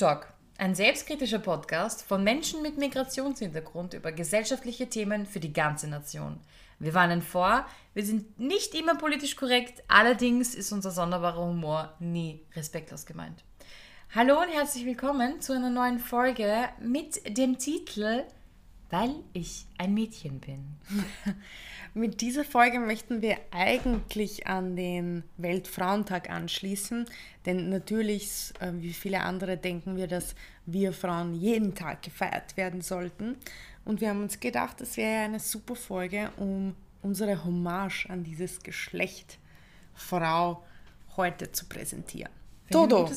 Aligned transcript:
Talk, 0.00 0.32
ein 0.56 0.74
selbstkritischer 0.74 1.40
Podcast 1.40 2.02
von 2.04 2.24
Menschen 2.24 2.62
mit 2.62 2.78
Migrationshintergrund 2.78 3.92
über 3.92 4.12
gesellschaftliche 4.12 4.88
Themen 4.88 5.26
für 5.26 5.40
die 5.40 5.52
ganze 5.52 5.88
Nation. 5.88 6.40
Wir 6.78 6.94
warnen 6.94 7.20
vor, 7.20 7.66
wir 7.92 8.02
sind 8.02 8.40
nicht 8.40 8.74
immer 8.74 8.94
politisch 8.94 9.36
korrekt, 9.36 9.82
allerdings 9.88 10.54
ist 10.54 10.72
unser 10.72 10.90
sonderbarer 10.90 11.44
Humor 11.44 11.92
nie 11.98 12.40
respektlos 12.56 13.04
gemeint. 13.04 13.44
Hallo 14.14 14.40
und 14.40 14.48
herzlich 14.48 14.86
willkommen 14.86 15.42
zu 15.42 15.52
einer 15.52 15.68
neuen 15.68 15.98
Folge 15.98 16.70
mit 16.80 17.36
dem 17.36 17.58
Titel 17.58 18.24
Weil 18.88 19.16
ich 19.34 19.66
ein 19.76 19.92
Mädchen 19.92 20.40
bin. 20.40 20.78
Mit 21.92 22.20
dieser 22.20 22.44
Folge 22.44 22.78
möchten 22.78 23.20
wir 23.20 23.36
eigentlich 23.50 24.46
an 24.46 24.76
den 24.76 25.24
Weltfrauentag 25.38 26.30
anschließen, 26.30 27.06
denn 27.46 27.68
natürlich, 27.68 28.52
äh, 28.60 28.72
wie 28.74 28.92
viele 28.92 29.22
andere, 29.22 29.56
denken 29.56 29.96
wir, 29.96 30.06
dass 30.06 30.36
wir 30.66 30.92
Frauen 30.92 31.34
jeden 31.34 31.74
Tag 31.74 32.02
gefeiert 32.02 32.56
werden 32.56 32.80
sollten. 32.80 33.36
Und 33.84 34.00
wir 34.00 34.10
haben 34.10 34.22
uns 34.22 34.38
gedacht, 34.38 34.80
es 34.80 34.96
wäre 34.96 35.24
eine 35.24 35.40
super 35.40 35.74
Folge, 35.74 36.30
um 36.36 36.76
unsere 37.02 37.44
Hommage 37.44 38.06
an 38.08 38.22
dieses 38.22 38.62
Geschlecht 38.62 39.38
Frau 39.94 40.62
heute 41.16 41.50
zu 41.50 41.66
präsentieren. 41.66 42.32
Dodo, 42.70 43.10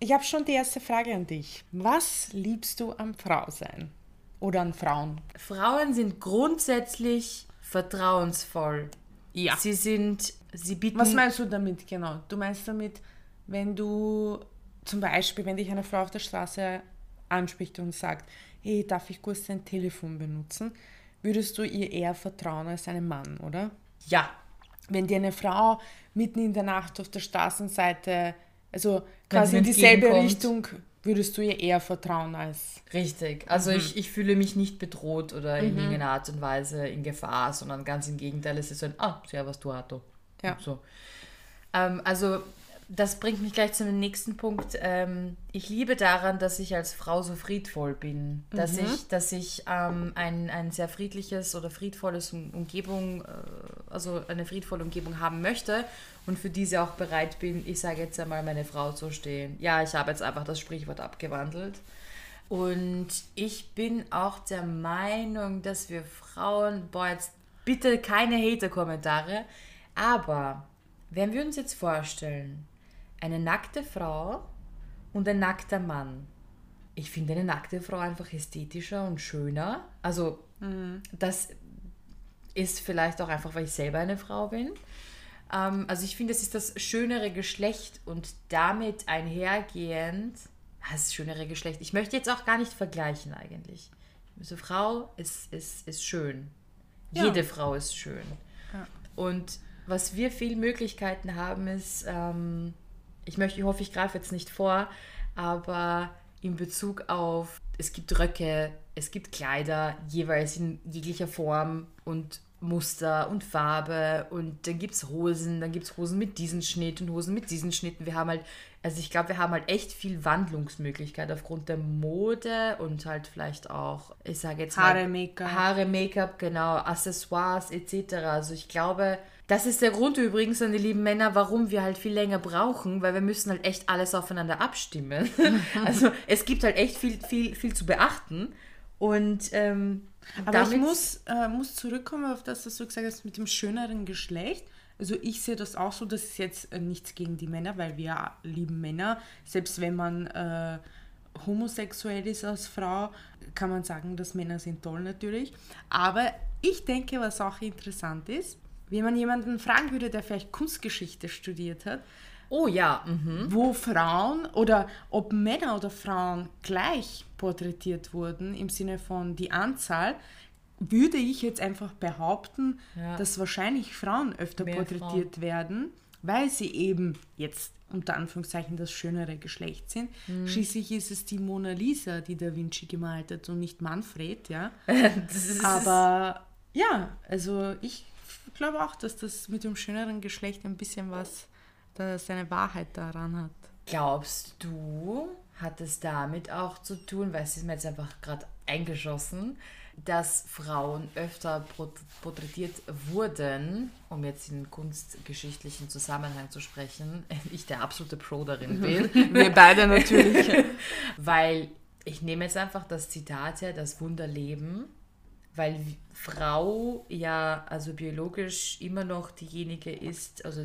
ich 0.00 0.12
habe 0.12 0.24
schon 0.24 0.44
die 0.44 0.52
erste 0.52 0.80
Frage 0.80 1.14
an 1.14 1.24
dich. 1.24 1.62
Was 1.70 2.32
liebst 2.32 2.80
du 2.80 2.92
am 2.94 3.14
Frausein 3.14 3.92
oder 4.40 4.60
an 4.60 4.74
Frauen? 4.74 5.20
Frauen 5.36 5.94
sind 5.94 6.18
grundsätzlich 6.18 7.47
vertrauensvoll. 7.70 8.90
Ja. 9.34 9.56
Sie 9.56 9.74
sind, 9.74 10.32
sie 10.52 10.74
bieten. 10.74 10.98
Was 10.98 11.12
meinst 11.12 11.38
du 11.38 11.44
damit 11.44 11.86
genau? 11.86 12.20
Du 12.28 12.36
meinst 12.36 12.66
damit, 12.66 13.00
wenn 13.46 13.76
du 13.76 14.38
zum 14.84 15.00
Beispiel, 15.00 15.44
wenn 15.44 15.56
dich 15.56 15.70
eine 15.70 15.82
Frau 15.82 16.02
auf 16.02 16.10
der 16.10 16.18
Straße 16.18 16.80
anspricht 17.28 17.78
und 17.78 17.94
sagt, 17.94 18.28
hey, 18.62 18.86
darf 18.86 19.10
ich 19.10 19.20
kurz 19.20 19.46
dein 19.46 19.64
Telefon 19.64 20.18
benutzen, 20.18 20.72
würdest 21.22 21.58
du 21.58 21.62
ihr 21.62 21.92
eher 21.92 22.14
vertrauen 22.14 22.66
als 22.68 22.88
einem 22.88 23.06
Mann, 23.06 23.38
oder? 23.38 23.70
Ja. 24.06 24.30
Wenn 24.88 25.06
dir 25.06 25.16
eine 25.16 25.32
Frau 25.32 25.78
mitten 26.14 26.40
in 26.40 26.54
der 26.54 26.62
Nacht 26.62 26.98
auf 27.00 27.10
der 27.10 27.20
Straßenseite, 27.20 28.34
also 28.72 29.02
quasi 29.28 29.58
in 29.58 29.64
dieselbe 29.64 30.10
Richtung 30.14 30.66
würdest 31.02 31.36
du 31.36 31.42
ihr 31.42 31.60
eher 31.60 31.80
vertrauen 31.80 32.34
als. 32.34 32.80
Richtig. 32.92 33.44
Also 33.48 33.70
mhm. 33.70 33.76
ich, 33.76 33.96
ich 33.96 34.10
fühle 34.10 34.36
mich 34.36 34.56
nicht 34.56 34.78
bedroht 34.78 35.32
oder 35.32 35.58
in 35.58 35.72
mhm. 35.72 35.78
irgendeiner 35.78 36.10
Art 36.10 36.28
und 36.28 36.40
Weise 36.40 36.86
in 36.86 37.02
Gefahr, 37.02 37.52
sondern 37.52 37.84
ganz 37.84 38.08
im 38.08 38.16
Gegenteil, 38.16 38.58
es 38.58 38.70
ist 38.70 38.80
so 38.80 38.86
ein, 38.86 38.94
ah, 38.98 39.22
servus 39.26 39.58
du 39.58 39.72
Hato. 39.72 40.02
Ja. 40.42 40.56
So. 40.60 40.78
Ähm, 41.72 42.00
also 42.04 42.42
das 42.90 43.20
bringt 43.20 43.42
mich 43.42 43.52
gleich 43.52 43.74
zu 43.74 43.84
dem 43.84 44.00
nächsten 44.00 44.38
Punkt. 44.38 44.78
Ähm, 44.80 45.36
ich 45.52 45.68
liebe 45.68 45.94
daran, 45.94 46.38
dass 46.38 46.58
ich 46.58 46.74
als 46.74 46.94
Frau 46.94 47.20
so 47.20 47.34
friedvoll 47.34 47.92
bin. 47.92 48.44
Dass 48.50 48.72
mhm. 48.72 48.86
ich, 48.86 49.08
dass 49.08 49.30
ich 49.32 49.64
ähm, 49.68 50.12
ein, 50.14 50.48
ein 50.48 50.70
sehr 50.70 50.88
friedliches 50.88 51.54
oder 51.54 51.68
friedvolles 51.68 52.32
Umgebung, 52.32 53.22
äh, 53.22 53.26
also 53.90 54.22
eine 54.28 54.46
friedvolle 54.46 54.84
Umgebung 54.84 55.20
haben 55.20 55.42
möchte 55.42 55.84
und 56.26 56.38
für 56.38 56.48
diese 56.48 56.80
auch 56.80 56.92
bereit 56.92 57.38
bin, 57.38 57.62
ich 57.66 57.78
sage 57.78 58.00
jetzt 58.00 58.18
einmal, 58.18 58.42
meine 58.42 58.64
Frau 58.64 58.92
zu 58.92 59.10
stehen. 59.10 59.58
Ja, 59.60 59.82
ich 59.82 59.94
habe 59.94 60.10
jetzt 60.10 60.22
einfach 60.22 60.44
das 60.44 60.58
Sprichwort 60.58 61.00
abgewandelt. 61.00 61.74
Und 62.48 63.08
ich 63.34 63.74
bin 63.74 64.10
auch 64.10 64.38
der 64.38 64.62
Meinung, 64.62 65.60
dass 65.60 65.90
wir 65.90 66.02
Frauen, 66.04 66.88
boah, 66.90 67.08
jetzt 67.08 67.32
bitte 67.66 67.98
keine 67.98 68.36
Hater-Kommentare, 68.36 69.44
aber 69.94 70.66
wenn 71.10 71.34
wir 71.34 71.44
uns 71.44 71.56
jetzt 71.56 71.74
vorstellen, 71.74 72.66
eine 73.20 73.38
nackte 73.38 73.82
Frau 73.82 74.44
und 75.12 75.28
ein 75.28 75.38
nackter 75.38 75.80
Mann. 75.80 76.26
Ich 76.94 77.10
finde 77.10 77.34
eine 77.34 77.44
nackte 77.44 77.80
Frau 77.80 77.98
einfach 77.98 78.32
ästhetischer 78.32 79.06
und 79.06 79.20
schöner. 79.20 79.84
Also, 80.02 80.40
mhm. 80.60 81.02
das 81.12 81.48
ist 82.54 82.80
vielleicht 82.80 83.20
auch 83.20 83.28
einfach, 83.28 83.54
weil 83.54 83.64
ich 83.64 83.72
selber 83.72 83.98
eine 83.98 84.16
Frau 84.16 84.48
bin. 84.48 84.72
Ähm, 85.52 85.84
also, 85.88 86.04
ich 86.04 86.16
finde, 86.16 86.32
es 86.32 86.42
ist 86.42 86.54
das 86.54 86.80
schönere 86.80 87.30
Geschlecht 87.30 88.00
und 88.04 88.34
damit 88.48 89.08
einhergehend, 89.08 90.36
das 90.90 91.14
schönere 91.14 91.46
Geschlecht. 91.46 91.80
Ich 91.80 91.92
möchte 91.92 92.16
jetzt 92.16 92.28
auch 92.28 92.44
gar 92.44 92.58
nicht 92.58 92.72
vergleichen, 92.72 93.34
eigentlich. 93.34 93.90
Also, 94.38 94.56
Frau 94.56 95.12
ist, 95.16 95.52
ist, 95.52 95.86
ist 95.86 96.04
schön. 96.04 96.48
Ja. 97.12 97.24
Jede 97.24 97.44
Frau 97.44 97.74
ist 97.74 97.96
schön. 97.96 98.24
Ja. 98.72 98.86
Und 99.16 99.60
was 99.86 100.14
wir 100.14 100.30
viel 100.30 100.56
Möglichkeiten 100.56 101.34
haben, 101.34 101.66
ist, 101.66 102.04
ähm, 102.06 102.74
ich 103.28 103.38
möchte, 103.38 103.60
ich 103.60 103.64
hoffe, 103.64 103.82
ich 103.82 103.92
greife 103.92 104.16
jetzt 104.16 104.32
nicht 104.32 104.48
vor, 104.48 104.88
aber 105.36 106.10
in 106.40 106.56
Bezug 106.56 107.04
auf, 107.08 107.60
es 107.76 107.92
gibt 107.92 108.18
Röcke, 108.18 108.72
es 108.94 109.10
gibt 109.10 109.32
Kleider, 109.32 109.96
jeweils 110.08 110.56
in 110.56 110.80
jeglicher 110.84 111.28
Form 111.28 111.86
und 112.04 112.40
Muster 112.60 113.28
und 113.30 113.44
Farbe 113.44 114.26
und 114.30 114.66
dann 114.66 114.78
gibt 114.78 114.94
es 114.94 115.08
Hosen, 115.08 115.60
dann 115.60 115.70
gibt 115.70 115.84
es 115.84 115.96
Hosen 115.96 116.18
mit 116.18 116.38
diesem 116.38 116.60
Schnitt 116.62 117.00
und 117.00 117.10
Hosen 117.10 117.34
mit 117.34 117.50
diesen 117.50 117.70
Schnitten. 117.70 118.04
Wir 118.04 118.14
haben 118.14 118.30
halt, 118.30 118.40
also 118.82 118.98
ich 118.98 119.10
glaube, 119.10 119.28
wir 119.28 119.38
haben 119.38 119.52
halt 119.52 119.68
echt 119.68 119.92
viel 119.92 120.24
Wandlungsmöglichkeit 120.24 121.30
aufgrund 121.30 121.68
der 121.68 121.76
Mode 121.76 122.76
und 122.80 123.06
halt 123.06 123.28
vielleicht 123.28 123.70
auch, 123.70 124.16
ich 124.24 124.40
sage 124.40 124.62
jetzt 124.62 124.76
Haare, 124.76 125.06
Make-up. 125.06 125.52
Haare, 125.52 125.86
Make-up, 125.86 126.38
genau, 126.38 126.76
Accessoires 126.78 127.70
etc. 127.70 128.14
Also 128.14 128.54
ich 128.54 128.68
glaube, 128.68 129.18
das 129.48 129.64
ist 129.64 129.80
der 129.80 129.90
Grund 129.90 130.18
übrigens 130.18 130.60
an 130.60 130.72
die 130.72 130.78
lieben 130.78 131.02
Männer, 131.02 131.34
warum 131.34 131.70
wir 131.70 131.82
halt 131.82 131.96
viel 131.96 132.12
länger 132.12 132.38
brauchen, 132.38 133.00
weil 133.00 133.14
wir 133.14 133.22
müssen 133.22 133.50
halt 133.50 133.64
echt 133.64 133.88
alles 133.88 134.14
aufeinander 134.14 134.60
abstimmen. 134.60 135.28
also 135.84 136.10
es 136.26 136.44
gibt 136.44 136.64
halt 136.64 136.76
echt 136.76 136.98
viel, 136.98 137.18
viel, 137.18 137.54
viel 137.54 137.74
zu 137.74 137.86
beachten. 137.86 138.52
Und 138.98 139.48
ähm, 139.52 140.06
aber 140.44 140.62
ich 140.62 140.76
muss, 140.76 141.22
äh, 141.26 141.48
muss 141.48 141.74
zurückkommen 141.74 142.30
auf 142.30 142.42
das, 142.42 142.66
was 142.66 142.76
du 142.76 142.86
gesagt 142.86 143.06
hast 143.06 143.24
mit 143.24 143.38
dem 143.38 143.46
schöneren 143.46 144.04
Geschlecht. 144.04 144.66
Also 144.98 145.16
ich 145.22 145.40
sehe 145.40 145.56
das 145.56 145.76
auch 145.76 145.92
so, 145.92 146.04
das 146.04 146.24
ist 146.24 146.38
jetzt 146.38 146.70
äh, 146.72 146.78
nichts 146.78 147.14
gegen 147.14 147.38
die 147.38 147.46
Männer, 147.46 147.78
weil 147.78 147.96
wir 147.96 148.32
lieben 148.42 148.82
Männer. 148.82 149.18
Selbst 149.46 149.80
wenn 149.80 149.96
man 149.96 150.26
äh, 150.26 150.78
homosexuell 151.46 152.26
ist 152.26 152.44
als 152.44 152.66
Frau, 152.66 153.12
kann 153.54 153.70
man 153.70 153.82
sagen, 153.82 154.14
dass 154.14 154.34
Männer 154.34 154.58
sind 154.58 154.82
toll 154.82 155.00
natürlich. 155.00 155.54
Aber 155.88 156.34
ich 156.60 156.84
denke, 156.84 157.18
was 157.18 157.40
auch 157.40 157.62
interessant 157.62 158.28
ist, 158.28 158.58
wenn 158.90 159.04
man 159.04 159.16
jemanden 159.16 159.58
fragen 159.58 159.92
würde, 159.92 160.10
der 160.10 160.22
vielleicht 160.22 160.52
Kunstgeschichte 160.52 161.28
studiert 161.28 161.86
hat, 161.86 162.00
Oh 162.50 162.66
ja. 162.66 163.04
Mhm. 163.06 163.52
Wo 163.52 163.72
Frauen 163.72 164.46
oder 164.46 164.88
ob 165.10 165.32
Männer 165.32 165.76
oder 165.76 165.90
Frauen 165.90 166.48
gleich 166.62 167.24
porträtiert 167.36 168.14
wurden 168.14 168.54
im 168.54 168.68
Sinne 168.68 168.98
von 168.98 169.36
die 169.36 169.50
Anzahl, 169.50 170.16
würde 170.80 171.16
ich 171.16 171.42
jetzt 171.42 171.60
einfach 171.60 171.92
behaupten, 171.92 172.78
ja. 172.96 173.16
dass 173.16 173.38
wahrscheinlich 173.38 173.94
Frauen 173.94 174.34
öfter 174.38 174.64
Mehr 174.64 174.76
porträtiert 174.76 175.34
Frauen. 175.34 175.42
werden, 175.42 175.90
weil 176.22 176.48
sie 176.50 176.72
eben 176.72 177.18
jetzt 177.36 177.72
unter 177.90 178.16
Anführungszeichen 178.16 178.76
das 178.76 178.90
schönere 178.90 179.36
Geschlecht 179.36 179.90
sind. 179.90 180.10
Mhm. 180.26 180.46
Schließlich 180.46 180.92
ist 180.92 181.10
es 181.10 181.24
die 181.24 181.38
Mona 181.38 181.72
Lisa, 181.72 182.20
die 182.20 182.36
Da 182.36 182.54
Vinci 182.54 182.86
gemalt 182.86 183.32
hat 183.32 183.48
und 183.48 183.60
nicht 183.60 183.80
Manfred, 183.82 184.48
ja. 184.48 184.70
Aber 185.62 186.46
ja, 186.74 187.16
also 187.28 187.74
ich 187.80 188.04
glaube 188.54 188.82
auch, 188.82 188.96
dass 188.96 189.16
das 189.16 189.48
mit 189.48 189.64
dem 189.64 189.76
schöneren 189.76 190.20
Geschlecht 190.20 190.64
ein 190.64 190.76
bisschen 190.76 191.10
was, 191.10 191.46
da 191.94 192.18
seine 192.18 192.50
Wahrheit 192.50 192.88
daran 192.94 193.36
hat. 193.36 193.50
Glaubst 193.86 194.54
du, 194.58 195.28
hat 195.60 195.80
es 195.80 196.00
damit 196.00 196.50
auch 196.50 196.78
zu 196.78 196.94
tun, 196.94 197.32
weil 197.32 197.42
es 197.42 197.56
ist 197.56 197.64
mir 197.64 197.72
jetzt 197.72 197.86
einfach 197.86 198.20
gerade 198.20 198.46
eingeschossen, 198.66 199.56
dass 200.04 200.44
Frauen 200.46 201.08
öfter 201.14 201.66
porträtiert 202.22 202.74
wurden, 203.10 203.90
um 204.08 204.24
jetzt 204.24 204.50
in 204.50 204.70
kunstgeschichtlichen 204.70 205.88
Zusammenhang 205.88 206.50
zu 206.50 206.60
sprechen, 206.60 207.24
ich 207.50 207.66
der 207.66 207.82
absolute 207.82 208.16
Pro 208.16 208.44
darin 208.44 208.80
bin. 208.80 209.34
Wir 209.34 209.50
beide 209.50 209.86
natürlich. 209.86 210.48
weil 211.16 211.68
ich 212.04 212.22
nehme 212.22 212.44
jetzt 212.44 212.56
einfach 212.56 212.84
das 212.84 213.10
Zitat 213.10 213.60
her, 213.60 213.72
das 213.72 214.00
Wunderleben 214.00 214.84
weil 215.54 215.80
Frau 216.12 217.04
ja 217.08 217.64
also 217.68 217.92
biologisch 217.92 218.80
immer 218.80 219.04
noch 219.04 219.30
diejenige 219.30 219.92
ist, 219.92 220.44
also 220.44 220.64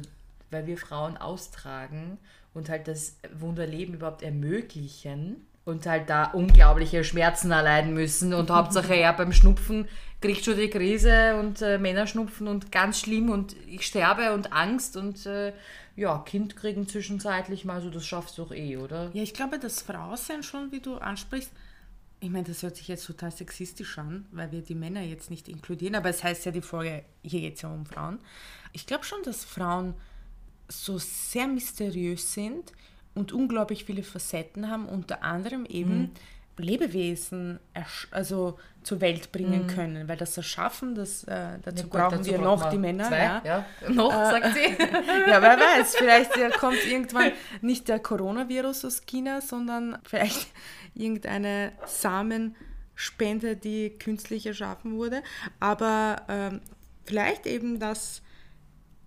weil 0.51 0.67
wir 0.67 0.77
Frauen 0.77 1.17
austragen 1.17 2.17
und 2.53 2.69
halt 2.69 2.87
das 2.87 3.17
Wunderleben 3.33 3.95
überhaupt 3.95 4.21
ermöglichen 4.21 5.47
und 5.65 5.85
halt 5.85 6.09
da 6.09 6.25
unglaubliche 6.25 7.03
Schmerzen 7.03 7.51
erleiden 7.51 7.93
müssen 7.93 8.33
und 8.33 8.49
Hauptsache 8.51 8.95
ja 8.95 9.11
beim 9.11 9.33
Schnupfen 9.33 9.87
kriegt 10.21 10.45
schon 10.45 10.57
die 10.57 10.69
Krise 10.69 11.35
und 11.35 11.61
äh, 11.61 11.77
Männer 11.77 12.07
schnupfen 12.07 12.47
und 12.47 12.71
ganz 12.71 12.99
schlimm 12.99 13.29
und 13.29 13.55
ich 13.67 13.85
sterbe 13.85 14.33
und 14.33 14.53
Angst 14.53 14.95
und 14.95 15.25
äh, 15.25 15.53
ja, 15.95 16.23
Kind 16.25 16.55
kriegen 16.55 16.87
zwischenzeitlich 16.87 17.65
mal, 17.65 17.81
so 17.81 17.89
das 17.89 18.05
schaffst 18.05 18.37
du 18.37 18.43
doch 18.43 18.51
eh, 18.51 18.77
oder? 18.77 19.11
Ja, 19.13 19.21
ich 19.21 19.33
glaube, 19.33 19.59
das 19.59 19.81
Frausein 19.81 20.41
schon, 20.41 20.71
wie 20.71 20.79
du 20.79 20.97
ansprichst, 20.97 21.51
ich 22.23 22.29
meine, 22.29 22.45
das 22.45 22.63
hört 22.63 22.77
sich 22.77 22.87
jetzt 22.87 23.05
total 23.05 23.31
sexistisch 23.31 23.97
an, 23.97 24.25
weil 24.31 24.51
wir 24.53 24.61
die 24.61 24.75
Männer 24.75 25.01
jetzt 25.01 25.29
nicht 25.29 25.49
inkludieren, 25.49 25.95
aber 25.95 26.09
es 26.09 26.23
heißt 26.23 26.45
ja 26.45 26.53
die 26.53 26.61
Folge, 26.61 27.03
hier 27.21 27.41
geht 27.41 27.55
es 27.55 27.63
ja 27.63 27.69
um 27.69 27.85
Frauen. 27.85 28.19
Ich 28.71 28.85
glaube 28.85 29.03
schon, 29.03 29.21
dass 29.23 29.43
Frauen 29.43 29.93
so 30.69 30.97
sehr 30.97 31.47
mysteriös 31.47 32.33
sind 32.33 32.71
und 33.13 33.33
unglaublich 33.33 33.83
viele 33.83 34.03
Facetten 34.03 34.69
haben, 34.69 34.87
unter 34.87 35.21
anderem 35.21 35.65
eben 35.65 35.97
mhm. 35.97 36.11
Lebewesen 36.57 37.59
also 38.11 38.59
zur 38.83 39.01
Welt 39.01 39.31
bringen 39.31 39.63
mhm. 39.63 39.67
können, 39.67 40.07
weil 40.07 40.17
das 40.17 40.35
Erschaffen, 40.37 40.93
das, 40.93 41.23
äh, 41.23 41.57
dazu 41.61 41.77
ja, 41.77 41.83
gut, 41.83 41.91
brauchen 41.91 42.17
dazu 42.17 42.31
wir 42.31 42.37
noch 42.37 42.69
die 42.69 42.77
Männer. 42.77 43.07
Zwei, 43.07 43.23
ja. 43.23 43.41
ja. 43.43 43.65
Noch, 43.89 44.11
äh, 44.11 44.15
sagt 44.15 44.53
sie. 44.53 44.61
ja, 45.29 45.41
wer 45.41 45.57
weiß, 45.57 45.95
vielleicht 45.95 46.35
äh, 46.37 46.49
kommt 46.49 46.85
irgendwann 46.85 47.31
nicht 47.61 47.87
der 47.87 47.99
Coronavirus 47.99 48.85
aus 48.85 49.05
China, 49.05 49.41
sondern 49.41 49.97
vielleicht 50.03 50.47
irgendeine 50.95 51.71
Samenspende, 51.85 53.55
die 53.55 53.91
künstlich 53.91 54.45
erschaffen 54.45 54.97
wurde. 54.97 55.23
Aber 55.59 56.23
ähm, 56.27 56.61
vielleicht 57.05 57.45
eben 57.45 57.79
das 57.79 58.21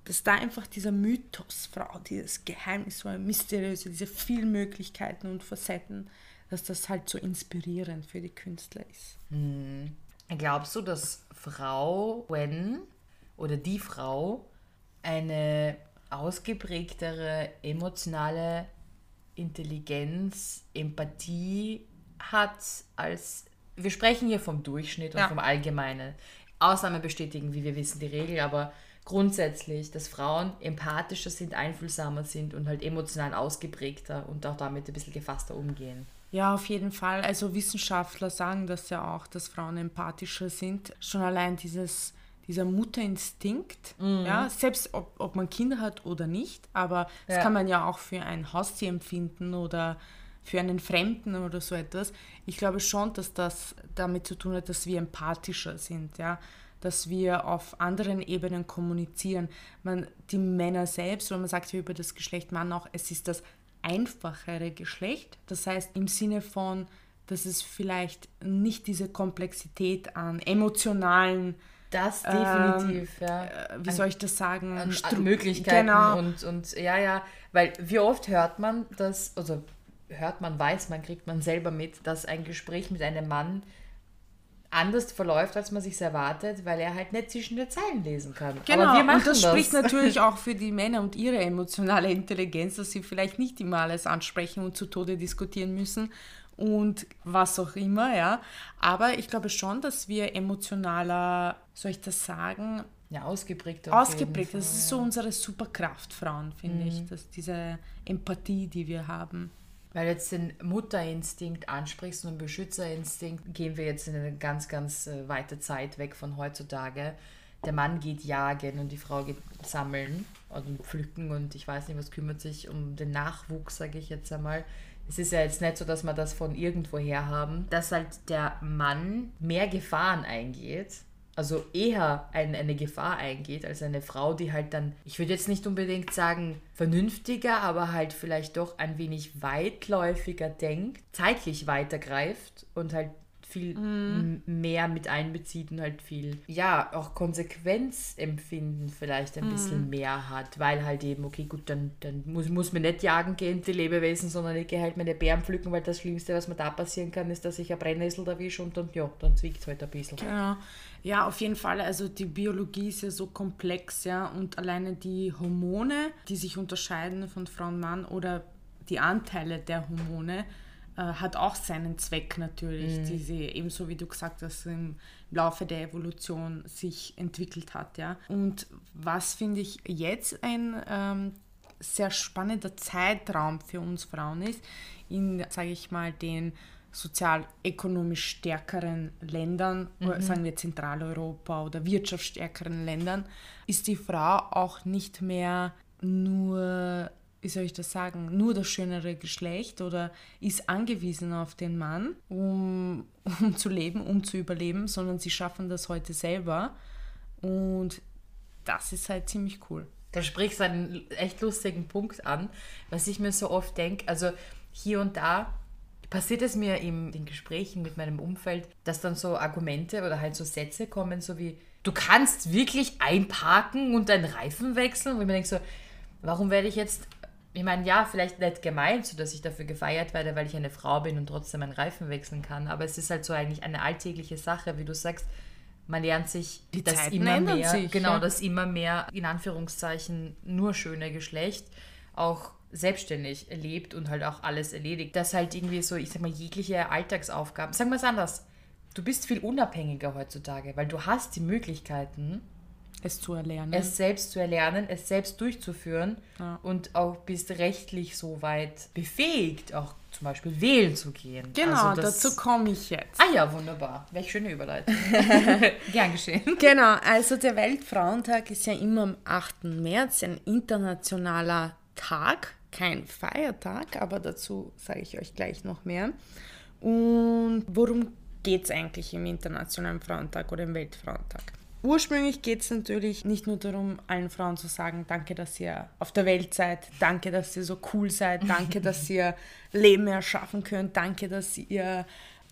dass 0.07 0.23
da 0.23 0.35
einfach 0.35 0.69
dieser 0.69 0.93
Mythos 0.93 1.69
Frau, 1.73 1.99
dieses 1.99 2.45
Geheimnis, 2.45 3.01
so 3.01 3.09
ein 3.09 3.27
mysteriöse, 3.27 3.91
diese 3.91 4.07
vielen 4.07 4.53
Möglichkeiten 4.53 5.27
und 5.27 5.43
Facetten, 5.43 6.09
dass 6.51 6.63
das 6.63 6.89
halt 6.89 7.09
so 7.09 7.19
inspirierend 7.19 8.07
für 8.07 8.21
die 8.21 8.35
Künstler 8.35 8.85
ist. 8.91 9.19
Hm. 9.31 9.97
Glaubst 10.39 10.75
du, 10.77 10.83
dass 10.83 11.25
Frau 11.33 12.25
Wen 12.29 12.81
oder 13.37 13.57
die 13.57 13.79
Frau 13.79 14.49
eine 15.03 15.77
ausgeprägtere 16.11 17.51
emotionale 17.63 18.67
Intelligenz, 19.35 20.65
Empathie 20.75 21.87
hat 22.19 22.59
als 22.97 23.45
wir 23.77 23.91
sprechen 23.91 24.29
hier 24.29 24.41
vom 24.41 24.63
Durchschnitt 24.63 25.15
und 25.15 25.21
ja. 25.21 25.29
vom 25.29 25.39
Allgemeinen. 25.39 26.15
Ausnahmen 26.59 27.03
bestätigen, 27.03 27.53
wie 27.53 27.63
wir 27.63 27.77
wissen, 27.77 28.01
die 28.01 28.07
Regel, 28.07 28.41
aber 28.41 28.73
grundsätzlich, 29.05 29.91
dass 29.91 30.09
Frauen 30.09 30.53
empathischer 30.61 31.29
sind, 31.29 31.53
einfühlsamer 31.53 32.25
sind 32.25 32.55
und 32.55 32.67
halt 32.67 32.83
emotional 32.83 33.35
ausgeprägter 33.35 34.27
und 34.29 34.47
auch 34.47 34.57
damit 34.57 34.89
ein 34.89 34.95
bisschen 34.95 35.13
gefasster 35.13 35.55
umgehen. 35.55 36.07
Ja, 36.37 36.53
auf 36.53 36.69
jeden 36.69 36.93
Fall. 36.93 37.23
Also 37.23 37.55
Wissenschaftler 37.55 38.29
sagen 38.29 38.67
das 38.67 38.91
ja 38.91 39.15
auch, 39.15 39.27
dass 39.27 39.49
Frauen 39.49 39.79
empathischer 39.79 40.50
sind. 40.50 40.93
Schon 41.00 41.23
allein 41.23 41.56
dieses, 41.56 42.12
dieser 42.47 42.67
Mutterinstinkt, 42.67 43.94
mhm. 43.99 44.27
ja, 44.27 44.50
selbst 44.50 44.93
ob, 44.93 45.15
ob 45.19 45.35
man 45.35 45.49
Kinder 45.49 45.81
hat 45.81 46.05
oder 46.05 46.27
nicht, 46.27 46.69
aber 46.75 47.09
das 47.27 47.37
ja. 47.37 47.43
kann 47.43 47.55
man 47.55 47.69
ja 47.69 47.88
auch 47.88 47.97
für 47.97 48.21
ein 48.21 48.53
Haustier 48.53 48.91
empfinden 48.91 49.55
oder 49.55 49.97
für 50.44 50.61
einen 50.61 50.79
Fremden 50.79 51.37
oder 51.37 51.62
so 51.62 51.75
etwas. 51.75 52.12
Ich 52.44 52.59
glaube 52.59 52.81
schon, 52.81 53.15
dass 53.15 53.33
das 53.33 53.75
damit 53.94 54.27
zu 54.27 54.35
tun 54.35 54.56
hat, 54.56 54.69
dass 54.69 54.85
wir 54.85 54.99
empathischer 54.99 55.79
sind, 55.79 56.19
ja 56.19 56.38
dass 56.83 57.09
wir 57.09 57.47
auf 57.47 57.81
anderen 57.81 58.21
Ebenen 58.21 58.67
kommunizieren. 58.67 59.49
Man, 59.83 60.06
die 60.31 60.38
Männer 60.38 60.87
selbst, 60.87 61.31
wenn 61.31 61.41
man 61.41 61.49
sagt 61.49 61.73
ja 61.73 61.81
über 61.81 61.94
das 61.94 62.15
Geschlecht 62.15 62.53
Mann 62.53 62.73
auch, 62.73 62.87
es 62.93 63.11
ist 63.11 63.27
das 63.27 63.43
einfachere 63.82 64.70
Geschlecht. 64.70 65.38
Das 65.46 65.67
heißt 65.67 65.90
im 65.94 66.08
Sinne 66.08 66.40
von, 66.40 66.87
dass 67.26 67.44
es 67.44 67.62
vielleicht 67.62 68.28
nicht 68.43 68.87
diese 68.87 69.08
Komplexität 69.08 70.17
an 70.17 70.40
emotionalen 70.40 71.56
das 71.90 72.23
definitiv, 72.23 73.11
ähm, 73.20 73.28
ja. 73.28 73.44
Äh, 73.44 73.78
wie 73.78 73.90
soll 73.93 74.08
ich 74.08 74.19
das 74.19 74.37
sagen? 74.37 74.76
An, 74.76 74.94
an 75.02 75.23
Möglichkeiten 75.23 75.87
genau. 75.87 76.19
und, 76.19 76.43
und 76.43 76.73
ja, 76.76 76.99
ja, 76.99 77.23
weil 77.52 77.73
wie 77.78 78.00
oft 78.00 78.28
hört 78.28 78.58
man 78.58 78.87
das, 78.96 79.37
also 79.37 79.62
hört 80.08 80.40
man, 80.40 80.58
weiß 80.58 80.88
man, 80.88 81.02
kriegt 81.02 81.26
man 81.26 81.43
selber 81.43 81.70
mit, 81.70 82.06
dass 82.06 82.26
ein 82.26 82.44
Gespräch 82.44 82.90
mit 82.90 83.02
einem 83.02 83.28
Mann 83.28 83.62
anders 84.71 85.13
verläuft, 85.13 85.57
als 85.57 85.71
man 85.71 85.83
sich 85.83 86.01
erwartet, 86.01 86.65
weil 86.65 86.81
er 86.81 86.95
halt 86.95 87.13
nicht 87.13 87.31
zwischen 87.31 87.57
den 87.57 87.71
Zeilen 87.71 88.05
lesen 88.05 88.35
kann. 88.35 88.61
Genau, 88.65 88.99
und 89.01 89.09
das, 89.09 89.25
das 89.25 89.43
spricht 89.43 89.73
natürlich 89.73 90.21
auch 90.21 90.37
für 90.37 90.55
die 90.55 90.73
Männer 90.73 91.01
und 91.01 91.17
ihre 91.17 91.39
emotionale 91.39 92.11
Intelligenz, 92.11 92.77
dass 92.77 92.91
sie 92.91 93.03
vielleicht 93.03 93.39
nicht 93.39 93.61
immer 93.61 93.79
alles 93.79 94.07
ansprechen 94.07 94.65
und 94.65 94.77
zu 94.77 94.87
Tode 94.87 95.17
diskutieren 95.17 95.75
müssen 95.75 96.13
und 96.57 97.07
was 97.25 97.59
auch 97.59 97.77
immer, 97.77 98.17
ja. 98.17 98.41
Aber 98.81 99.19
ich 99.19 99.29
glaube 99.29 99.51
schon, 99.51 99.81
dass 99.81 100.09
wir 100.09 100.35
emotionaler, 100.35 101.57
soll 101.75 101.91
ich 101.91 102.01
das 102.01 102.25
sagen? 102.25 102.83
Ja, 103.11 103.23
ausgeprägt. 103.25 103.89
Ausgeprägt. 103.89 104.55
Das 104.55 104.65
ist 104.65 104.89
so 104.89 104.99
unsere 104.99 105.31
Superkraft, 105.31 106.12
Frauen, 106.12 106.53
finde 106.53 106.85
mhm. 106.85 106.89
ich, 106.89 107.07
dass 107.07 107.31
diese 107.31 107.79
Empathie, 108.05 108.67
die 108.67 108.87
wir 108.87 109.07
haben. 109.07 109.51
Weil 109.97 110.09
jetzt 110.09 110.31
den 110.31 110.53
Mutterinstinkt 110.63 111.71
ansprichst 111.71 112.27
und 112.27 112.33
den 112.33 112.39
Beschützerinstinkt, 112.39 113.55
gehen 113.55 113.79
wir 113.79 113.87
jetzt 113.87 114.07
in 114.07 114.15
eine 114.15 114.37
ganz, 114.37 114.69
ganz 114.69 115.07
äh, 115.07 115.27
weite 115.27 115.59
Zeit 115.59 115.97
weg 115.97 116.15
von 116.15 116.37
heutzutage. 116.37 117.15
Der 117.65 117.73
Mann 117.73 117.99
geht 118.01 118.23
jagen 118.23 118.79
und 118.79 118.93
die 118.93 118.99
Frau 118.99 119.25
geht 119.25 119.39
sammeln 119.65 120.27
und 120.51 120.83
pflücken 120.83 121.31
und 121.31 121.55
ich 121.55 121.67
weiß 121.67 121.89
nicht, 121.89 121.97
was 121.97 122.11
kümmert 122.11 122.43
sich 122.43 122.69
um 122.69 122.95
den 122.95 123.11
Nachwuchs, 123.11 123.79
sage 123.79 123.97
ich 123.97 124.11
jetzt 124.11 124.31
einmal. 124.35 124.67
Es 125.09 125.19
ist 125.19 125.33
ja 125.33 125.41
jetzt 125.41 125.63
nicht 125.63 125.79
so, 125.79 125.87
dass 125.87 126.03
wir 126.03 126.13
das 126.13 126.35
von 126.35 126.55
irgendwoher 126.55 127.29
haben, 127.29 127.67
dass 127.71 127.91
halt 127.91 128.29
der 128.29 128.59
Mann 128.61 129.33
mehr 129.39 129.67
Gefahren 129.67 130.27
eingeht 130.27 131.06
also 131.37 131.65
eher 131.75 132.29
ein, 132.33 132.55
eine 132.55 132.75
Gefahr 132.75 133.19
eingeht 133.19 133.67
als 133.67 133.83
eine 133.83 134.00
Frau, 134.00 134.33
die 134.33 134.53
halt 134.53 134.73
dann, 134.73 134.94
ich 135.05 135.19
würde 135.19 135.33
jetzt 135.33 135.49
nicht 135.49 135.67
unbedingt 135.67 136.12
sagen 136.12 136.61
vernünftiger, 136.73 137.61
aber 137.61 137.93
halt 137.93 138.15
vielleicht 138.15 138.56
doch 138.56 138.79
ein 138.79 138.97
wenig 138.97 139.43
weitläufiger 139.43 140.49
denkt, 140.49 141.03
zeitlich 141.12 141.67
weitergreift 141.67 142.67
und 142.75 142.94
halt 142.94 143.11
viel 143.56 143.75
mm. 143.75 144.43
mehr 144.47 144.87
mit 144.88 145.08
einbezieht 145.08 145.70
und 145.70 145.81
halt 145.81 146.03
viel, 146.03 146.38
ja, 146.47 146.91
auch 146.93 147.14
Konsequenzempfinden 147.14 148.91
vielleicht 148.91 149.38
ein 149.38 149.49
mm. 149.49 149.50
bisschen 149.50 149.88
mehr 149.88 150.29
hat, 150.29 150.58
weil 150.58 150.85
halt 150.85 151.03
eben, 151.05 151.25
okay, 151.25 151.44
gut, 151.44 151.62
dann, 151.70 151.93
dann 152.00 152.23
muss, 152.26 152.49
muss 152.50 152.73
man 152.73 152.82
nicht 152.82 153.03
jagen 153.03 153.37
gehen, 153.37 153.62
die 153.62 153.73
Lebewesen, 153.73 154.29
sondern 154.29 154.56
ich 154.56 154.67
gehe 154.67 154.81
halt 154.81 154.99
meine 154.99 155.14
Bären 155.14 155.41
pflücken, 155.43 155.73
weil 155.73 155.81
das 155.81 156.00
Schlimmste, 156.00 156.35
was 156.35 156.49
mir 156.49 156.55
da 156.55 156.69
passieren 156.70 157.11
kann, 157.11 157.31
ist, 157.31 157.44
dass 157.44 157.58
ich 157.58 157.73
ein 157.73 157.79
Brennnessel 157.79 158.29
erwische 158.29 158.62
und 158.62 158.76
dann, 158.76 158.91
ja, 158.93 159.11
dann 159.20 159.37
zwickt 159.37 159.61
es 159.61 159.67
halt 159.67 159.82
ein 159.82 159.91
bisschen. 159.91 160.19
Genau. 160.19 160.56
Ja, 161.02 161.26
auf 161.26 161.41
jeden 161.41 161.56
Fall. 161.56 161.81
Also 161.81 162.09
die 162.09 162.25
Biologie 162.25 162.88
ist 162.88 163.02
ja 163.02 163.11
so 163.11 163.26
komplex, 163.26 164.05
ja, 164.05 164.26
und 164.26 164.59
alleine 164.59 164.94
die 164.94 165.32
Hormone, 165.32 166.11
die 166.29 166.37
sich 166.37 166.59
unterscheiden 166.59 167.26
von 167.29 167.47
Frau 167.47 167.69
und 167.69 167.81
Mann 167.81 168.05
oder 168.05 168.44
die 168.88 168.99
Anteile 168.99 169.59
der 169.59 169.88
Hormone, 169.88 170.44
äh, 170.97 171.03
hat 171.03 171.37
auch 171.37 171.55
seinen 171.55 171.99
Zweck 171.99 172.39
natürlich, 172.39 172.99
mhm. 172.99 173.05
die 173.05 173.19
sie 173.19 173.43
ebenso 173.43 173.89
wie 173.89 173.97
du 173.97 174.07
gesagt 174.07 174.43
hast, 174.43 174.67
im 174.67 174.97
Laufe 175.31 175.67
der 175.67 175.83
Evolution 175.83 176.63
sich 176.67 177.15
entwickelt 177.17 177.75
hat, 177.75 177.99
ja. 177.99 178.17
Und 178.29 178.67
was 178.95 179.35
finde 179.35 179.61
ich 179.61 179.79
jetzt 179.87 180.43
ein 180.43 180.83
ähm, 180.88 181.33
sehr 181.81 182.11
spannender 182.11 182.76
Zeitraum 182.76 183.61
für 183.61 183.81
uns 183.81 184.05
Frauen 184.05 184.43
ist, 184.43 184.62
in, 185.09 185.45
sage 185.50 185.71
ich 185.71 185.91
mal, 185.91 186.12
den 186.12 186.53
sozial-ökonomisch 186.93 188.25
stärkeren 188.25 189.12
Ländern, 189.21 189.91
mhm. 189.99 190.21
sagen 190.23 190.45
wir 190.45 190.57
Zentraleuropa 190.57 191.65
oder 191.65 191.85
wirtschaftsstärkeren 191.85 192.87
Ländern, 192.87 193.26
ist 193.67 193.87
die 193.87 193.97
Frau 193.97 194.38
auch 194.50 194.85
nicht 194.87 195.21
mehr 195.21 195.75
nur, 196.00 197.11
wie 197.40 197.49
soll 197.49 197.64
ich 197.64 197.73
das 197.73 197.93
sagen, 197.93 198.37
nur 198.37 198.55
das 198.55 198.66
schönere 198.66 199.14
Geschlecht 199.14 199.81
oder 199.81 200.11
ist 200.40 200.69
angewiesen 200.69 201.33
auf 201.33 201.55
den 201.55 201.78
Mann, 201.78 202.16
um, 202.28 203.07
um 203.40 203.57
zu 203.57 203.69
leben, 203.69 204.00
um 204.00 204.25
zu 204.25 204.37
überleben, 204.37 204.88
sondern 204.88 205.19
sie 205.19 205.31
schaffen 205.31 205.69
das 205.69 205.88
heute 205.88 206.12
selber. 206.12 206.75
Und 207.43 208.00
das 208.64 208.93
ist 208.93 209.09
halt 209.09 209.28
ziemlich 209.28 209.61
cool. 209.71 209.87
Da 210.12 210.23
sprichst 210.23 210.61
du 210.61 210.64
einen 210.64 211.11
echt 211.11 211.40
lustigen 211.40 211.88
Punkt 211.88 212.26
an, 212.26 212.49
was 212.90 213.07
ich 213.07 213.19
mir 213.19 213.33
so 213.33 213.50
oft 213.50 213.76
denke. 213.76 214.09
Also 214.09 214.31
hier 214.73 215.00
und 215.00 215.16
da 215.16 215.52
passiert 216.11 216.43
es 216.43 216.57
mir 216.57 216.78
in 216.78 217.12
den 217.12 217.26
Gesprächen 217.26 217.83
mit 217.83 217.97
meinem 217.97 218.19
Umfeld, 218.21 218.69
dass 218.85 219.00
dann 219.00 219.14
so 219.14 219.37
Argumente 219.37 219.99
oder 219.99 220.21
halt 220.21 220.37
so 220.37 220.45
Sätze 220.45 220.87
kommen, 220.87 221.21
so 221.21 221.38
wie, 221.38 221.59
du 221.83 221.93
kannst 221.93 222.52
wirklich 222.52 223.00
einparken 223.00 223.95
und 223.95 224.09
deinen 224.09 224.25
Reifen 224.25 224.76
wechseln? 224.76 225.16
Und 225.16 225.23
ich 225.23 225.26
mir 225.26 225.35
denke 225.35 225.49
so, 225.49 225.61
warum 226.23 226.50
werde 226.50 226.69
ich 226.69 226.76
jetzt, 226.76 227.07
ich 227.57 227.65
meine, 227.65 227.87
ja, 227.87 228.05
vielleicht 228.05 228.39
nicht 228.39 228.61
gemeint, 228.61 229.07
so 229.07 229.17
dass 229.17 229.33
ich 229.33 229.41
dafür 229.41 229.65
gefeiert 229.65 230.13
werde, 230.13 230.37
weil 230.37 230.47
ich 230.47 230.55
eine 230.55 230.69
Frau 230.69 231.01
bin 231.01 231.17
und 231.17 231.27
trotzdem 231.27 231.61
meinen 231.61 231.73
Reifen 231.73 232.11
wechseln 232.11 232.43
kann, 232.43 232.69
aber 232.69 232.85
es 232.85 232.99
ist 232.99 233.09
halt 233.09 233.25
so 233.25 233.33
eigentlich 233.33 233.63
eine 233.63 233.81
alltägliche 233.81 234.37
Sache, 234.37 234.77
wie 234.77 234.85
du 234.85 234.95
sagst, 234.95 235.27
man 235.87 236.03
lernt 236.03 236.29
sich 236.29 236.63
Die 236.75 236.85
das 236.85 236.97
Zeiten 236.97 237.17
immer 237.17 237.41
mehr, 237.41 237.71
sich, 237.71 237.91
genau, 237.91 238.15
ja. 238.15 238.19
das 238.19 238.41
immer 238.41 238.67
mehr, 238.67 239.07
in 239.13 239.25
Anführungszeichen, 239.25 240.37
nur 240.45 240.75
schöne 240.75 241.13
Geschlecht 241.13 241.67
auch 242.15 242.51
selbstständig 242.73 243.47
lebt 243.51 243.95
und 243.95 244.11
halt 244.11 244.25
auch 244.25 244.43
alles 244.43 244.73
erledigt. 244.73 245.17
Dass 245.17 245.33
halt 245.33 245.55
irgendwie 245.55 245.83
so, 245.83 245.97
ich 245.97 246.11
sag 246.11 246.21
mal, 246.21 246.31
jegliche 246.31 246.91
Alltagsaufgaben, 246.91 247.73
sagen 247.73 247.91
wir 247.91 247.97
es 247.97 248.05
anders, 248.05 248.45
du 248.95 249.03
bist 249.03 249.27
viel 249.27 249.39
unabhängiger 249.39 250.15
heutzutage, 250.15 250.77
weil 250.77 250.87
du 250.87 251.07
hast 251.07 251.37
die 251.37 251.41
Möglichkeiten, 251.41 252.43
es 253.07 253.21
zu 253.21 253.35
erlernen. 253.35 253.73
Es 253.73 253.97
selbst 253.97 254.33
zu 254.33 254.41
erlernen, 254.41 254.87
es 254.89 255.09
selbst 255.09 255.41
durchzuführen 255.41 256.19
ja. 256.39 256.59
und 256.63 256.95
auch 256.95 257.17
bist 257.19 257.51
rechtlich 257.53 258.17
so 258.17 258.43
weit 258.43 258.93
befähigt, 258.95 259.75
auch 259.75 259.95
zum 260.11 260.25
Beispiel 260.25 260.61
wählen 260.61 260.97
zu 260.97 261.13
gehen. 261.13 261.53
Genau, 261.53 261.89
also 261.89 262.03
dazu 262.03 262.37
komme 262.37 262.71
ich 262.71 262.91
jetzt. 262.91 263.21
Ah 263.21 263.33
ja, 263.35 263.53
wunderbar. 263.53 264.07
Welche 264.13 264.31
schöne 264.31 264.51
Überleitung. 264.51 264.95
Gern 265.93 266.13
geschehen. 266.13 266.43
Genau, 266.59 266.97
also 267.05 267.37
der 267.37 267.57
Weltfrauentag 267.57 268.51
ist 268.51 268.67
ja 268.67 268.73
immer 268.73 269.03
am 269.03 269.17
8. 269.25 269.65
März 269.65 270.23
ein 270.23 270.41
internationaler 270.45 271.77
Tag 271.95 272.55
kein 272.73 273.07
Feiertag, 273.07 274.01
aber 274.01 274.21
dazu 274.21 274.73
sage 274.77 275.01
ich 275.01 275.19
euch 275.19 275.35
gleich 275.35 275.65
noch 275.65 275.85
mehr. 275.85 276.13
Und 276.81 277.65
worum 277.69 278.13
geht 278.43 278.65
es 278.65 278.71
eigentlich 278.71 279.15
im 279.15 279.27
Internationalen 279.27 280.01
Frauentag 280.01 280.53
oder 280.53 280.65
im 280.65 280.75
Weltfrauentag? 280.75 281.53
Ursprünglich 281.87 282.43
geht 282.43 282.62
es 282.62 282.71
natürlich 282.71 283.25
nicht 283.25 283.47
nur 283.47 283.59
darum, 283.59 284.00
allen 284.09 284.28
Frauen 284.28 284.57
zu 284.57 284.66
sagen, 284.66 285.05
danke, 285.07 285.37
dass 285.37 285.61
ihr 285.61 285.88
auf 286.00 286.11
der 286.11 286.26
Welt 286.26 286.52
seid, 286.52 286.81
danke, 286.99 287.31
dass 287.31 287.57
ihr 287.57 287.62
so 287.62 287.78
cool 287.93 288.11
seid, 288.11 288.49
danke, 288.49 288.81
dass 288.81 289.09
ihr 289.09 289.37
Leben 289.73 290.09
erschaffen 290.09 290.64
könnt, 290.64 290.97
danke, 290.97 291.28
dass 291.28 291.57
ihr 291.57 292.05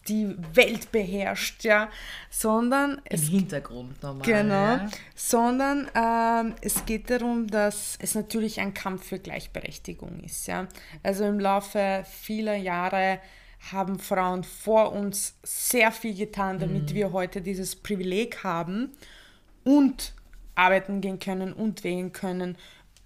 die 0.06 0.36
Welt 0.52 0.92
beherrscht, 0.92 1.64
ja, 1.64 1.90
sondern 2.30 2.92
im 2.92 3.00
es, 3.08 3.22
Hintergrund 3.22 4.00
normal. 4.04 4.24
Genau, 4.24 4.54
ja. 4.54 4.88
sondern 5.16 5.90
ähm, 5.96 6.54
es 6.60 6.86
geht 6.86 7.10
darum, 7.10 7.48
dass 7.48 7.98
es 8.00 8.14
natürlich 8.14 8.60
ein 8.60 8.72
Kampf 8.72 9.04
für 9.08 9.18
Gleichberechtigung 9.18 10.20
ist, 10.20 10.46
ja. 10.46 10.68
Also 11.02 11.24
im 11.24 11.40
Laufe 11.40 12.04
vieler 12.08 12.54
Jahre 12.54 13.18
haben 13.72 13.98
Frauen 13.98 14.44
vor 14.44 14.92
uns 14.92 15.34
sehr 15.42 15.90
viel 15.90 16.14
getan, 16.14 16.60
damit 16.60 16.90
mhm. 16.90 16.94
wir 16.94 17.12
heute 17.12 17.42
dieses 17.42 17.74
Privileg 17.74 18.44
haben 18.44 18.92
und 19.64 20.14
arbeiten 20.54 21.00
gehen 21.00 21.18
können 21.18 21.52
und 21.52 21.84
wählen 21.84 22.12
können 22.12 22.56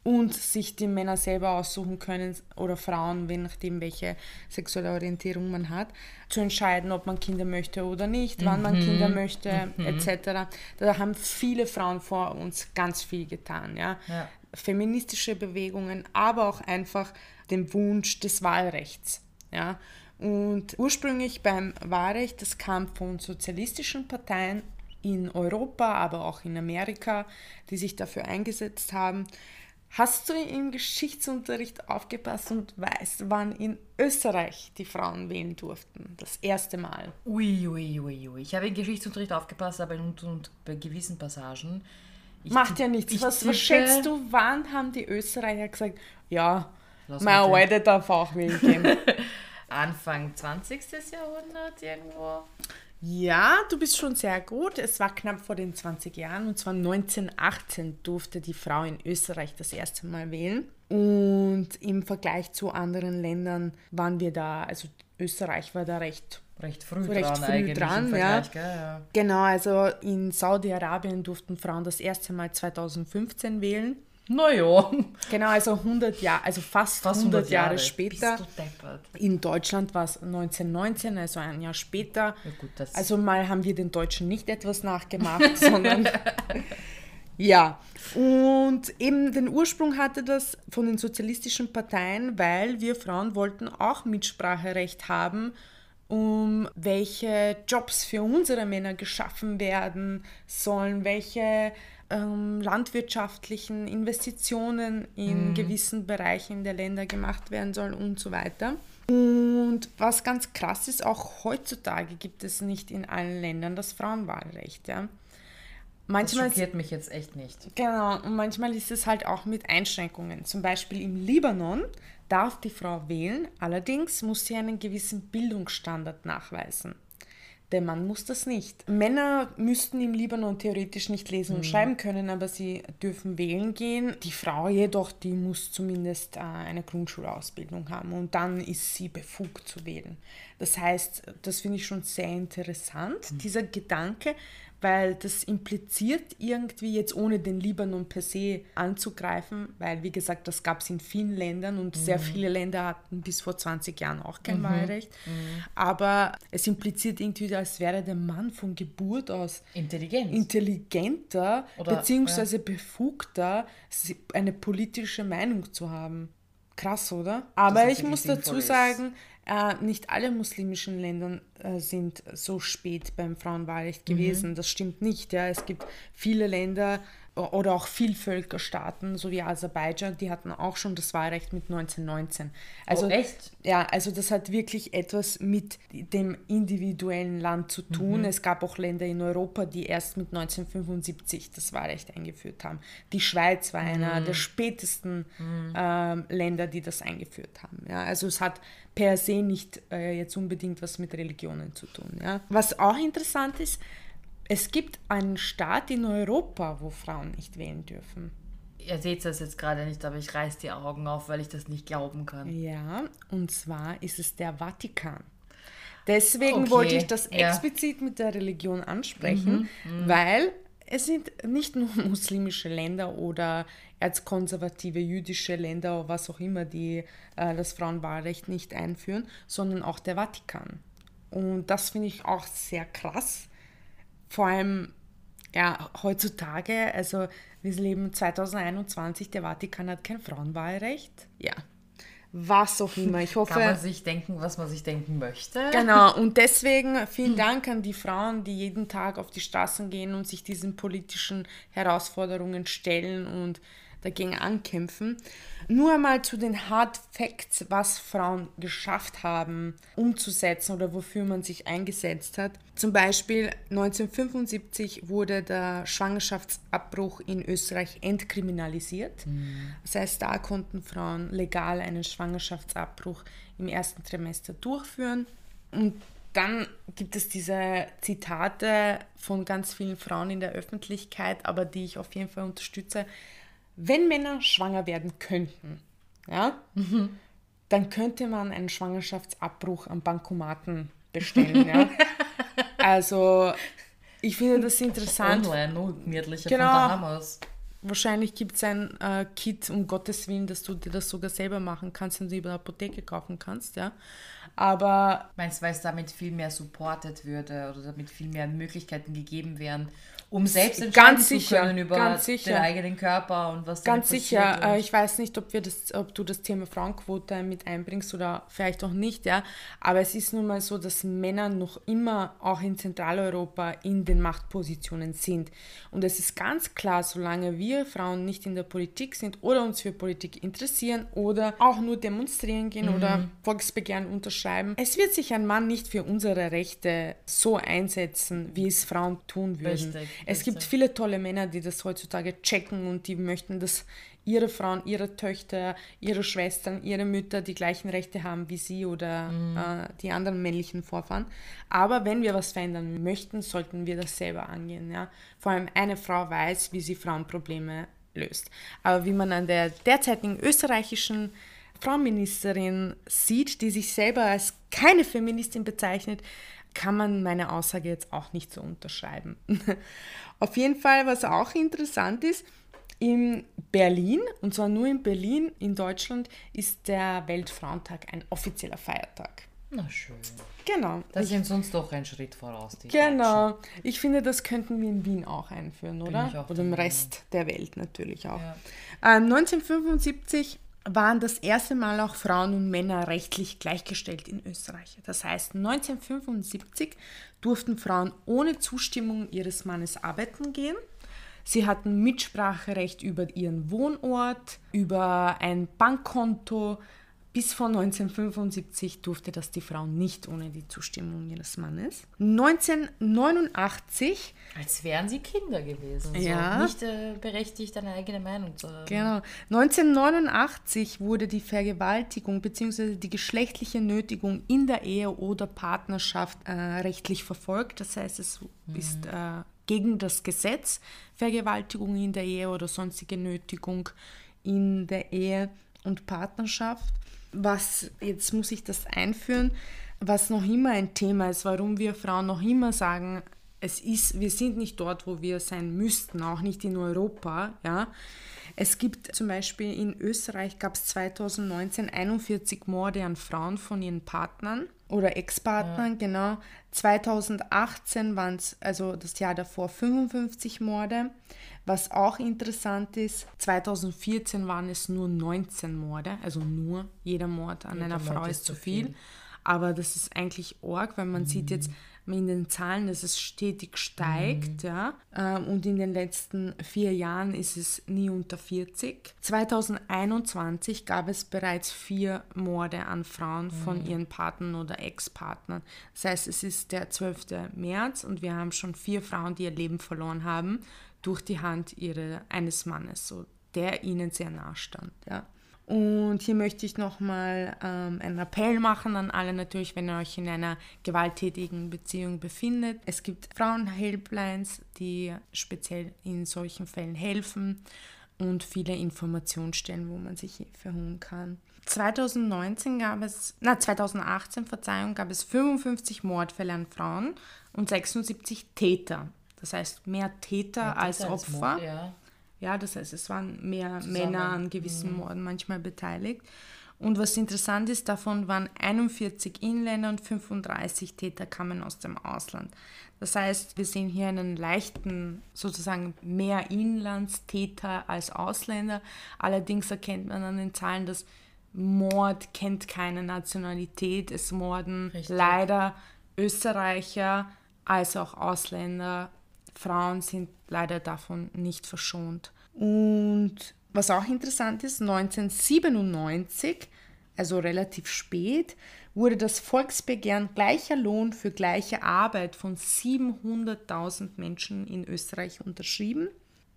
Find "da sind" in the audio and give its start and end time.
381.12-381.50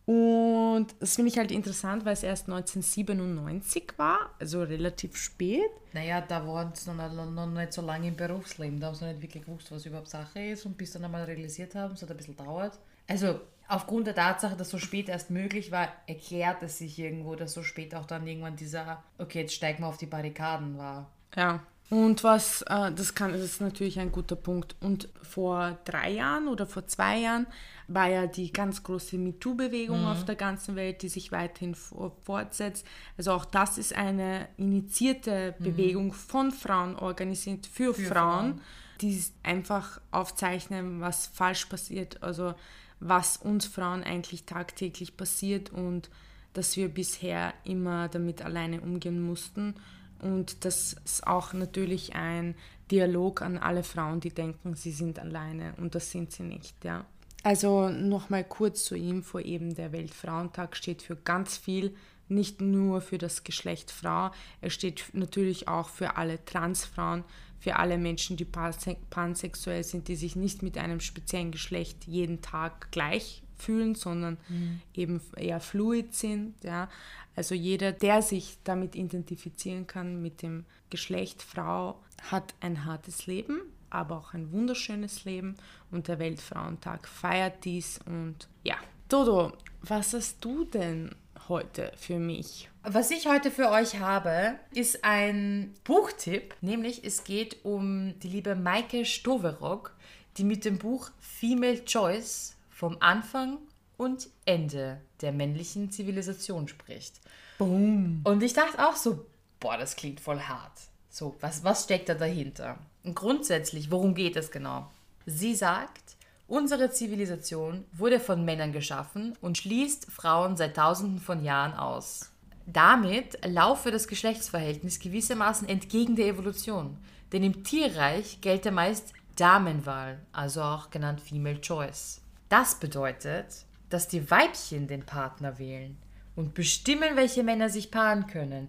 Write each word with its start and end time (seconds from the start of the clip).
Und 0.06 0.88
das 1.00 1.16
finde 1.16 1.30
ich 1.30 1.38
halt 1.38 1.52
interessant, 1.52 2.06
weil 2.06 2.14
es 2.14 2.24
erst 2.24 2.48
1997 2.50 3.94
war, 3.98 4.32
also 4.40 4.64
relativ 4.64 5.16
spät. 5.16 5.70
Naja, 5.94 6.22
da 6.22 6.46
waren 6.48 6.74
sie 6.74 6.92
noch, 6.92 7.14
noch, 7.14 7.48
nicht 7.48 7.74
so 7.74 7.82
lange 7.82 8.08
im 8.08 8.16
Berufsleben. 8.16 8.80
Da 8.80 8.88
haben 8.88 8.96
sie 8.96 9.06
nicht 9.06 9.22
wirklich 9.22 9.46
gewusst, 9.46 9.72
was 9.72 9.86
überhaupt 9.86 10.10
Sache 10.10 10.40
ist. 10.40 10.66
Und 10.66 10.78
bis 10.78 10.92
dann 10.92 11.06
einmal 11.06 11.24
realisiert 11.24 11.76
haben, 11.76 11.94
es 11.94 12.02
hat 12.02 12.10
ein 12.10 12.18
bisschen 12.18 12.36
dauert. 12.36 12.80
Also 13.12 13.42
aufgrund 13.68 14.08
der 14.08 14.16
Tatsache, 14.16 14.56
dass 14.56 14.70
so 14.70 14.78
spät 14.78 15.10
erst 15.10 15.32
möglich 15.32 15.70
war, 15.70 15.90
erklärt 16.08 16.64
es 16.64 16.78
sich 16.78 16.98
irgendwo, 16.98 17.36
dass 17.36 17.52
so 17.52 17.62
spät 17.62 17.94
auch 17.94 18.06
dann 18.06 18.26
irgendwann 18.26 18.56
dieser, 18.56 19.04
okay, 19.18 19.42
jetzt 19.42 19.54
steigen 19.54 19.84
wir 19.84 19.88
auf 19.88 19.98
die 19.98 20.06
Barrikaden 20.06 20.78
war. 20.78 21.10
Ja. 21.36 21.60
Und 21.90 22.24
was, 22.24 22.62
äh, 22.62 22.90
das, 22.94 23.16
kann, 23.16 23.34
das 23.34 23.42
ist 23.42 23.60
natürlich 23.60 24.00
ein 24.00 24.14
guter 24.14 24.38
Punkt. 24.38 24.78
Und 24.80 25.10
vor 25.24 25.78
drei 25.84 26.12
Jahren 26.12 26.48
oder 26.48 26.66
vor 26.66 26.88
zwei 26.88 27.18
Jahren 27.18 27.48
war 27.90 28.08
ja 28.08 28.28
die 28.28 28.54
ganz 28.54 28.82
große 28.82 29.18
MeToo-Bewegung 29.18 30.00
mhm. 30.00 30.08
auf 30.08 30.24
der 30.24 30.36
ganzen 30.36 30.78
Welt, 30.78 31.02
die 31.02 31.10
sich 31.10 31.34
weiterhin 31.34 31.76
fortsetzt. 31.76 32.88
Also 33.18 33.34
auch 33.34 33.44
das 33.44 33.78
ist 33.78 33.94
eine 33.94 34.48
initiierte 34.56 35.54
mhm. 35.60 35.64
Bewegung 35.66 36.14
von 36.14 36.52
Frauen 36.52 36.96
organisiert 36.96 37.68
für, 37.68 37.94
für 37.94 38.04
Frauen, 38.04 38.54
Frauen, 38.54 38.62
die 39.02 39.22
einfach 39.44 40.00
aufzeichnen, 40.12 41.02
was 41.02 41.28
falsch 41.28 41.66
passiert, 41.66 42.24
also 42.24 42.54
was 43.02 43.36
uns 43.36 43.66
Frauen 43.66 44.04
eigentlich 44.04 44.46
tagtäglich 44.46 45.18
passiert 45.18 45.72
und 45.74 46.10
dass 46.54 46.78
wir 46.78 46.88
bisher 46.88 47.54
immer 47.66 48.08
damit 48.08 48.42
alleine 48.42 48.80
umgehen 48.80 49.22
mussten 49.22 49.76
und 50.22 50.66
das 50.66 50.94
ist 51.04 51.26
auch 51.26 51.54
natürlich 51.54 52.16
ein 52.16 52.56
Dialog 52.92 53.42
an 53.42 53.58
alle 53.58 53.84
Frauen, 53.84 54.20
die 54.20 54.30
denken, 54.30 54.76
sie 54.76 54.92
sind 54.92 55.18
alleine 55.18 55.74
und 55.78 55.96
das 55.96 56.12
sind 56.12 56.32
sie 56.32 56.44
nicht, 56.44 56.84
ja. 56.86 57.06
Also 57.44 57.90
nochmal 57.90 58.44
kurz 58.44 58.86
zur 58.86 58.98
Info, 58.98 59.40
eben 59.40 59.74
der 59.74 59.92
Weltfrauentag 59.92 60.78
steht 60.78 61.02
für 61.02 61.16
ganz 61.16 61.58
viel, 61.58 61.96
nicht 62.28 62.62
nur 62.62 63.02
für 63.02 63.18
das 63.18 63.44
Geschlecht 63.44 63.90
Frau, 63.90 64.30
er 64.62 64.70
steht 64.70 65.06
natürlich 65.14 65.68
auch 65.68 65.90
für 65.90 66.18
alle 66.18 66.44
Transfrauen, 66.46 67.24
für 67.62 67.76
alle 67.76 68.00
Menschen, 68.00 68.38
die 68.38 68.46
pansexuell 68.46 69.84
sind, 69.84 70.08
die 70.08 70.16
sich 70.16 70.36
nicht 70.36 70.64
mit 70.64 70.80
einem 70.80 71.00
speziellen 71.00 71.52
Geschlecht 71.52 72.08
jeden 72.08 72.42
Tag 72.42 72.92
gleich 72.92 73.44
fühlen, 73.56 73.94
sondern 73.94 74.40
mhm. 74.50 74.82
eben 74.96 75.22
eher 75.38 75.60
fluid 75.60 76.16
sind. 76.16 76.56
Ja. 76.64 76.90
Also 77.36 77.54
jeder, 77.54 77.92
der 77.92 78.24
sich 78.24 78.58
damit 78.64 78.96
identifizieren 78.96 79.86
kann, 79.86 80.24
mit 80.24 80.42
dem 80.42 80.66
Geschlecht 80.90 81.44
Frau, 81.44 82.02
hat 82.32 82.56
ein 82.62 82.84
hartes 82.86 83.28
Leben, 83.28 83.62
aber 83.92 84.18
auch 84.18 84.34
ein 84.34 84.52
wunderschönes 84.52 85.26
Leben 85.26 85.56
und 85.92 86.08
der 86.08 86.18
Weltfrauentag 86.18 87.08
feiert 87.08 87.64
dies 87.64 88.00
und 88.08 88.50
ja. 88.64 88.76
Dodo, 89.08 89.54
was 89.82 90.14
hast 90.14 90.44
du 90.44 90.66
denn 90.66 91.14
heute 91.50 91.92
für 91.96 92.20
mich? 92.20 92.70
Was 92.84 93.12
ich 93.12 93.28
heute 93.28 93.52
für 93.52 93.70
euch 93.70 94.00
habe, 94.00 94.56
ist 94.74 95.04
ein 95.04 95.74
Buchtipp, 95.84 96.56
nämlich 96.62 97.04
es 97.04 97.24
geht 97.24 97.64
um 97.64 98.18
die 98.20 98.30
liebe 98.30 98.56
Maike 98.56 99.06
Stoverock, 99.06 99.96
die 100.38 100.44
mit 100.44 100.66
dem 100.66 100.78
Buch 100.78 101.12
Female 101.20 101.86
Choice 101.86 102.56
vom 102.70 102.98
Anfang 103.00 103.60
und 103.98 104.30
Ende 104.46 105.00
der 105.22 105.32
männlichen 105.32 105.92
Zivilisation 105.92 106.68
spricht. 106.68 107.20
Boom. 107.60 108.22
Und 108.24 108.42
ich 108.42 108.54
dachte 108.54 108.88
auch 108.88 108.96
so, 108.96 109.26
boah, 109.60 109.78
das 109.78 109.96
klingt 109.96 110.20
voll 110.20 110.40
hart. 110.40 110.80
So, 111.10 111.36
was, 111.42 111.64
was 111.64 111.84
steckt 111.84 112.10
da 112.10 112.16
dahinter? 112.16 112.80
Und 113.04 113.16
grundsätzlich, 113.16 113.92
worum 113.92 114.16
geht 114.16 114.36
es 114.36 114.50
genau? 114.50 114.90
Sie 115.26 115.54
sagt, 115.54 116.16
unsere 116.52 116.92
Zivilisation 116.92 117.86
wurde 117.94 118.20
von 118.20 118.44
Männern 118.44 118.74
geschaffen 118.74 119.38
und 119.40 119.58
schließt 119.58 120.12
Frauen 120.12 120.58
seit 120.58 120.76
tausenden 120.76 121.20
von 121.20 121.44
Jahren 121.46 121.74
aus. 121.74 122.30
Damit 122.66 123.40
laufe 123.46 123.90
das 123.90 124.08
Geschlechtsverhältnis 124.08 125.00
gewissermaßen 125.00 125.68
entgegen 125.70 126.18
der 126.18 126.28
Evolution. 126.28 126.98
Denn 127.32 127.44
im 127.44 127.64
Tierreich 127.64 128.42
gelte 128.42 128.72
meist 128.72 129.14
Damenwahl, 129.38 130.20
also 130.34 130.62
auch 130.62 130.90
genannt 130.90 131.22
Female 131.22 131.62
Choice. 131.62 132.22
Das 132.50 132.76
bedeutet, 132.76 133.66
dass 133.90 134.10
die 134.10 134.30
Weibchen 134.30 134.88
den 134.88 135.06
Partner 135.06 135.58
wählen 135.58 135.98
und 136.36 136.54
bestimmen, 136.54 137.16
welche 137.16 137.44
Männer 137.44 137.70
sich 137.70 137.92
paaren 137.92 138.28
können. 138.28 138.68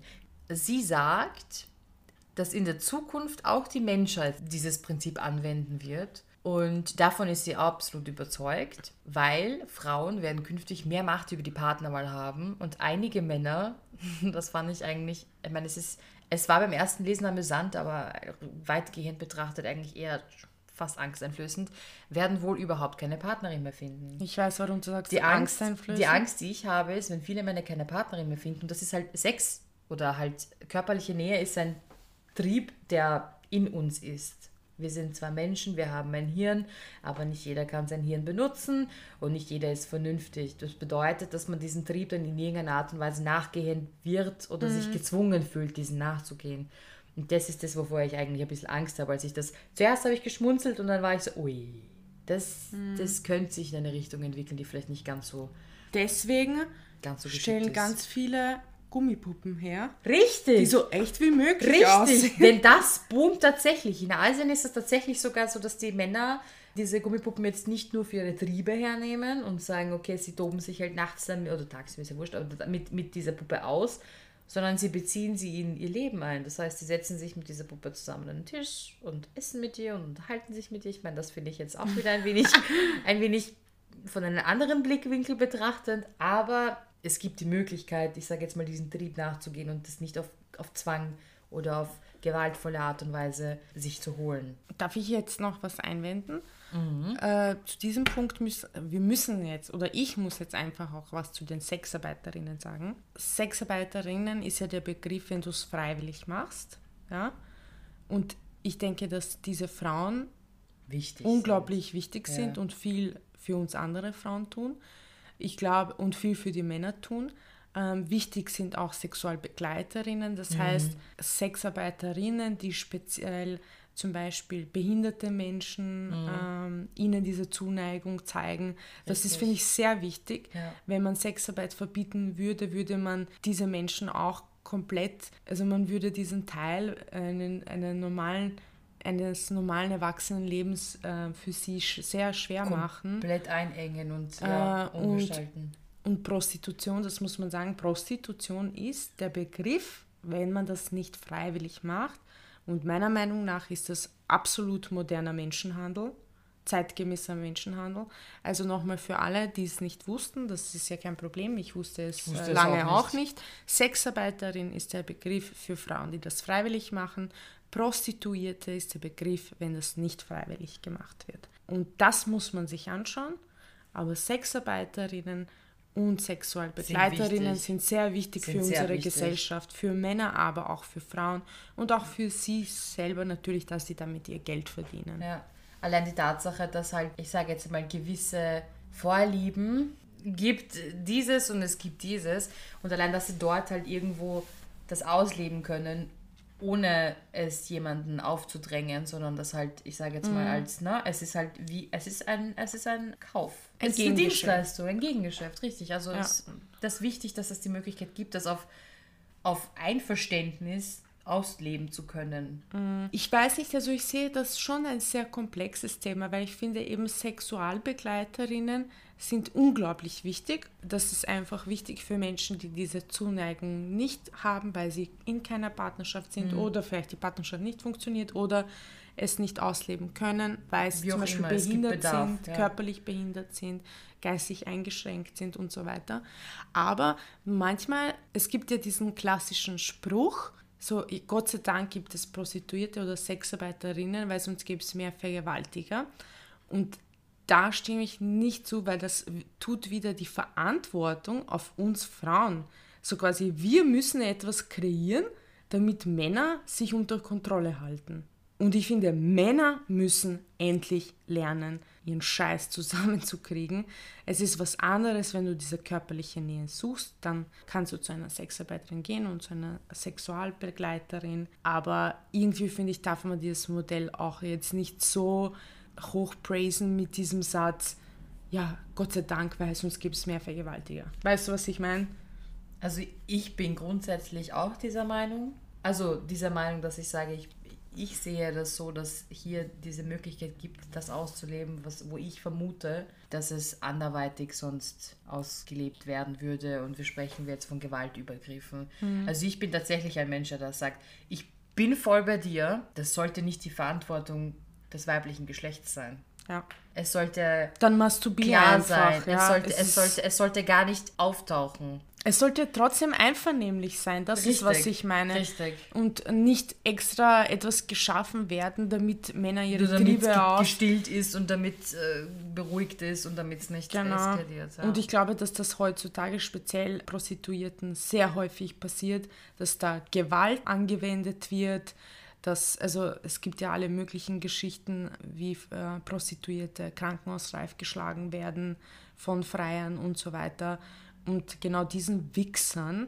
Sie 0.48 0.82
sagt, 0.82 1.66
dass 2.36 2.54
in 2.54 2.64
der 2.64 2.78
Zukunft 2.78 3.44
auch 3.44 3.66
die 3.66 3.80
Menschheit 3.80 4.36
dieses 4.52 4.80
Prinzip 4.80 5.20
anwenden 5.20 5.82
wird. 5.82 6.22
Und 6.42 6.98
davon 6.98 7.28
ist 7.28 7.44
sie 7.44 7.54
absolut 7.54 8.08
überzeugt, 8.08 8.92
weil 9.04 9.64
Frauen 9.68 10.22
werden 10.22 10.42
künftig 10.42 10.84
mehr 10.84 11.04
Macht 11.04 11.30
über 11.30 11.42
die 11.42 11.52
Partnerwahl 11.52 12.10
haben 12.10 12.54
und 12.58 12.80
einige 12.80 13.22
Männer, 13.22 13.76
das 14.22 14.48
fand 14.48 14.70
ich 14.70 14.84
eigentlich, 14.84 15.26
ich 15.44 15.52
meine, 15.52 15.66
es 15.66 15.76
ist, 15.76 16.00
es 16.30 16.48
war 16.48 16.58
beim 16.58 16.72
ersten 16.72 17.04
Lesen 17.04 17.26
amüsant, 17.26 17.76
aber 17.76 18.12
weitgehend 18.64 19.20
betrachtet 19.20 19.66
eigentlich 19.66 19.94
eher 19.96 20.20
fast 20.74 20.98
angsteinflößend, 20.98 21.70
werden 22.08 22.42
wohl 22.42 22.58
überhaupt 22.58 22.98
keine 22.98 23.18
Partnerin 23.18 23.62
mehr 23.62 23.72
finden. 23.72 24.18
Ich 24.20 24.36
weiß, 24.36 24.58
warum 24.58 24.80
du 24.80 24.90
sagst, 24.90 25.12
die 25.12 25.22
Angst, 25.22 25.62
die 25.96 26.06
Angst, 26.06 26.40
die 26.40 26.50
ich 26.50 26.66
habe, 26.66 26.94
ist, 26.94 27.10
wenn 27.10 27.20
viele 27.20 27.44
Männer 27.44 27.62
keine 27.62 27.84
Partnerin 27.84 28.28
mehr 28.28 28.38
finden, 28.38 28.66
das 28.66 28.82
ist 28.82 28.92
halt 28.92 29.16
Sex 29.16 29.60
oder 29.88 30.16
halt 30.18 30.48
körperliche 30.68 31.14
Nähe 31.14 31.40
ist 31.40 31.56
ein 31.58 31.76
Trieb, 32.34 32.72
der 32.88 33.36
in 33.50 33.68
uns 33.68 33.98
ist. 33.98 34.51
Wir 34.82 34.90
sind 34.90 35.16
zwar 35.16 35.30
Menschen, 35.30 35.76
wir 35.76 35.90
haben 35.90 36.12
ein 36.14 36.26
Hirn, 36.26 36.66
aber 37.02 37.24
nicht 37.24 37.44
jeder 37.44 37.64
kann 37.64 37.88
sein 37.88 38.02
Hirn 38.02 38.24
benutzen 38.24 38.88
und 39.20 39.32
nicht 39.32 39.50
jeder 39.50 39.72
ist 39.72 39.86
vernünftig. 39.86 40.56
Das 40.58 40.72
bedeutet, 40.72 41.32
dass 41.32 41.48
man 41.48 41.58
diesen 41.58 41.84
Trieb 41.84 42.10
dann 42.10 42.24
in 42.24 42.38
irgendeiner 42.38 42.72
Art 42.72 42.92
und 42.92 42.98
Weise 42.98 43.22
nachgehen 43.22 43.88
wird 44.04 44.50
oder 44.50 44.68
mhm. 44.68 44.80
sich 44.80 44.92
gezwungen 44.92 45.42
fühlt, 45.42 45.76
diesen 45.76 45.98
nachzugehen. 45.98 46.68
Und 47.16 47.30
das 47.30 47.48
ist 47.48 47.62
das, 47.62 47.76
wovor 47.76 48.00
ich 48.00 48.16
eigentlich 48.16 48.42
ein 48.42 48.48
bisschen 48.48 48.68
Angst 48.68 48.98
habe, 48.98 49.12
als 49.12 49.24
ich 49.24 49.34
das. 49.34 49.52
Zuerst 49.74 50.04
habe 50.04 50.14
ich 50.14 50.22
geschmunzelt 50.22 50.80
und 50.80 50.86
dann 50.86 51.02
war 51.02 51.14
ich 51.14 51.22
so, 51.22 51.32
ui, 51.36 51.82
das, 52.26 52.72
mhm. 52.72 52.96
das 52.96 53.22
könnte 53.22 53.52
sich 53.52 53.72
in 53.72 53.78
eine 53.78 53.92
Richtung 53.92 54.22
entwickeln, 54.22 54.56
die 54.56 54.64
vielleicht 54.64 54.88
nicht 54.88 55.04
ganz 55.04 55.28
so. 55.28 55.50
Deswegen 55.94 56.62
ganz 57.02 57.22
so 57.22 57.28
stellen 57.28 57.72
ganz 57.72 58.06
viele 58.06 58.60
Gummipuppen 58.92 59.56
her. 59.56 59.90
Richtig. 60.06 60.58
Die 60.58 60.66
so 60.66 60.90
echt 60.90 61.18
wie 61.20 61.30
möglich 61.30 61.70
Richtig. 61.70 61.86
aussehen. 61.88 62.32
Denn 62.38 62.62
das 62.62 63.00
boomt 63.08 63.40
tatsächlich. 63.40 64.02
In 64.02 64.12
Asien 64.12 64.50
ist 64.50 64.66
es 64.66 64.72
tatsächlich 64.72 65.20
sogar 65.20 65.48
so, 65.48 65.58
dass 65.58 65.78
die 65.78 65.92
Männer 65.92 66.42
diese 66.76 67.00
Gummipuppen 67.00 67.44
jetzt 67.44 67.68
nicht 67.68 67.94
nur 67.94 68.04
für 68.04 68.18
ihre 68.18 68.36
Triebe 68.36 68.72
hernehmen 68.72 69.42
und 69.42 69.62
sagen, 69.62 69.92
okay, 69.92 70.16
sie 70.16 70.36
toben 70.36 70.60
sich 70.60 70.80
halt 70.80 70.94
nachts 70.94 71.26
dann, 71.26 71.48
oder 71.48 71.68
tagsüber 71.68 72.02
ist 72.02 72.10
ja 72.10 72.16
wurscht, 72.16 72.34
aber 72.34 72.66
mit, 72.66 72.92
mit 72.92 73.14
dieser 73.14 73.32
Puppe 73.32 73.64
aus, 73.64 74.00
sondern 74.46 74.76
sie 74.76 74.88
beziehen 74.88 75.36
sie 75.36 75.60
in 75.60 75.76
ihr 75.78 75.88
Leben 75.88 76.22
ein. 76.22 76.44
Das 76.44 76.58
heißt, 76.58 76.78
sie 76.78 76.84
setzen 76.84 77.18
sich 77.18 77.34
mit 77.34 77.48
dieser 77.48 77.64
Puppe 77.64 77.92
zusammen 77.92 78.28
an 78.28 78.36
den 78.36 78.46
Tisch 78.46 78.98
und 79.00 79.28
essen 79.34 79.60
mit 79.60 79.78
ihr 79.78 79.94
und 79.94 80.04
unterhalten 80.04 80.52
sich 80.52 80.70
mit 80.70 80.84
ihr. 80.84 80.90
Ich 80.90 81.02
meine, 81.02 81.16
das 81.16 81.30
finde 81.30 81.50
ich 81.50 81.58
jetzt 81.58 81.78
auch 81.78 81.96
wieder 81.96 82.10
ein 82.10 82.24
wenig, 82.24 82.46
ein 83.06 83.22
wenig 83.22 83.54
von 84.04 84.24
einem 84.24 84.44
anderen 84.44 84.82
Blickwinkel 84.82 85.36
betrachtend, 85.36 86.04
aber 86.18 86.76
es 87.02 87.18
gibt 87.18 87.40
die 87.40 87.44
Möglichkeit, 87.44 88.16
ich 88.16 88.26
sage 88.26 88.42
jetzt 88.42 88.56
mal, 88.56 88.64
diesen 88.64 88.90
Trieb 88.90 89.16
nachzugehen 89.16 89.70
und 89.70 89.86
das 89.86 90.00
nicht 90.00 90.18
auf, 90.18 90.28
auf 90.58 90.72
Zwang 90.74 91.12
oder 91.50 91.78
auf 91.78 91.88
gewaltvolle 92.22 92.80
Art 92.80 93.02
und 93.02 93.12
Weise 93.12 93.58
sich 93.74 94.00
zu 94.00 94.16
holen. 94.16 94.56
Darf 94.78 94.96
ich 94.96 95.08
jetzt 95.08 95.40
noch 95.40 95.62
was 95.62 95.80
einwenden? 95.80 96.40
Mhm. 96.72 97.16
Äh, 97.20 97.56
zu 97.66 97.78
diesem 97.78 98.04
Punkt 98.04 98.40
müssen 98.40 98.68
wir 98.90 99.00
müssen 99.00 99.44
jetzt, 99.44 99.74
oder 99.74 99.92
ich 99.94 100.16
muss 100.16 100.38
jetzt 100.38 100.54
einfach 100.54 100.94
auch 100.94 101.12
was 101.12 101.32
zu 101.32 101.44
den 101.44 101.60
Sexarbeiterinnen 101.60 102.58
sagen. 102.60 102.96
Sexarbeiterinnen 103.18 104.42
ist 104.42 104.60
ja 104.60 104.68
der 104.68 104.80
Begriff, 104.80 105.30
wenn 105.30 105.42
du 105.42 105.50
es 105.50 105.64
freiwillig 105.64 106.26
machst. 106.28 106.78
Ja? 107.10 107.32
Und 108.08 108.36
ich 108.62 108.78
denke, 108.78 109.08
dass 109.08 109.40
diese 109.42 109.68
Frauen 109.68 110.28
wichtig 110.86 111.26
unglaublich 111.26 111.86
sind. 111.86 111.94
wichtig 111.94 112.28
ja. 112.28 112.34
sind 112.34 112.58
und 112.58 112.72
viel 112.72 113.20
für 113.36 113.56
uns 113.56 113.74
andere 113.74 114.12
Frauen 114.12 114.48
tun. 114.48 114.76
Ich 115.42 115.56
glaube, 115.56 115.94
und 115.94 116.14
viel 116.14 116.34
für 116.34 116.52
die 116.52 116.62
Männer 116.62 117.00
tun. 117.00 117.32
Ähm, 117.74 118.10
wichtig 118.10 118.50
sind 118.50 118.76
auch 118.76 118.92
Sexualbegleiterinnen, 118.92 120.36
das 120.36 120.50
mhm. 120.50 120.58
heißt 120.58 120.96
Sexarbeiterinnen, 121.18 122.58
die 122.58 122.72
speziell 122.72 123.60
zum 123.94 124.12
Beispiel 124.12 124.66
behinderte 124.66 125.30
Menschen 125.30 126.08
mhm. 126.08 126.30
ähm, 126.42 126.88
ihnen 126.94 127.24
diese 127.24 127.50
Zuneigung 127.50 128.24
zeigen. 128.24 128.76
Das 129.04 129.18
Richtig. 129.18 129.32
ist, 129.32 129.36
finde 129.38 129.54
ich, 129.54 129.64
sehr 129.64 130.02
wichtig. 130.02 130.50
Ja. 130.54 130.72
Wenn 130.86 131.02
man 131.02 131.14
Sexarbeit 131.14 131.74
verbieten 131.74 132.38
würde, 132.38 132.72
würde 132.72 132.96
man 132.96 133.26
diese 133.44 133.66
Menschen 133.66 134.08
auch 134.08 134.44
komplett, 134.64 135.30
also 135.48 135.64
man 135.64 135.88
würde 135.88 136.12
diesen 136.12 136.46
Teil 136.46 136.96
einen, 137.10 137.66
einen 137.66 138.00
normalen 138.00 138.56
eines 139.04 139.50
normalen 139.50 139.90
Erwachsenenlebens 139.90 140.98
äh, 141.02 141.32
für 141.32 141.52
sie 141.52 141.80
sch 141.80 142.02
sehr 142.02 142.32
schwer 142.32 142.62
Komplett 142.62 142.80
machen. 142.80 143.10
Komplett 143.12 143.48
einengen 143.48 144.12
und, 144.12 144.40
ja, 144.40 144.86
äh, 144.86 144.96
umgestalten. 144.96 145.72
Und 146.04 146.22
Prostitution, 146.24 147.02
das 147.02 147.20
muss 147.20 147.38
man 147.38 147.50
sagen, 147.50 147.76
Prostitution 147.76 148.74
ist 148.74 149.20
der 149.20 149.28
Begriff, 149.28 150.04
wenn 150.22 150.52
man 150.52 150.66
das 150.66 150.92
nicht 150.92 151.16
freiwillig 151.16 151.84
macht. 151.84 152.20
Und 152.66 152.84
meiner 152.84 153.10
Meinung 153.10 153.44
nach 153.44 153.70
ist 153.70 153.88
das 153.88 154.10
absolut 154.28 154.90
moderner 154.90 155.32
Menschenhandel, 155.32 156.12
zeitgemäßer 156.64 157.34
Menschenhandel. 157.34 158.06
Also 158.42 158.64
nochmal 158.64 158.98
für 158.98 159.18
alle, 159.18 159.48
die 159.48 159.64
es 159.64 159.80
nicht 159.80 160.06
wussten, 160.06 160.48
das 160.48 160.74
ist 160.74 160.88
ja 160.88 160.96
kein 160.96 161.16
Problem, 161.16 161.56
ich 161.56 161.74
wusste 161.74 162.02
es, 162.04 162.18
ich 162.18 162.28
wusste 162.28 162.50
äh, 162.50 162.54
lange 162.54 162.78
es 162.78 162.84
auch, 162.84 162.86
nicht. 162.86 162.94
auch 162.94 163.12
nicht. 163.12 163.42
Sexarbeiterin 163.66 164.72
ist 164.72 164.92
der 164.92 165.02
Begriff 165.02 165.56
für 165.56 165.76
Frauen, 165.76 166.12
die 166.12 166.20
das 166.20 166.40
freiwillig 166.40 166.92
machen. 166.92 167.30
Prostituierte 167.72 168.70
ist 168.70 168.94
der 168.94 169.00
Begriff, 169.00 169.54
wenn 169.58 169.74
das 169.74 169.96
nicht 169.96 170.22
freiwillig 170.22 170.82
gemacht 170.82 171.26
wird. 171.26 171.48
Und 171.66 171.88
das 171.98 172.26
muss 172.26 172.52
man 172.52 172.68
sich 172.68 172.90
anschauen. 172.90 173.34
Aber 173.94 174.14
Sexarbeiterinnen 174.14 175.48
und 175.94 176.20
Sexualbegleiterinnen 176.20 177.54
sind, 177.54 177.80
sind 177.80 177.82
sehr 177.82 178.12
wichtig 178.12 178.44
sind 178.44 178.58
für 178.58 178.64
sehr 178.64 178.80
unsere 178.82 178.98
wichtig. 178.98 179.14
Gesellschaft, 179.14 179.72
für 179.72 179.92
Männer, 179.92 180.36
aber 180.36 180.70
auch 180.70 180.84
für 180.84 181.00
Frauen 181.00 181.42
und 181.74 181.92
auch 181.92 182.04
für 182.04 182.30
sie 182.30 182.64
selber 182.64 183.24
natürlich, 183.24 183.66
dass 183.66 183.86
sie 183.86 183.94
damit 183.94 184.28
ihr 184.28 184.38
Geld 184.38 184.68
verdienen. 184.68 185.20
Ja. 185.20 185.44
Allein 185.80 186.04
die 186.04 186.14
Tatsache, 186.14 186.68
dass 186.68 186.92
halt, 186.92 187.10
ich 187.16 187.28
sage 187.28 187.52
jetzt 187.52 187.70
mal, 187.70 187.86
gewisse 187.86 188.62
Vorlieben 188.92 189.96
gibt 190.24 190.76
dieses 190.94 191.50
und 191.50 191.62
es 191.62 191.76
gibt 191.76 192.02
dieses 192.02 192.50
und 192.82 192.92
allein, 192.92 193.12
dass 193.12 193.26
sie 193.26 193.38
dort 193.38 193.70
halt 193.70 193.86
irgendwo 193.86 194.46
das 194.88 195.02
ausleben 195.02 195.62
können, 195.62 196.08
ohne 196.62 197.16
es 197.32 197.68
jemanden 197.68 198.20
aufzudrängen, 198.20 199.06
sondern 199.06 199.36
das 199.36 199.52
halt, 199.52 199.72
ich 199.84 199.96
sage 199.96 200.14
jetzt 200.14 200.30
mal 200.30 200.44
mhm. 200.44 200.50
als, 200.50 200.80
ne, 200.80 201.02
es 201.04 201.20
ist 201.20 201.34
halt 201.34 201.50
wie, 201.68 201.88
es 201.90 202.06
ist 202.06 202.28
ein, 202.28 202.54
es 202.56 202.74
ist 202.74 202.86
ein 202.86 203.16
Kauf. 203.20 203.52
Ein 203.78 203.90
es 203.90 203.98
ist 203.98 204.06
eine 204.06 204.14
Dienstleistung, 204.14 204.86
ein 204.86 205.00
Gegengeschäft, 205.00 205.62
richtig. 205.62 205.92
Also 205.92 206.12
ja. 206.12 206.20
es, 206.20 206.46
das 206.80 206.94
ist 206.94 207.02
wichtig, 207.02 207.34
dass 207.34 207.50
es 207.50 207.60
die 207.60 207.68
Möglichkeit 207.68 208.14
gibt, 208.14 208.34
das 208.34 208.46
auf, 208.46 208.66
auf 209.42 209.70
Einverständnis 209.74 211.02
ausleben 211.24 211.90
zu 211.90 212.06
können. 212.06 212.62
Mhm. 212.72 213.08
Ich 213.12 213.30
weiß 213.30 213.58
nicht, 213.58 213.74
also 213.74 213.90
ich 213.90 214.04
sehe 214.04 214.30
das 214.30 214.58
schon 214.58 214.86
ein 214.86 215.00
sehr 215.00 215.24
komplexes 215.24 215.98
Thema, 215.98 216.32
weil 216.32 216.44
ich 216.44 216.54
finde 216.54 216.82
eben 216.82 217.08
Sexualbegleiterinnen 217.08 218.90
sind 219.28 219.54
unglaublich 219.54 220.24
wichtig. 220.24 220.68
Das 220.82 221.12
ist 221.12 221.28
einfach 221.28 221.68
wichtig 221.68 222.02
für 222.02 222.18
Menschen, 222.18 222.58
die 222.58 222.68
diese 222.68 223.06
Zuneigung 223.06 223.94
nicht 223.96 224.32
haben, 224.42 224.74
weil 224.74 224.90
sie 224.90 225.10
in 225.24 225.44
keiner 225.44 225.70
Partnerschaft 225.70 226.32
sind 226.32 226.52
mhm. 226.52 226.58
oder 226.58 226.82
vielleicht 226.82 227.12
die 227.12 227.16
Partnerschaft 227.16 227.62
nicht 227.62 227.82
funktioniert 227.82 228.34
oder 228.34 228.66
es 229.14 229.38
nicht 229.38 229.60
ausleben 229.60 230.14
können, 230.14 230.58
weil 230.70 230.90
sie 230.90 231.08
zum 231.08 231.20
Beispiel 231.20 231.40
immer, 231.40 231.48
behindert 231.50 231.92
Bedarf, 231.92 232.28
sind, 232.28 232.46
ja. 232.46 232.56
körperlich 232.56 233.04
behindert 233.04 233.54
sind, 233.54 233.82
geistig 234.22 234.66
eingeschränkt 234.66 235.36
sind 235.36 235.56
und 235.56 235.70
so 235.70 235.86
weiter. 235.86 236.22
Aber 236.72 237.16
manchmal, 237.44 238.14
es 238.32 238.48
gibt 238.48 238.70
ja 238.70 238.76
diesen 238.76 239.14
klassischen 239.14 239.78
Spruch, 239.78 240.50
so 240.80 241.06
Gott 241.28 241.48
sei 241.48 241.58
Dank 241.58 241.90
gibt 241.90 242.12
es 242.12 242.26
Prostituierte 242.26 243.02
oder 243.02 243.16
Sexarbeiterinnen, 243.16 244.28
weil 244.28 244.40
sonst 244.40 244.64
gibt 244.64 244.82
es 244.82 244.94
mehr 244.94 245.12
Vergewaltiger. 245.12 246.06
Und 246.70 246.98
da 247.52 247.70
stimme 247.70 248.02
ich 248.02 248.18
nicht 248.18 248.66
zu, 248.66 248.86
weil 248.86 248.96
das 248.96 249.26
tut 249.60 249.90
wieder 249.90 250.14
die 250.14 250.24
Verantwortung 250.24 251.46
auf 251.50 251.72
uns 251.76 252.02
Frauen. 252.02 252.64
So 253.02 253.18
quasi, 253.18 253.52
wir 253.56 253.84
müssen 253.84 254.22
etwas 254.22 254.70
kreieren, 254.70 255.26
damit 255.68 256.06
Männer 256.06 256.60
sich 256.64 256.94
unter 256.94 257.18
Kontrolle 257.18 257.78
halten. 257.82 258.24
Und 258.58 258.74
ich 258.74 258.86
finde, 258.86 259.12
Männer 259.12 259.82
müssen 259.86 260.38
endlich 260.56 261.12
lernen, 261.26 261.80
ihren 262.06 262.22
Scheiß 262.22 262.70
zusammenzukriegen. 262.70 263.84
Es 264.24 264.40
ist 264.40 264.58
was 264.58 264.78
anderes, 264.78 265.34
wenn 265.34 265.44
du 265.44 265.54
diese 265.54 265.76
körperliche 265.76 266.40
Nähe 266.40 266.68
suchst, 266.68 267.16
dann 267.20 267.44
kannst 267.66 267.92
du 267.92 268.00
zu 268.00 268.14
einer 268.14 268.30
Sexarbeiterin 268.30 269.02
gehen 269.02 269.26
und 269.26 269.42
zu 269.42 269.52
einer 269.52 269.78
Sexualbegleiterin. 269.92 271.48
Aber 271.64 272.16
irgendwie 272.30 272.70
finde 272.70 272.92
ich, 272.92 273.02
darf 273.02 273.24
man 273.24 273.40
dieses 273.40 273.68
Modell 273.68 274.08
auch 274.08 274.40
jetzt 274.40 274.72
nicht 274.72 275.04
so 275.04 275.54
hochpraisen 276.00 276.96
mit 276.96 277.16
diesem 277.16 277.42
Satz, 277.42 277.96
ja, 278.50 278.78
Gott 278.94 279.12
sei 279.14 279.22
Dank, 279.22 279.58
weil 279.58 279.74
sonst 279.74 279.98
gibt 279.98 280.14
es 280.14 280.26
mehr 280.26 280.40
Vergewaltiger. 280.40 281.06
Weißt 281.22 281.48
du, 281.48 281.52
was 281.52 281.66
ich 281.68 281.80
meine? 281.80 282.06
Also 282.80 283.02
ich 283.26 283.56
bin 283.56 283.74
grundsätzlich 283.74 284.52
auch 284.52 284.76
dieser 284.76 285.04
Meinung. 285.04 285.54
Also 285.82 286.16
dieser 286.16 286.50
Meinung, 286.50 286.82
dass 286.82 286.98
ich 286.98 287.08
sage, 287.08 287.32
ich, 287.32 287.48
ich 287.94 288.18
sehe 288.18 288.52
das 288.52 288.76
so, 288.76 288.92
dass 288.92 289.24
hier 289.30 289.70
diese 289.84 290.02
Möglichkeit 290.02 290.58
gibt, 290.58 290.80
das 290.92 291.08
auszuleben, 291.08 291.84
was, 291.84 292.10
wo 292.10 292.18
ich 292.18 292.40
vermute, 292.40 293.06
dass 293.30 293.52
es 293.52 293.82
anderweitig 293.82 294.54
sonst 294.54 295.16
ausgelebt 295.26 296.06
werden 296.06 296.40
würde. 296.40 296.82
Und 296.82 296.98
wir 296.98 297.04
sprechen 297.04 297.48
jetzt 297.48 297.64
von 297.64 297.80
Gewaltübergriffen. 297.80 298.88
Mhm. 299.00 299.24
Also 299.26 299.46
ich 299.46 299.58
bin 299.58 299.72
tatsächlich 299.72 300.18
ein 300.18 300.28
Mensch, 300.28 300.50
der 300.50 300.72
sagt, 300.72 301.02
ich 301.28 301.48
bin 301.74 301.96
voll 301.96 302.24
bei 302.24 302.36
dir. 302.36 302.86
Das 302.94 303.14
sollte 303.14 303.42
nicht 303.42 303.64
die 303.64 303.70
Verantwortung 303.70 304.54
des 304.92 305.06
weiblichen 305.06 305.46
Geschlechts 305.46 305.94
sein. 305.94 306.22
Ja. 306.48 306.64
Es 306.94 307.12
sollte 307.12 307.70
dann 307.78 307.96
klar 307.96 308.74
einfach, 308.74 308.86
sein. 308.86 309.22
Ja, 309.26 309.38
es, 309.38 309.48
sollte, 309.48 309.70
es, 309.70 309.78
es, 309.78 309.94
sollte, 309.94 310.22
es 310.24 310.36
sollte 310.36 310.64
gar 310.64 310.84
nicht 310.84 311.12
auftauchen. 311.16 312.00
Es 312.24 312.38
sollte 312.38 312.70
trotzdem 312.70 313.12
einvernehmlich 313.12 313.98
sein, 313.98 314.24
das 314.24 314.40
richtig, 314.40 314.54
ist, 314.54 314.64
was 314.64 314.86
ich 314.86 315.02
meine. 315.02 315.34
Richtig. 315.34 315.74
Und 315.92 316.30
nicht 316.30 316.76
extra 316.84 317.44
etwas 317.46 317.88
geschaffen 317.88 318.48
werden, 318.48 318.88
damit 318.90 319.34
Männer 319.34 319.64
ihre 319.64 319.86
damit 319.86 320.20
Triebe 320.20 320.40
auch... 320.40 320.60
gestillt 320.60 321.08
ist 321.08 321.34
und 321.34 321.50
damit 321.50 321.94
äh, 321.94 322.26
beruhigt 322.54 323.02
ist 323.02 323.26
und 323.26 323.36
damit 323.36 323.62
es 323.62 323.70
nicht 323.70 323.90
genau. 323.90 324.14
eskaliert. 324.14 324.70
Ja. 324.76 324.84
Und 324.84 324.98
ich 324.98 325.08
glaube, 325.08 325.34
dass 325.34 325.52
das 325.52 325.80
heutzutage 325.80 326.38
speziell 326.38 327.00
Prostituierten 327.00 327.96
sehr 327.96 328.36
häufig 328.36 328.78
passiert, 328.78 329.28
dass 329.58 329.78
da 329.78 330.00
Gewalt 330.12 330.60
angewendet 330.64 331.50
wird, 331.50 331.94
dass, 332.42 332.76
also 332.78 333.12
es 333.22 333.40
gibt 333.40 333.60
ja 333.60 333.72
alle 333.72 333.88
möglichen 333.88 334.40
Geschichten, 334.40 335.10
wie 335.22 335.56
äh, 335.70 336.00
Prostituierte 336.04 336.90
krankenhausreif 336.90 337.78
geschlagen 337.78 338.32
werden 338.32 338.76
von 339.16 339.42
Freiern 339.42 339.96
und 339.96 340.18
so 340.18 340.32
weiter. 340.32 340.78
Und 341.26 341.60
genau 341.60 341.84
diesen 341.84 342.34
Wichsern 342.34 343.06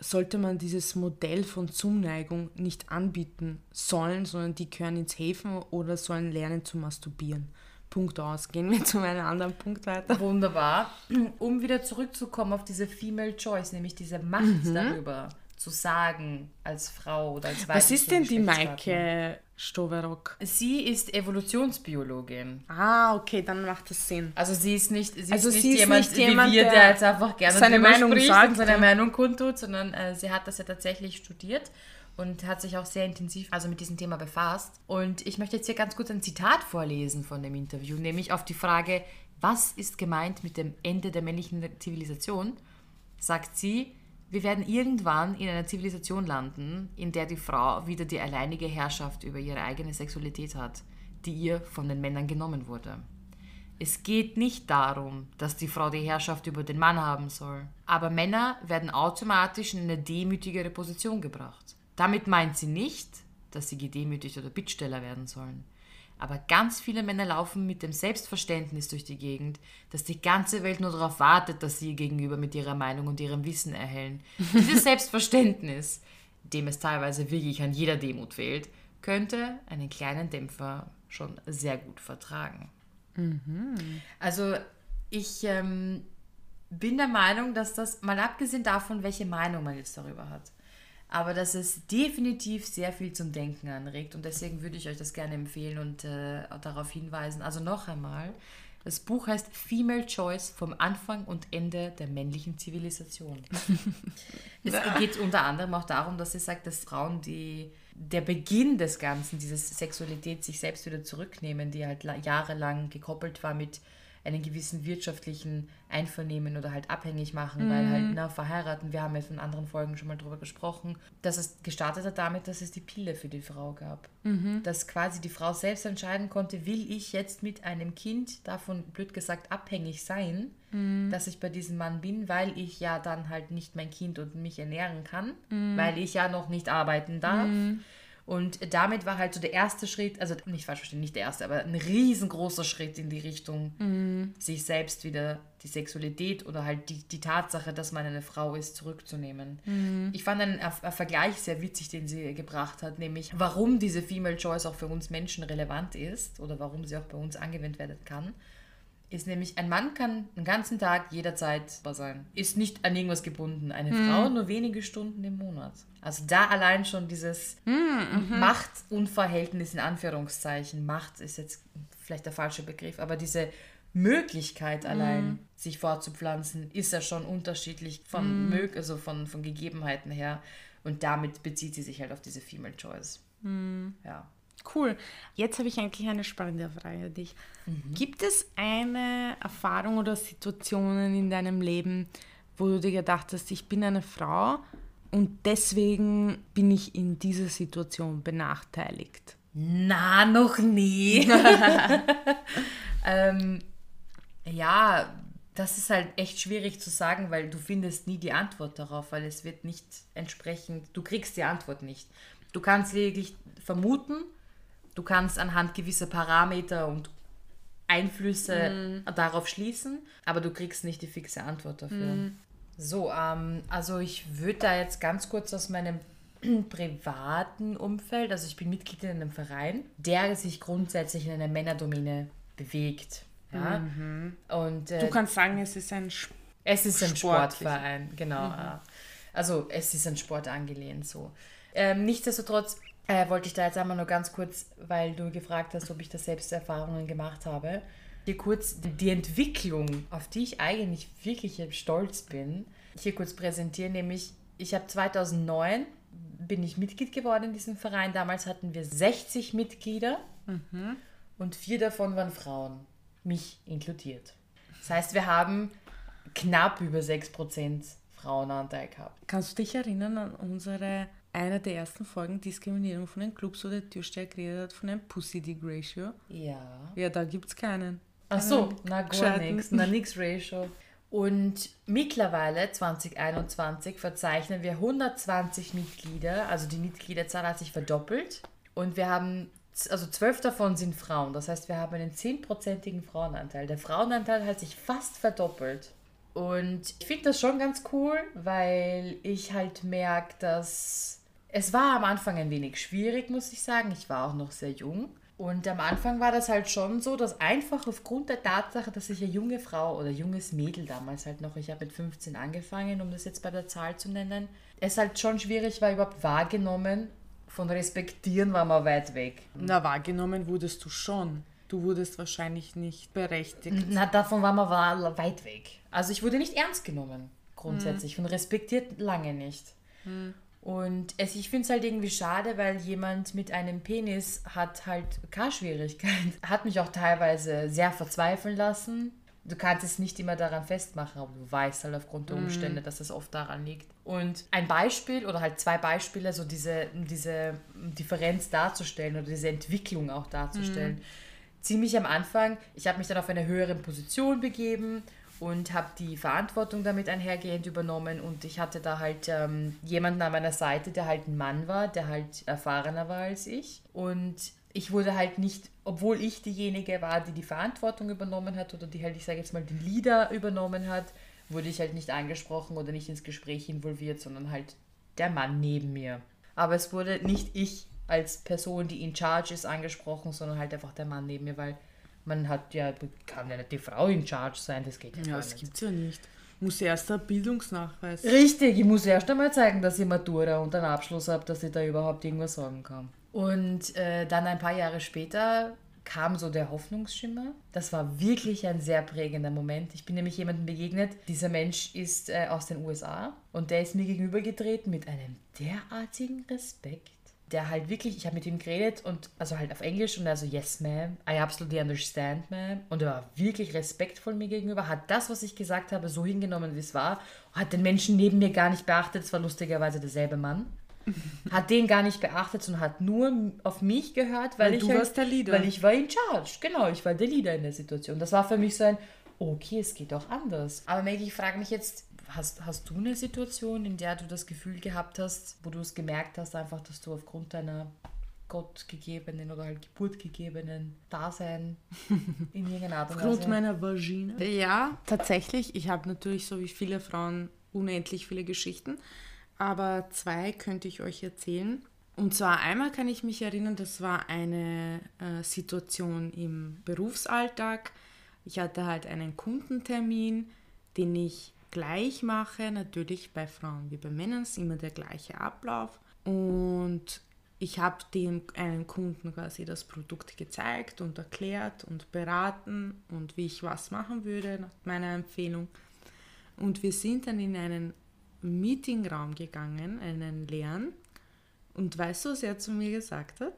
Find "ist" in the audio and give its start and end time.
17.90-18.10, 20.84-21.12, 24.74-24.90, 25.50-25.56, 25.74-25.80, 39.72-39.98, 148.54-148.76, 155.96-156.38, 159.12-159.26, 162.36-162.56, 171.20-171.36, 176.72-176.92, 205.78-205.90, 235.76-235.92, 236.86-237.02, 239.92-240.06, 379.54-379.66, 401.94-402.28, 403.82-403.94, 464.42-464.58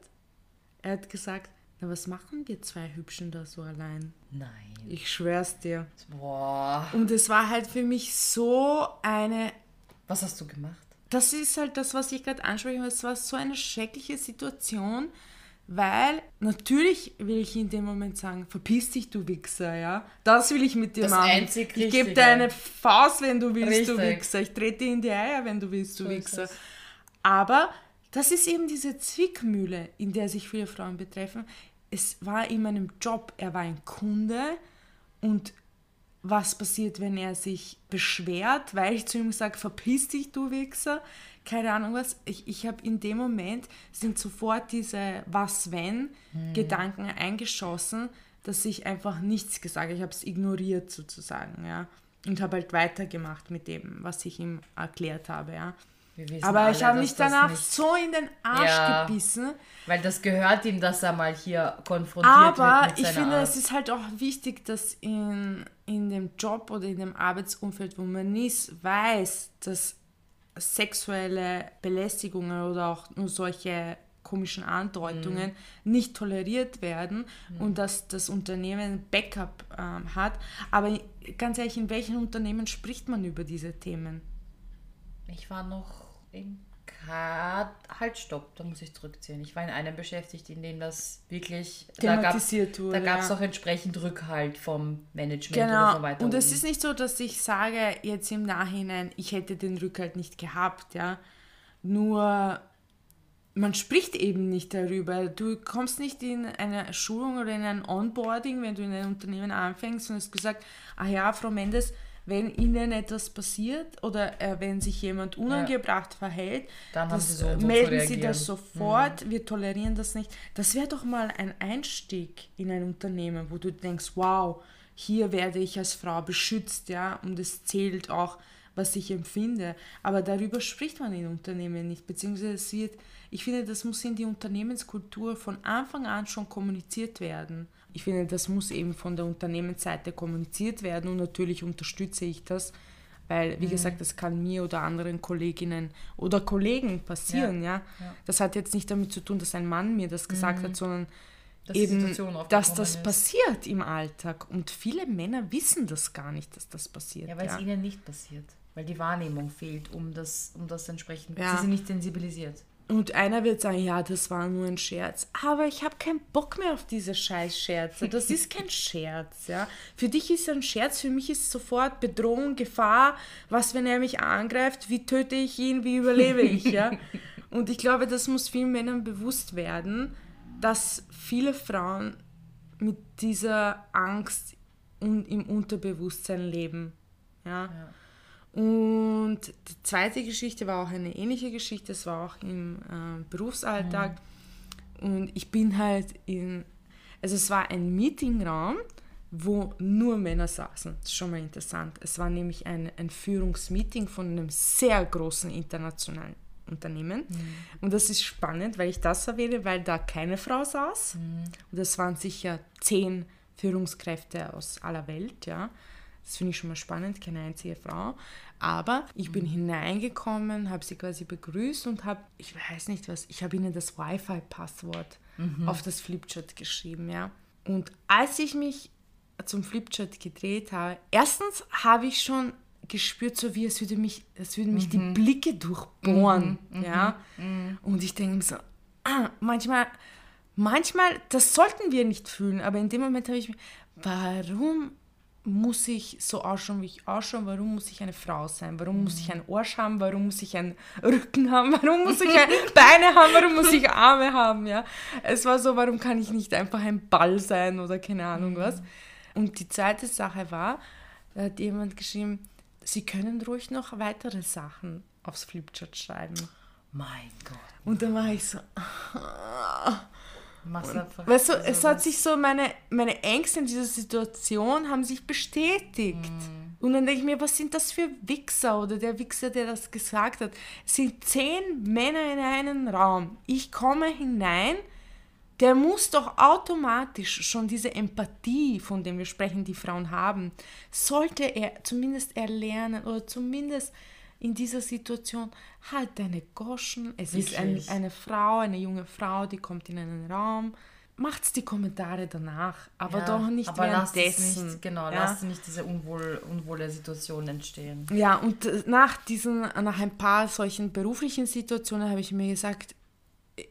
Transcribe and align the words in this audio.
Er 0.81 0.93
hat 0.93 1.09
gesagt, 1.09 1.49
na, 1.83 1.89
was 1.89 2.07
machen 2.07 2.47
wir 2.47 2.61
zwei 2.61 2.89
Hübschen 2.95 3.31
da 3.31 3.45
so 3.45 3.61
allein? 3.61 4.13
Nein. 4.31 4.49
Ich 4.87 5.11
schwör's 5.11 5.59
dir. 5.59 5.87
Boah. 6.09 6.87
Und 6.93 7.11
es 7.11 7.29
war 7.29 7.49
halt 7.49 7.67
für 7.67 7.83
mich 7.83 8.15
so 8.15 8.87
eine. 9.01 9.51
Was 10.07 10.23
hast 10.23 10.39
du 10.41 10.47
gemacht? 10.47 10.75
Das 11.09 11.33
ist 11.33 11.57
halt 11.57 11.77
das, 11.77 11.93
was 11.93 12.11
ich 12.11 12.23
gerade 12.23 12.43
anspreche. 12.43 12.83
Es 12.83 13.03
war 13.03 13.15
so 13.15 13.35
eine 13.35 13.55
schreckliche 13.55 14.17
Situation 14.17 15.09
weil 15.67 16.21
natürlich 16.39 17.13
will 17.19 17.37
ich 17.37 17.55
in 17.55 17.69
dem 17.69 17.85
Moment 17.85 18.17
sagen, 18.17 18.45
verpiss 18.47 18.91
dich, 18.91 19.09
du 19.09 19.25
Wichser, 19.27 19.73
ja. 19.75 20.05
Das 20.23 20.51
will 20.51 20.61
ich 20.61 20.75
mit 20.75 20.97
dir 20.97 21.03
das 21.03 21.11
machen. 21.11 21.31
Einzig 21.31 21.75
ich 21.77 21.89
gebe 21.89 22.13
dir 22.13 22.25
eine 22.25 22.49
Faust, 22.49 23.21
wenn 23.21 23.39
du 23.39 23.55
willst, 23.55 23.71
Richtig. 23.71 23.95
du 23.95 24.01
Wichser. 24.01 24.41
Ich 24.41 24.51
trete 24.51 24.79
dir 24.79 24.93
in 24.93 25.01
die 25.01 25.11
Eier, 25.11 25.45
wenn 25.45 25.59
du 25.59 25.71
willst, 25.71 25.99
du 25.99 26.03
so 26.03 26.09
Wichser. 26.09 26.49
Aber 27.23 27.69
das 28.11 28.31
ist 28.31 28.47
eben 28.47 28.67
diese 28.67 28.97
Zwickmühle, 28.97 29.89
in 29.97 30.11
der 30.11 30.27
sich 30.27 30.49
viele 30.49 30.67
Frauen 30.67 30.97
betreffen. 30.97 31.45
Es 31.93 32.17
war 32.21 32.49
in 32.49 32.63
meinem 32.63 32.89
Job, 32.99 33.33
er 33.37 33.53
war 33.53 33.61
ein 33.61 33.83
Kunde 33.85 34.57
und 35.21 35.53
was 36.23 36.57
passiert, 36.57 36.99
wenn 36.99 37.17
er 37.17 37.35
sich 37.35 37.77
beschwert, 37.89 38.73
weil 38.73 38.95
ich 38.95 39.05
zu 39.05 39.17
ihm 39.17 39.31
sage, 39.31 39.57
verpiss 39.57 40.07
dich, 40.07 40.31
du 40.31 40.51
Wichser 40.51 41.01
keine 41.45 41.73
Ahnung 41.73 41.93
was. 41.93 42.17
Ich, 42.25 42.47
ich 42.47 42.65
habe 42.65 42.77
in 42.83 42.99
dem 42.99 43.17
Moment 43.17 43.67
sind 43.91 44.17
sofort 44.17 44.71
diese 44.71 45.23
Was-Wenn-Gedanken 45.27 47.09
hm. 47.09 47.17
eingeschossen, 47.17 48.09
dass 48.43 48.65
ich 48.65 48.85
einfach 48.85 49.19
nichts 49.19 49.61
gesagt 49.61 49.85
habe. 49.85 49.95
Ich 49.95 50.01
habe 50.01 50.11
es 50.11 50.23
ignoriert 50.23 50.91
sozusagen, 50.91 51.65
ja. 51.65 51.87
Und 52.25 52.39
habe 52.39 52.57
halt 52.57 52.71
weitergemacht 52.71 53.51
mit 53.51 53.67
dem, 53.67 53.97
was 54.01 54.25
ich 54.25 54.39
ihm 54.39 54.61
erklärt 54.75 55.29
habe, 55.29 55.53
ja. 55.53 55.75
Aber 56.41 56.69
ich 56.69 56.83
habe 56.83 56.99
mich 56.99 57.15
danach 57.15 57.55
so 57.55 57.95
in 57.95 58.11
den 58.11 58.29
Arsch 58.43 58.69
ja, 58.69 59.05
gebissen. 59.05 59.53
Weil 59.87 60.01
das 60.01 60.21
gehört 60.21 60.63
ihm, 60.65 60.79
dass 60.79 61.01
er 61.01 61.13
mal 61.13 61.35
hier 61.35 61.77
konfrontiert 61.87 62.35
Aber 62.35 62.57
wird. 62.57 62.91
Aber 62.91 62.97
ich 62.97 63.07
finde, 63.07 63.37
Art. 63.37 63.43
es 63.43 63.55
ist 63.55 63.71
halt 63.71 63.89
auch 63.89 64.03
wichtig, 64.17 64.63
dass 64.65 64.93
in, 65.01 65.65
in 65.85 66.09
dem 66.09 66.29
Job 66.37 66.69
oder 66.69 66.85
in 66.87 66.97
dem 66.97 67.15
Arbeitsumfeld, 67.15 67.97
wo 67.97 68.03
man 68.03 68.35
ist, 68.35 68.83
weiß, 68.83 69.51
dass 69.61 69.95
sexuelle 70.55 71.71
Belästigungen 71.81 72.69
oder 72.69 72.87
auch 72.87 73.09
nur 73.15 73.27
solche 73.27 73.97
komischen 74.21 74.63
Andeutungen 74.63 75.51
mhm. 75.83 75.91
nicht 75.91 76.15
toleriert 76.15 76.81
werden 76.81 77.25
mhm. 77.49 77.61
und 77.61 77.77
dass 77.77 78.07
das 78.07 78.29
Unternehmen 78.29 79.05
Backup 79.11 79.65
ähm, 79.77 80.15
hat. 80.15 80.33
Aber 80.71 80.97
ganz 81.37 81.57
ehrlich, 81.57 81.77
in 81.77 81.89
welchen 81.89 82.17
Unternehmen 82.17 82.67
spricht 82.67 83.09
man 83.09 83.25
über 83.25 83.43
diese 83.43 83.73
Themen? 83.73 84.21
Ich 85.27 85.49
war 85.49 85.63
noch 85.63 86.02
in 86.33 86.59
halt, 87.07 88.17
stopp, 88.17 88.55
da 88.55 88.63
muss 88.63 88.81
ich 88.81 88.93
zurückziehen. 88.93 89.41
Ich 89.41 89.55
war 89.55 89.63
in 89.63 89.69
einem 89.69 89.95
beschäftigt, 89.95 90.49
in 90.49 90.61
dem 90.61 90.79
das 90.79 91.21
wirklich 91.29 91.87
thematisiert 91.99 92.77
da 92.77 92.83
wurde. 92.83 92.99
Da 92.99 93.05
gab 93.05 93.21
es 93.21 93.29
ja. 93.29 93.35
auch 93.35 93.41
entsprechend 93.41 94.01
Rückhalt 94.01 94.57
vom 94.57 95.05
Management 95.13 95.55
genau. 95.55 95.83
oder 95.83 95.97
so 95.97 96.01
weiter. 96.01 96.25
Und 96.25 96.33
es 96.33 96.51
ist 96.51 96.63
nicht 96.63 96.81
so, 96.81 96.93
dass 96.93 97.19
ich 97.19 97.41
sage 97.41 97.95
jetzt 98.03 98.31
im 98.31 98.43
Nachhinein, 98.43 99.11
ich 99.17 99.31
hätte 99.31 99.55
den 99.55 99.77
Rückhalt 99.77 100.15
nicht 100.15 100.37
gehabt, 100.37 100.93
ja. 100.93 101.19
Nur 101.81 102.61
man 103.55 103.73
spricht 103.73 104.15
eben 104.15 104.49
nicht 104.49 104.73
darüber. 104.73 105.27
Du 105.27 105.57
kommst 105.57 105.99
nicht 105.99 106.23
in 106.23 106.45
eine 106.45 106.91
Schulung 106.93 107.37
oder 107.37 107.53
in 107.53 107.61
ein 107.61 107.87
Onboarding, 107.87 108.61
wenn 108.61 108.75
du 108.75 108.81
in 108.81 108.93
ein 108.93 109.07
Unternehmen 109.07 109.51
anfängst 109.51 110.09
und 110.09 110.15
hast 110.15 110.31
gesagt, 110.31 110.65
ah 110.95 111.05
ja, 111.05 111.33
Frau 111.33 111.51
Mendes, 111.51 111.93
wenn 112.25 112.53
ihnen 112.55 112.91
etwas 112.91 113.29
passiert 113.29 114.01
oder 114.01 114.41
äh, 114.41 114.59
wenn 114.59 114.79
sich 114.79 115.01
jemand 115.01 115.37
unangebracht 115.37 116.13
ja. 116.13 116.19
verhält, 116.19 116.69
dann 116.93 117.09
das, 117.09 117.37
sie 117.37 117.43
so, 117.43 117.67
melden 117.67 118.07
sie 118.07 118.19
das 118.19 118.45
sofort, 118.45 119.25
mhm. 119.25 119.29
wir 119.29 119.45
tolerieren 119.45 119.95
das 119.95 120.15
nicht. 120.15 120.31
Das 120.53 120.73
wäre 120.75 120.87
doch 120.87 121.03
mal 121.03 121.31
ein 121.37 121.53
Einstieg 121.59 122.47
in 122.57 122.71
ein 122.71 122.83
Unternehmen, 122.83 123.47
wo 123.49 123.57
du 123.57 123.71
denkst, 123.71 124.11
wow, 124.15 124.63
hier 124.95 125.31
werde 125.31 125.59
ich 125.59 125.77
als 125.77 125.93
Frau 125.93 126.21
beschützt, 126.21 126.89
ja, 126.89 127.19
und 127.23 127.39
es 127.39 127.65
zählt 127.65 128.09
auch, 128.09 128.37
was 128.75 128.95
ich 128.95 129.11
empfinde. 129.11 129.75
Aber 130.01 130.21
darüber 130.21 130.61
spricht 130.61 130.99
man 130.99 131.13
in 131.13 131.27
Unternehmen 131.27 131.87
nicht, 131.87 132.07
beziehungsweise 132.07 132.53
es 132.53 132.71
wird, 132.71 132.97
ich 133.31 133.43
finde, 133.43 133.65
das 133.65 133.83
muss 133.83 134.03
in 134.05 134.15
die 134.15 134.25
Unternehmenskultur 134.25 135.35
von 135.35 135.57
Anfang 135.63 136.05
an 136.05 136.27
schon 136.27 136.47
kommuniziert 136.47 137.19
werden 137.19 137.67
ich 137.93 138.03
finde, 138.03 138.25
das 138.25 138.49
muss 138.49 138.71
eben 138.71 138.93
von 138.93 139.15
der 139.15 139.25
Unternehmensseite 139.25 140.11
kommuniziert 140.11 140.83
werden 140.83 141.09
und 141.09 141.17
natürlich 141.17 141.63
unterstütze 141.63 142.25
ich 142.25 142.43
das, 142.43 142.73
weil, 143.27 143.59
wie 143.61 143.67
mhm. 143.67 143.71
gesagt, 143.71 144.01
das 144.01 144.15
kann 144.15 144.41
mir 144.41 144.63
oder 144.63 144.81
anderen 144.81 145.21
Kolleginnen 145.21 145.91
oder 146.17 146.41
Kollegen 146.41 146.99
passieren, 146.99 147.63
ja. 147.63 147.81
ja. 147.99 148.05
ja. 148.05 148.15
Das 148.25 148.39
hat 148.39 148.55
jetzt 148.55 148.73
nicht 148.73 148.91
damit 148.91 149.13
zu 149.13 149.21
tun, 149.21 149.39
dass 149.39 149.55
ein 149.55 149.65
Mann 149.65 149.95
mir 149.95 150.07
das 150.07 150.27
gesagt 150.27 150.59
mhm. 150.59 150.63
hat, 150.63 150.75
sondern 150.75 151.07
dass 151.65 151.77
eben, 151.77 152.15
dass 152.49 152.73
das 152.73 152.95
ist. 152.95 153.03
passiert 153.03 153.67
im 153.67 153.81
Alltag. 153.81 154.49
Und 154.49 154.69
viele 154.69 155.05
Männer 155.05 155.49
wissen 155.51 155.87
das 155.87 156.11
gar 156.11 156.31
nicht, 156.33 156.55
dass 156.57 156.67
das 156.67 156.89
passiert. 156.89 157.29
Ja, 157.29 157.37
weil 157.37 157.45
ja. 157.45 157.55
es 157.55 157.61
ihnen 157.61 157.81
nicht 157.81 158.03
passiert. 158.03 158.45
Weil 158.75 158.83
die 158.85 158.99
Wahrnehmung 158.99 159.49
fehlt, 159.49 159.93
um 159.93 160.13
das, 160.13 160.51
um 160.55 160.67
das 160.67 160.89
entsprechend. 160.89 161.37
Ja. 161.39 161.55
Sie 161.55 161.61
sind 161.61 161.69
nicht 161.69 161.87
sensibilisiert. 161.87 162.63
Und 162.93 163.15
einer 163.15 163.43
wird 163.43 163.59
sagen, 163.59 163.79
ja, 163.79 164.03
das 164.03 164.29
war 164.29 164.47
nur 164.47 164.67
ein 164.67 164.77
Scherz. 164.77 165.27
Aber 165.41 165.65
ich 165.65 165.83
habe 165.83 165.95
keinen 165.97 166.19
Bock 166.31 166.59
mehr 166.59 166.73
auf 166.73 166.85
diese 166.85 167.15
Scheißscherze. 167.15 168.07
Das 168.07 168.29
ist 168.29 168.51
kein 168.51 168.69
Scherz, 168.69 169.47
ja. 169.47 169.67
Für 169.95 170.09
dich 170.09 170.29
ist 170.29 170.47
ein 170.47 170.61
Scherz, 170.61 171.01
für 171.01 171.09
mich 171.09 171.31
ist 171.31 171.49
sofort 171.49 171.99
Bedrohung, 171.99 172.55
Gefahr. 172.55 173.17
Was, 173.49 173.73
wenn 173.73 173.87
er 173.87 173.97
mich 173.97 174.19
angreift? 174.19 174.91
Wie 174.91 175.07
töte 175.07 175.35
ich 175.35 175.57
ihn? 175.57 175.83
Wie 175.83 175.95
überlebe 175.95 176.43
ich, 176.43 176.65
ja? 176.65 176.91
Und 177.49 177.71
ich 177.71 177.79
glaube, 177.79 178.05
das 178.05 178.27
muss 178.27 178.47
vielen 178.47 178.71
Männern 178.71 179.03
bewusst 179.03 179.55
werden, 179.55 180.15
dass 180.61 181.03
viele 181.09 181.55
Frauen 181.55 182.17
mit 182.77 182.97
dieser 183.21 183.87
Angst 183.91 184.55
im 184.99 185.49
Unterbewusstsein 185.49 186.41
leben, 186.41 186.93
ja. 187.43 187.65
ja. 187.65 187.93
Und 188.53 189.39
die 189.67 189.83
zweite 189.83 190.23
Geschichte 190.23 190.67
war 190.67 190.83
auch 190.83 190.91
eine 190.91 191.15
ähnliche 191.15 191.51
Geschichte, 191.51 191.91
es 191.91 192.05
war 192.05 192.25
auch 192.25 192.41
im 192.43 192.77
äh, 192.77 193.23
Berufsalltag. 193.29 194.19
Mhm. 195.01 195.15
Und 195.15 195.31
ich 195.33 195.49
bin 195.49 195.77
halt 195.77 196.13
in, 196.25 196.63
also 197.21 197.35
es 197.35 197.49
war 197.49 197.71
ein 197.71 197.95
Meetingraum, 197.95 198.77
wo 199.31 199.73
nur 199.79 200.17
Männer 200.17 200.47
saßen. 200.47 200.95
Das 201.01 201.09
ist 201.09 201.15
schon 201.15 201.31
mal 201.31 201.39
interessant. 201.39 201.97
Es 202.01 202.19
war 202.19 202.29
nämlich 202.29 202.67
ein, 202.67 202.91
ein 202.97 203.09
Führungsmeeting 203.09 204.07
von 204.07 204.27
einem 204.27 204.49
sehr 204.49 205.03
großen 205.03 205.49
internationalen 205.49 206.35
Unternehmen. 206.67 207.25
Mhm. 207.27 207.53
Und 207.81 207.93
das 207.93 208.11
ist 208.11 208.23
spannend, 208.23 208.77
weil 208.77 208.89
ich 208.89 208.99
das 208.99 209.27
erwähne, 209.27 209.65
weil 209.65 209.81
da 209.81 209.97
keine 209.97 210.37
Frau 210.37 210.63
saß. 210.63 211.15
Mhm. 211.15 211.43
Und 211.71 211.77
das 211.79 211.97
waren 211.97 212.15
sicher 212.15 212.59
zehn 212.79 213.25
Führungskräfte 213.57 214.53
aus 214.53 214.79
aller 214.81 215.07
Welt, 215.07 215.47
ja. 215.47 215.71
Das 216.23 216.37
finde 216.37 216.51
ich 216.51 216.57
schon 216.57 216.69
mal 216.69 216.75
spannend, 216.75 217.21
keine 217.21 217.41
einzige 217.41 217.75
Frau. 217.75 218.15
Aber 218.59 219.05
ich 219.13 219.31
bin 219.31 219.43
mhm. 219.43 219.49
hineingekommen, 219.49 220.69
habe 220.69 220.85
sie 220.85 220.95
quasi 220.95 221.25
begrüßt 221.25 221.87
und 221.87 222.05
habe, 222.05 222.21
ich 222.37 222.55
weiß 222.55 222.87
nicht 222.87 223.07
was, 223.09 223.25
ich 223.27 223.43
habe 223.43 223.55
ihnen 223.55 223.73
das 223.73 223.97
Wi-Fi-Passwort 223.97 225.19
mhm. 225.37 225.67
auf 225.67 225.81
das 225.81 225.99
Flipchart 225.99 226.55
geschrieben, 226.55 227.09
ja. 227.09 227.31
Und 227.65 227.91
als 228.07 228.39
ich 228.39 228.55
mich 228.55 228.89
zum 229.45 229.63
Flipchart 229.63 230.19
gedreht 230.19 230.71
habe, 230.71 230.97
erstens 231.11 231.65
habe 231.71 232.05
ich 232.05 232.21
schon 232.21 232.53
gespürt, 232.87 233.37
so 233.37 233.55
wie 233.55 233.65
es 233.65 233.81
würde 233.81 233.97
mich, 233.97 234.23
es 234.35 234.57
würden 234.57 234.73
mich 234.73 234.87
mhm. 234.87 234.91
die 234.91 235.21
Blicke 235.21 235.53
durchbohren, 235.55 236.57
mhm. 236.69 236.79
mhm. 236.79 236.85
ja. 236.85 237.17
Mhm. 237.37 237.77
Und 237.81 238.03
ich 238.03 238.13
denke 238.13 238.43
so, 238.43 238.55
ah, 239.03 239.29
manchmal, 239.39 239.87
manchmal, 240.55 241.21
das 241.29 241.53
sollten 241.53 241.91
wir 241.91 242.05
nicht 242.05 242.27
fühlen, 242.27 242.61
aber 242.61 242.79
in 242.79 242.89
dem 242.89 243.01
Moment 243.01 243.27
habe 243.27 243.37
ich 243.37 243.49
mir, 243.49 243.55
warum 243.95 244.91
muss 245.45 245.87
ich 245.87 246.17
so 246.19 246.41
ausschauen, 246.41 246.81
wie 246.81 246.85
ich 246.85 247.07
ausschaue? 247.07 247.45
Warum 247.45 247.75
muss 247.75 247.91
ich 247.91 248.01
eine 248.01 248.13
Frau 248.13 248.47
sein? 248.47 248.79
Warum 248.79 248.97
mhm. 248.97 249.03
muss 249.03 249.19
ich 249.19 249.31
einen 249.31 249.43
Arsch 249.49 249.77
haben? 249.77 249.99
Warum 249.99 250.25
muss 250.25 250.41
ich 250.41 250.55
einen 250.55 250.75
Rücken 251.01 251.51
haben? 251.51 251.73
Warum 251.81 252.03
muss 252.03 252.21
ich 252.21 252.29
Beine 252.73 253.13
haben? 253.15 253.33
Warum 253.33 253.55
muss 253.55 253.71
ich 253.71 253.89
Arme 253.89 254.31
haben? 254.31 254.65
Ja, 254.67 254.85
es 255.21 255.45
war 255.45 255.59
so, 255.59 255.75
warum 255.75 255.99
kann 255.99 256.19
ich 256.19 256.31
nicht 256.31 256.53
einfach 256.53 256.79
ein 256.79 257.09
Ball 257.09 257.39
sein 257.39 257.79
oder 257.79 257.99
keine 257.99 258.25
Ahnung 258.25 258.55
was? 258.55 258.81
Und 259.33 259.59
die 259.59 259.67
zweite 259.67 260.07
Sache 260.07 260.49
war, 260.51 260.79
da 261.33 261.43
hat 261.43 261.59
jemand 261.59 261.97
geschrieben, 261.97 262.47
Sie 262.85 263.05
können 263.05 263.41
ruhig 263.41 263.71
noch 263.71 263.97
weitere 263.97 264.41
Sachen 264.41 265.03
aufs 265.23 265.45
Flipchart 265.45 265.95
schreiben. 265.95 266.35
Mein 266.91 267.31
Gott. 267.45 267.57
Und 267.85 268.01
dann 268.01 268.13
war 268.13 268.27
ich 268.27 268.43
so. 268.45 268.59
Und, 270.65 271.27
weißt 271.27 271.49
du, 271.49 271.53
es 271.53 271.83
hat 271.83 272.01
sich 272.01 272.21
so, 272.21 272.37
meine, 272.37 272.71
meine 272.89 273.21
Ängste 273.23 273.59
in 273.59 273.65
dieser 273.65 273.85
Situation 273.85 274.89
haben 274.89 275.03
sich 275.03 275.25
bestätigt. 275.27 276.19
Mm. 276.19 276.85
Und 276.85 276.93
dann 276.93 277.05
denke 277.05 277.19
ich 277.19 277.25
mir, 277.25 277.39
was 277.39 277.55
sind 277.55 277.73
das 277.73 277.91
für 277.91 278.09
Wichser 278.21 278.81
oder 278.81 278.97
der 278.97 279.17
Wichser, 279.17 279.49
der 279.49 279.65
das 279.65 279.89
gesagt 279.89 280.41
hat? 280.41 280.51
Es 280.85 280.95
sind 280.95 281.23
zehn 281.23 281.83
Männer 281.83 282.33
in 282.33 282.39
einem 282.39 282.87
Raum. 282.89 283.37
Ich 283.45 283.71
komme 283.71 284.07
hinein, 284.07 284.75
der 285.59 285.75
muss 285.75 286.09
doch 286.09 286.37
automatisch 286.37 287.41
schon 287.47 287.67
diese 287.67 287.95
Empathie, 287.95 288.79
von 288.79 289.03
der 289.03 289.17
wir 289.17 289.25
sprechen, 289.25 289.63
die 289.63 289.73
Frauen 289.73 290.11
haben, 290.11 290.51
sollte 290.91 291.43
er 291.43 291.83
zumindest 291.83 292.35
erlernen 292.35 293.03
oder 293.05 293.25
zumindest 293.25 293.93
in 294.43 294.53
dieser 294.53 294.81
Situation 294.81 295.49
halt 295.91 296.09
deine 296.19 296.41
Goschen. 296.53 297.13
Es 297.17 297.33
Wirklich? 297.33 297.53
ist 297.53 297.59
ein, 297.59 297.95
eine 297.95 298.09
Frau, 298.09 298.59
eine 298.59 298.77
junge 298.77 299.05
Frau, 299.05 299.45
die 299.45 299.57
kommt 299.57 299.89
in 299.89 299.97
einen 299.97 300.31
Raum. 300.31 300.73
Macht's 301.15 301.53
die 301.53 301.63
Kommentare 301.63 302.27
danach, 302.27 302.75
aber 302.97 303.19
ja, 303.19 303.25
doch 303.25 303.47
nicht 303.49 303.69
aber 303.69 303.83
währenddessen. 303.83 304.67
Nicht, 304.67 304.81
genau, 304.81 305.11
ja? 305.11 305.11
lasst 305.11 305.43
nicht 305.43 305.65
diese 305.65 305.83
unwohl, 305.85 306.41
unwohle 306.49 306.89
Situation 306.89 307.47
entstehen. 307.47 308.05
Ja, 308.11 308.35
und 308.37 308.65
äh, 308.65 308.83
nach 308.85 309.17
diesen, 309.17 309.61
nach 309.61 309.99
ein 309.99 310.17
paar 310.17 310.47
solchen 310.47 310.91
beruflichen 310.91 311.45
Situationen 311.45 312.09
habe 312.09 312.19
ich 312.19 312.31
mir 312.31 312.49
gesagt, 312.49 312.95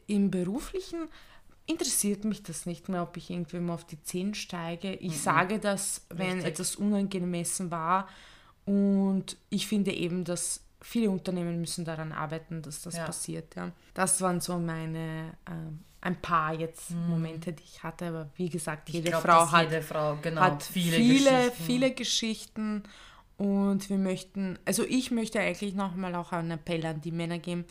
im 0.07 0.31
beruflichen 0.31 1.09
interessiert 1.65 2.25
mich 2.25 2.41
das 2.43 2.65
nicht 2.65 2.89
mehr, 2.89 3.03
ob 3.03 3.15
ich 3.17 3.29
irgendwem 3.29 3.69
auf 3.69 3.85
die 3.85 4.01
Zehen 4.01 4.33
steige. 4.33 4.93
Ich 4.93 5.11
mhm. 5.11 5.19
sage 5.19 5.59
das, 5.59 6.05
wenn 6.09 6.35
Richtig. 6.35 6.45
etwas 6.45 6.75
unangemessen 6.77 7.69
war. 7.69 8.07
Und 8.65 9.37
ich 9.49 9.67
finde 9.67 9.91
eben, 9.91 10.23
dass 10.23 10.61
viele 10.81 11.09
Unternehmen 11.09 11.59
müssen 11.59 11.85
daran 11.85 12.11
arbeiten, 12.11 12.61
dass 12.61 12.81
das 12.81 12.95
ja. 12.95 13.05
passiert. 13.05 13.55
Ja. 13.55 13.71
Das 13.93 14.21
waren 14.21 14.41
so 14.41 14.59
meine 14.59 15.33
äh, 15.45 15.51
ein 16.01 16.21
paar 16.21 16.53
jetzt 16.53 16.91
mhm. 16.91 17.09
Momente, 17.09 17.53
die 17.53 17.63
ich 17.63 17.83
hatte. 17.83 18.07
Aber 18.07 18.29
wie 18.35 18.49
gesagt, 18.49 18.89
jede 18.89 19.09
glaub, 19.09 19.23
Frau 19.23 19.51
hat, 19.51 19.71
jede 19.71 19.81
Frau, 19.81 20.17
genau, 20.21 20.41
hat 20.41 20.63
viele, 20.63 20.97
viele 20.97 21.29
Geschichten. 21.29 21.63
viele 21.63 21.91
Geschichten. 21.91 22.83
Und 23.37 23.89
wir 23.89 23.97
möchten, 23.97 24.59
also 24.65 24.83
ich 24.83 25.11
möchte 25.11 25.39
eigentlich 25.39 25.73
nochmal 25.73 26.15
auch 26.15 26.31
einen 26.31 26.51
Appell 26.51 26.85
an 26.85 27.01
die 27.01 27.11
Männer 27.11 27.39
geben. 27.39 27.65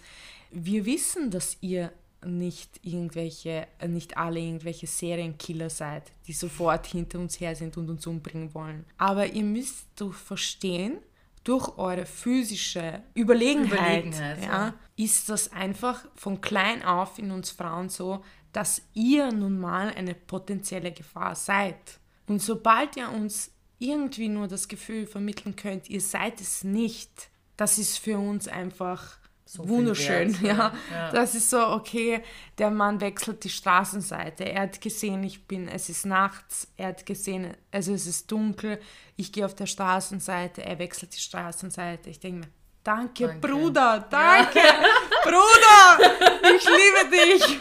Wir 0.51 0.85
wissen, 0.85 1.31
dass 1.31 1.57
ihr 1.61 1.93
nicht 2.25 2.81
irgendwelche, 2.83 3.67
äh, 3.79 3.89
nicht 3.89 4.17
alle 4.17 4.41
irgendwelche 4.41 4.87
Serienkiller 4.87 5.71
seid, 5.71 6.13
die 6.27 6.33
sofort 6.33 6.87
hinter 6.87 7.19
uns 7.19 7.41
her 7.41 7.55
sind 7.55 7.77
und 7.77 7.89
uns 7.91 8.07
umbringen 8.07 8.53
wollen. 8.55 8.85
Aber 8.99 9.27
ihr 9.27 9.45
müsst 9.45 9.87
doch 9.97 10.15
verstehen, 10.15 10.99
durch 11.45 11.77
eure 11.77 12.07
physische 12.07 13.03
Überlegenheit, 13.15 14.07
Überlegenheit 14.07 14.43
ja, 14.43 14.67
ja. 14.67 14.75
ist 14.97 15.29
das 15.29 15.51
einfach 15.53 16.05
von 16.15 16.41
klein 16.41 16.85
auf 16.85 17.19
in 17.19 17.31
uns 17.31 17.51
Frauen 17.51 17.89
so, 17.89 18.23
dass 18.53 18.83
ihr 18.95 19.33
nun 19.33 19.59
mal 19.59 19.89
eine 19.89 20.15
potenzielle 20.15 20.93
Gefahr 20.93 21.35
seid. 21.35 21.99
Und 22.27 22.41
sobald 22.41 22.97
ihr 22.97 23.11
uns 23.11 23.51
irgendwie 23.79 24.29
nur 24.29 24.47
das 24.47 24.69
Gefühl 24.69 25.07
vermitteln 25.07 25.57
könnt, 25.57 25.91
ihr 25.91 26.01
seid 26.01 26.41
es 26.41 26.63
nicht, 26.63 27.29
das 27.57 27.79
ist 27.79 27.99
für 27.99 28.19
uns 28.19 28.47
einfach 28.47 29.19
so 29.53 29.69
wunderschön. 29.69 30.35
Ja. 30.43 30.73
ja. 30.91 31.11
das 31.13 31.35
ist 31.35 31.51
so, 31.51 31.59
okay, 31.59 32.23
der 32.57 32.71
Mann 32.71 33.01
wechselt 33.03 33.45
die 33.45 33.51
Straßenseite. 33.51 34.45
Er 34.45 34.63
hat 34.63 34.81
gesehen, 34.81 35.23
ich 35.25 35.47
bin, 35.47 35.69
es 35.69 35.91
ist 35.91 36.07
nachts, 36.07 36.69
er 36.79 36.89
hat 36.89 37.05
gesehen, 37.05 37.55
also 37.71 37.93
es 37.93 38.07
ist 38.07 38.33
dunkel, 38.33 38.81
ich 39.17 39.31
gehe 39.31 39.45
auf 39.45 39.55
der 39.55 39.67
Straßenseite, 39.67 40.65
er 40.65 40.79
wechselt 40.79 41.15
die 41.15 41.21
Straßenseite. 41.21 42.09
Ich 42.09 42.19
denke 42.19 42.47
mir, 42.47 42.53
danke, 42.83 43.27
danke. 43.27 43.47
Bruder, 43.47 44.07
danke, 44.09 44.59
ja. 44.59 44.75
Bruder, 45.23 46.57
ich 46.57 46.65
liebe 46.65 47.11
dich. 47.11 47.61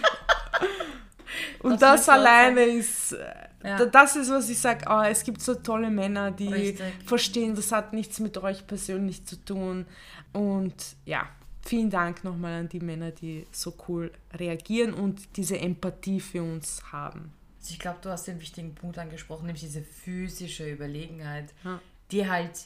Und 1.60 1.82
das, 1.82 2.06
das 2.06 2.10
alleine 2.10 2.62
ist, 2.64 3.18
ja. 3.64 3.86
das 3.86 4.16
ist, 4.16 4.32
was 4.32 4.50
ich 4.50 4.60
sage, 4.60 4.86
oh, 4.90 5.02
es 5.02 5.26
gibt 5.26 5.42
so 5.42 5.56
tolle 5.56 5.90
Männer, 5.90 6.32
die 6.32 6.48
Richtig. 6.48 6.94
verstehen, 7.06 7.54
das 7.54 7.74
hat 7.74 7.92
nichts 7.92 8.22
mit 8.22 8.38
euch 8.38 8.66
persönlich 8.66 9.26
zu 9.26 9.36
tun. 9.44 9.86
Und 10.32 10.74
ja, 11.04 11.28
vielen 11.62 11.90
Dank 11.90 12.24
nochmal 12.24 12.62
an 12.62 12.70
die 12.70 12.80
Männer, 12.80 13.12
die 13.12 13.46
so 13.52 13.74
cool 13.88 14.12
reagieren 14.34 14.94
und 14.94 15.38
diese 15.38 15.58
Empathie 15.60 16.20
für 16.20 16.44
uns 16.44 16.92
haben. 16.92 17.34
Also 17.60 17.74
ich 17.74 17.80
glaube, 17.80 18.00
du 18.02 18.10
hast 18.10 18.28
den 18.28 18.40
wichtigen 18.40 18.74
Punkt 18.74 18.98
angesprochen, 18.98 19.46
nämlich 19.46 19.62
diese 19.62 19.84
physische 19.84 20.70
Überlegenheit, 20.70 21.54
ja. 21.64 21.80
die 22.12 22.28
halt, 22.28 22.66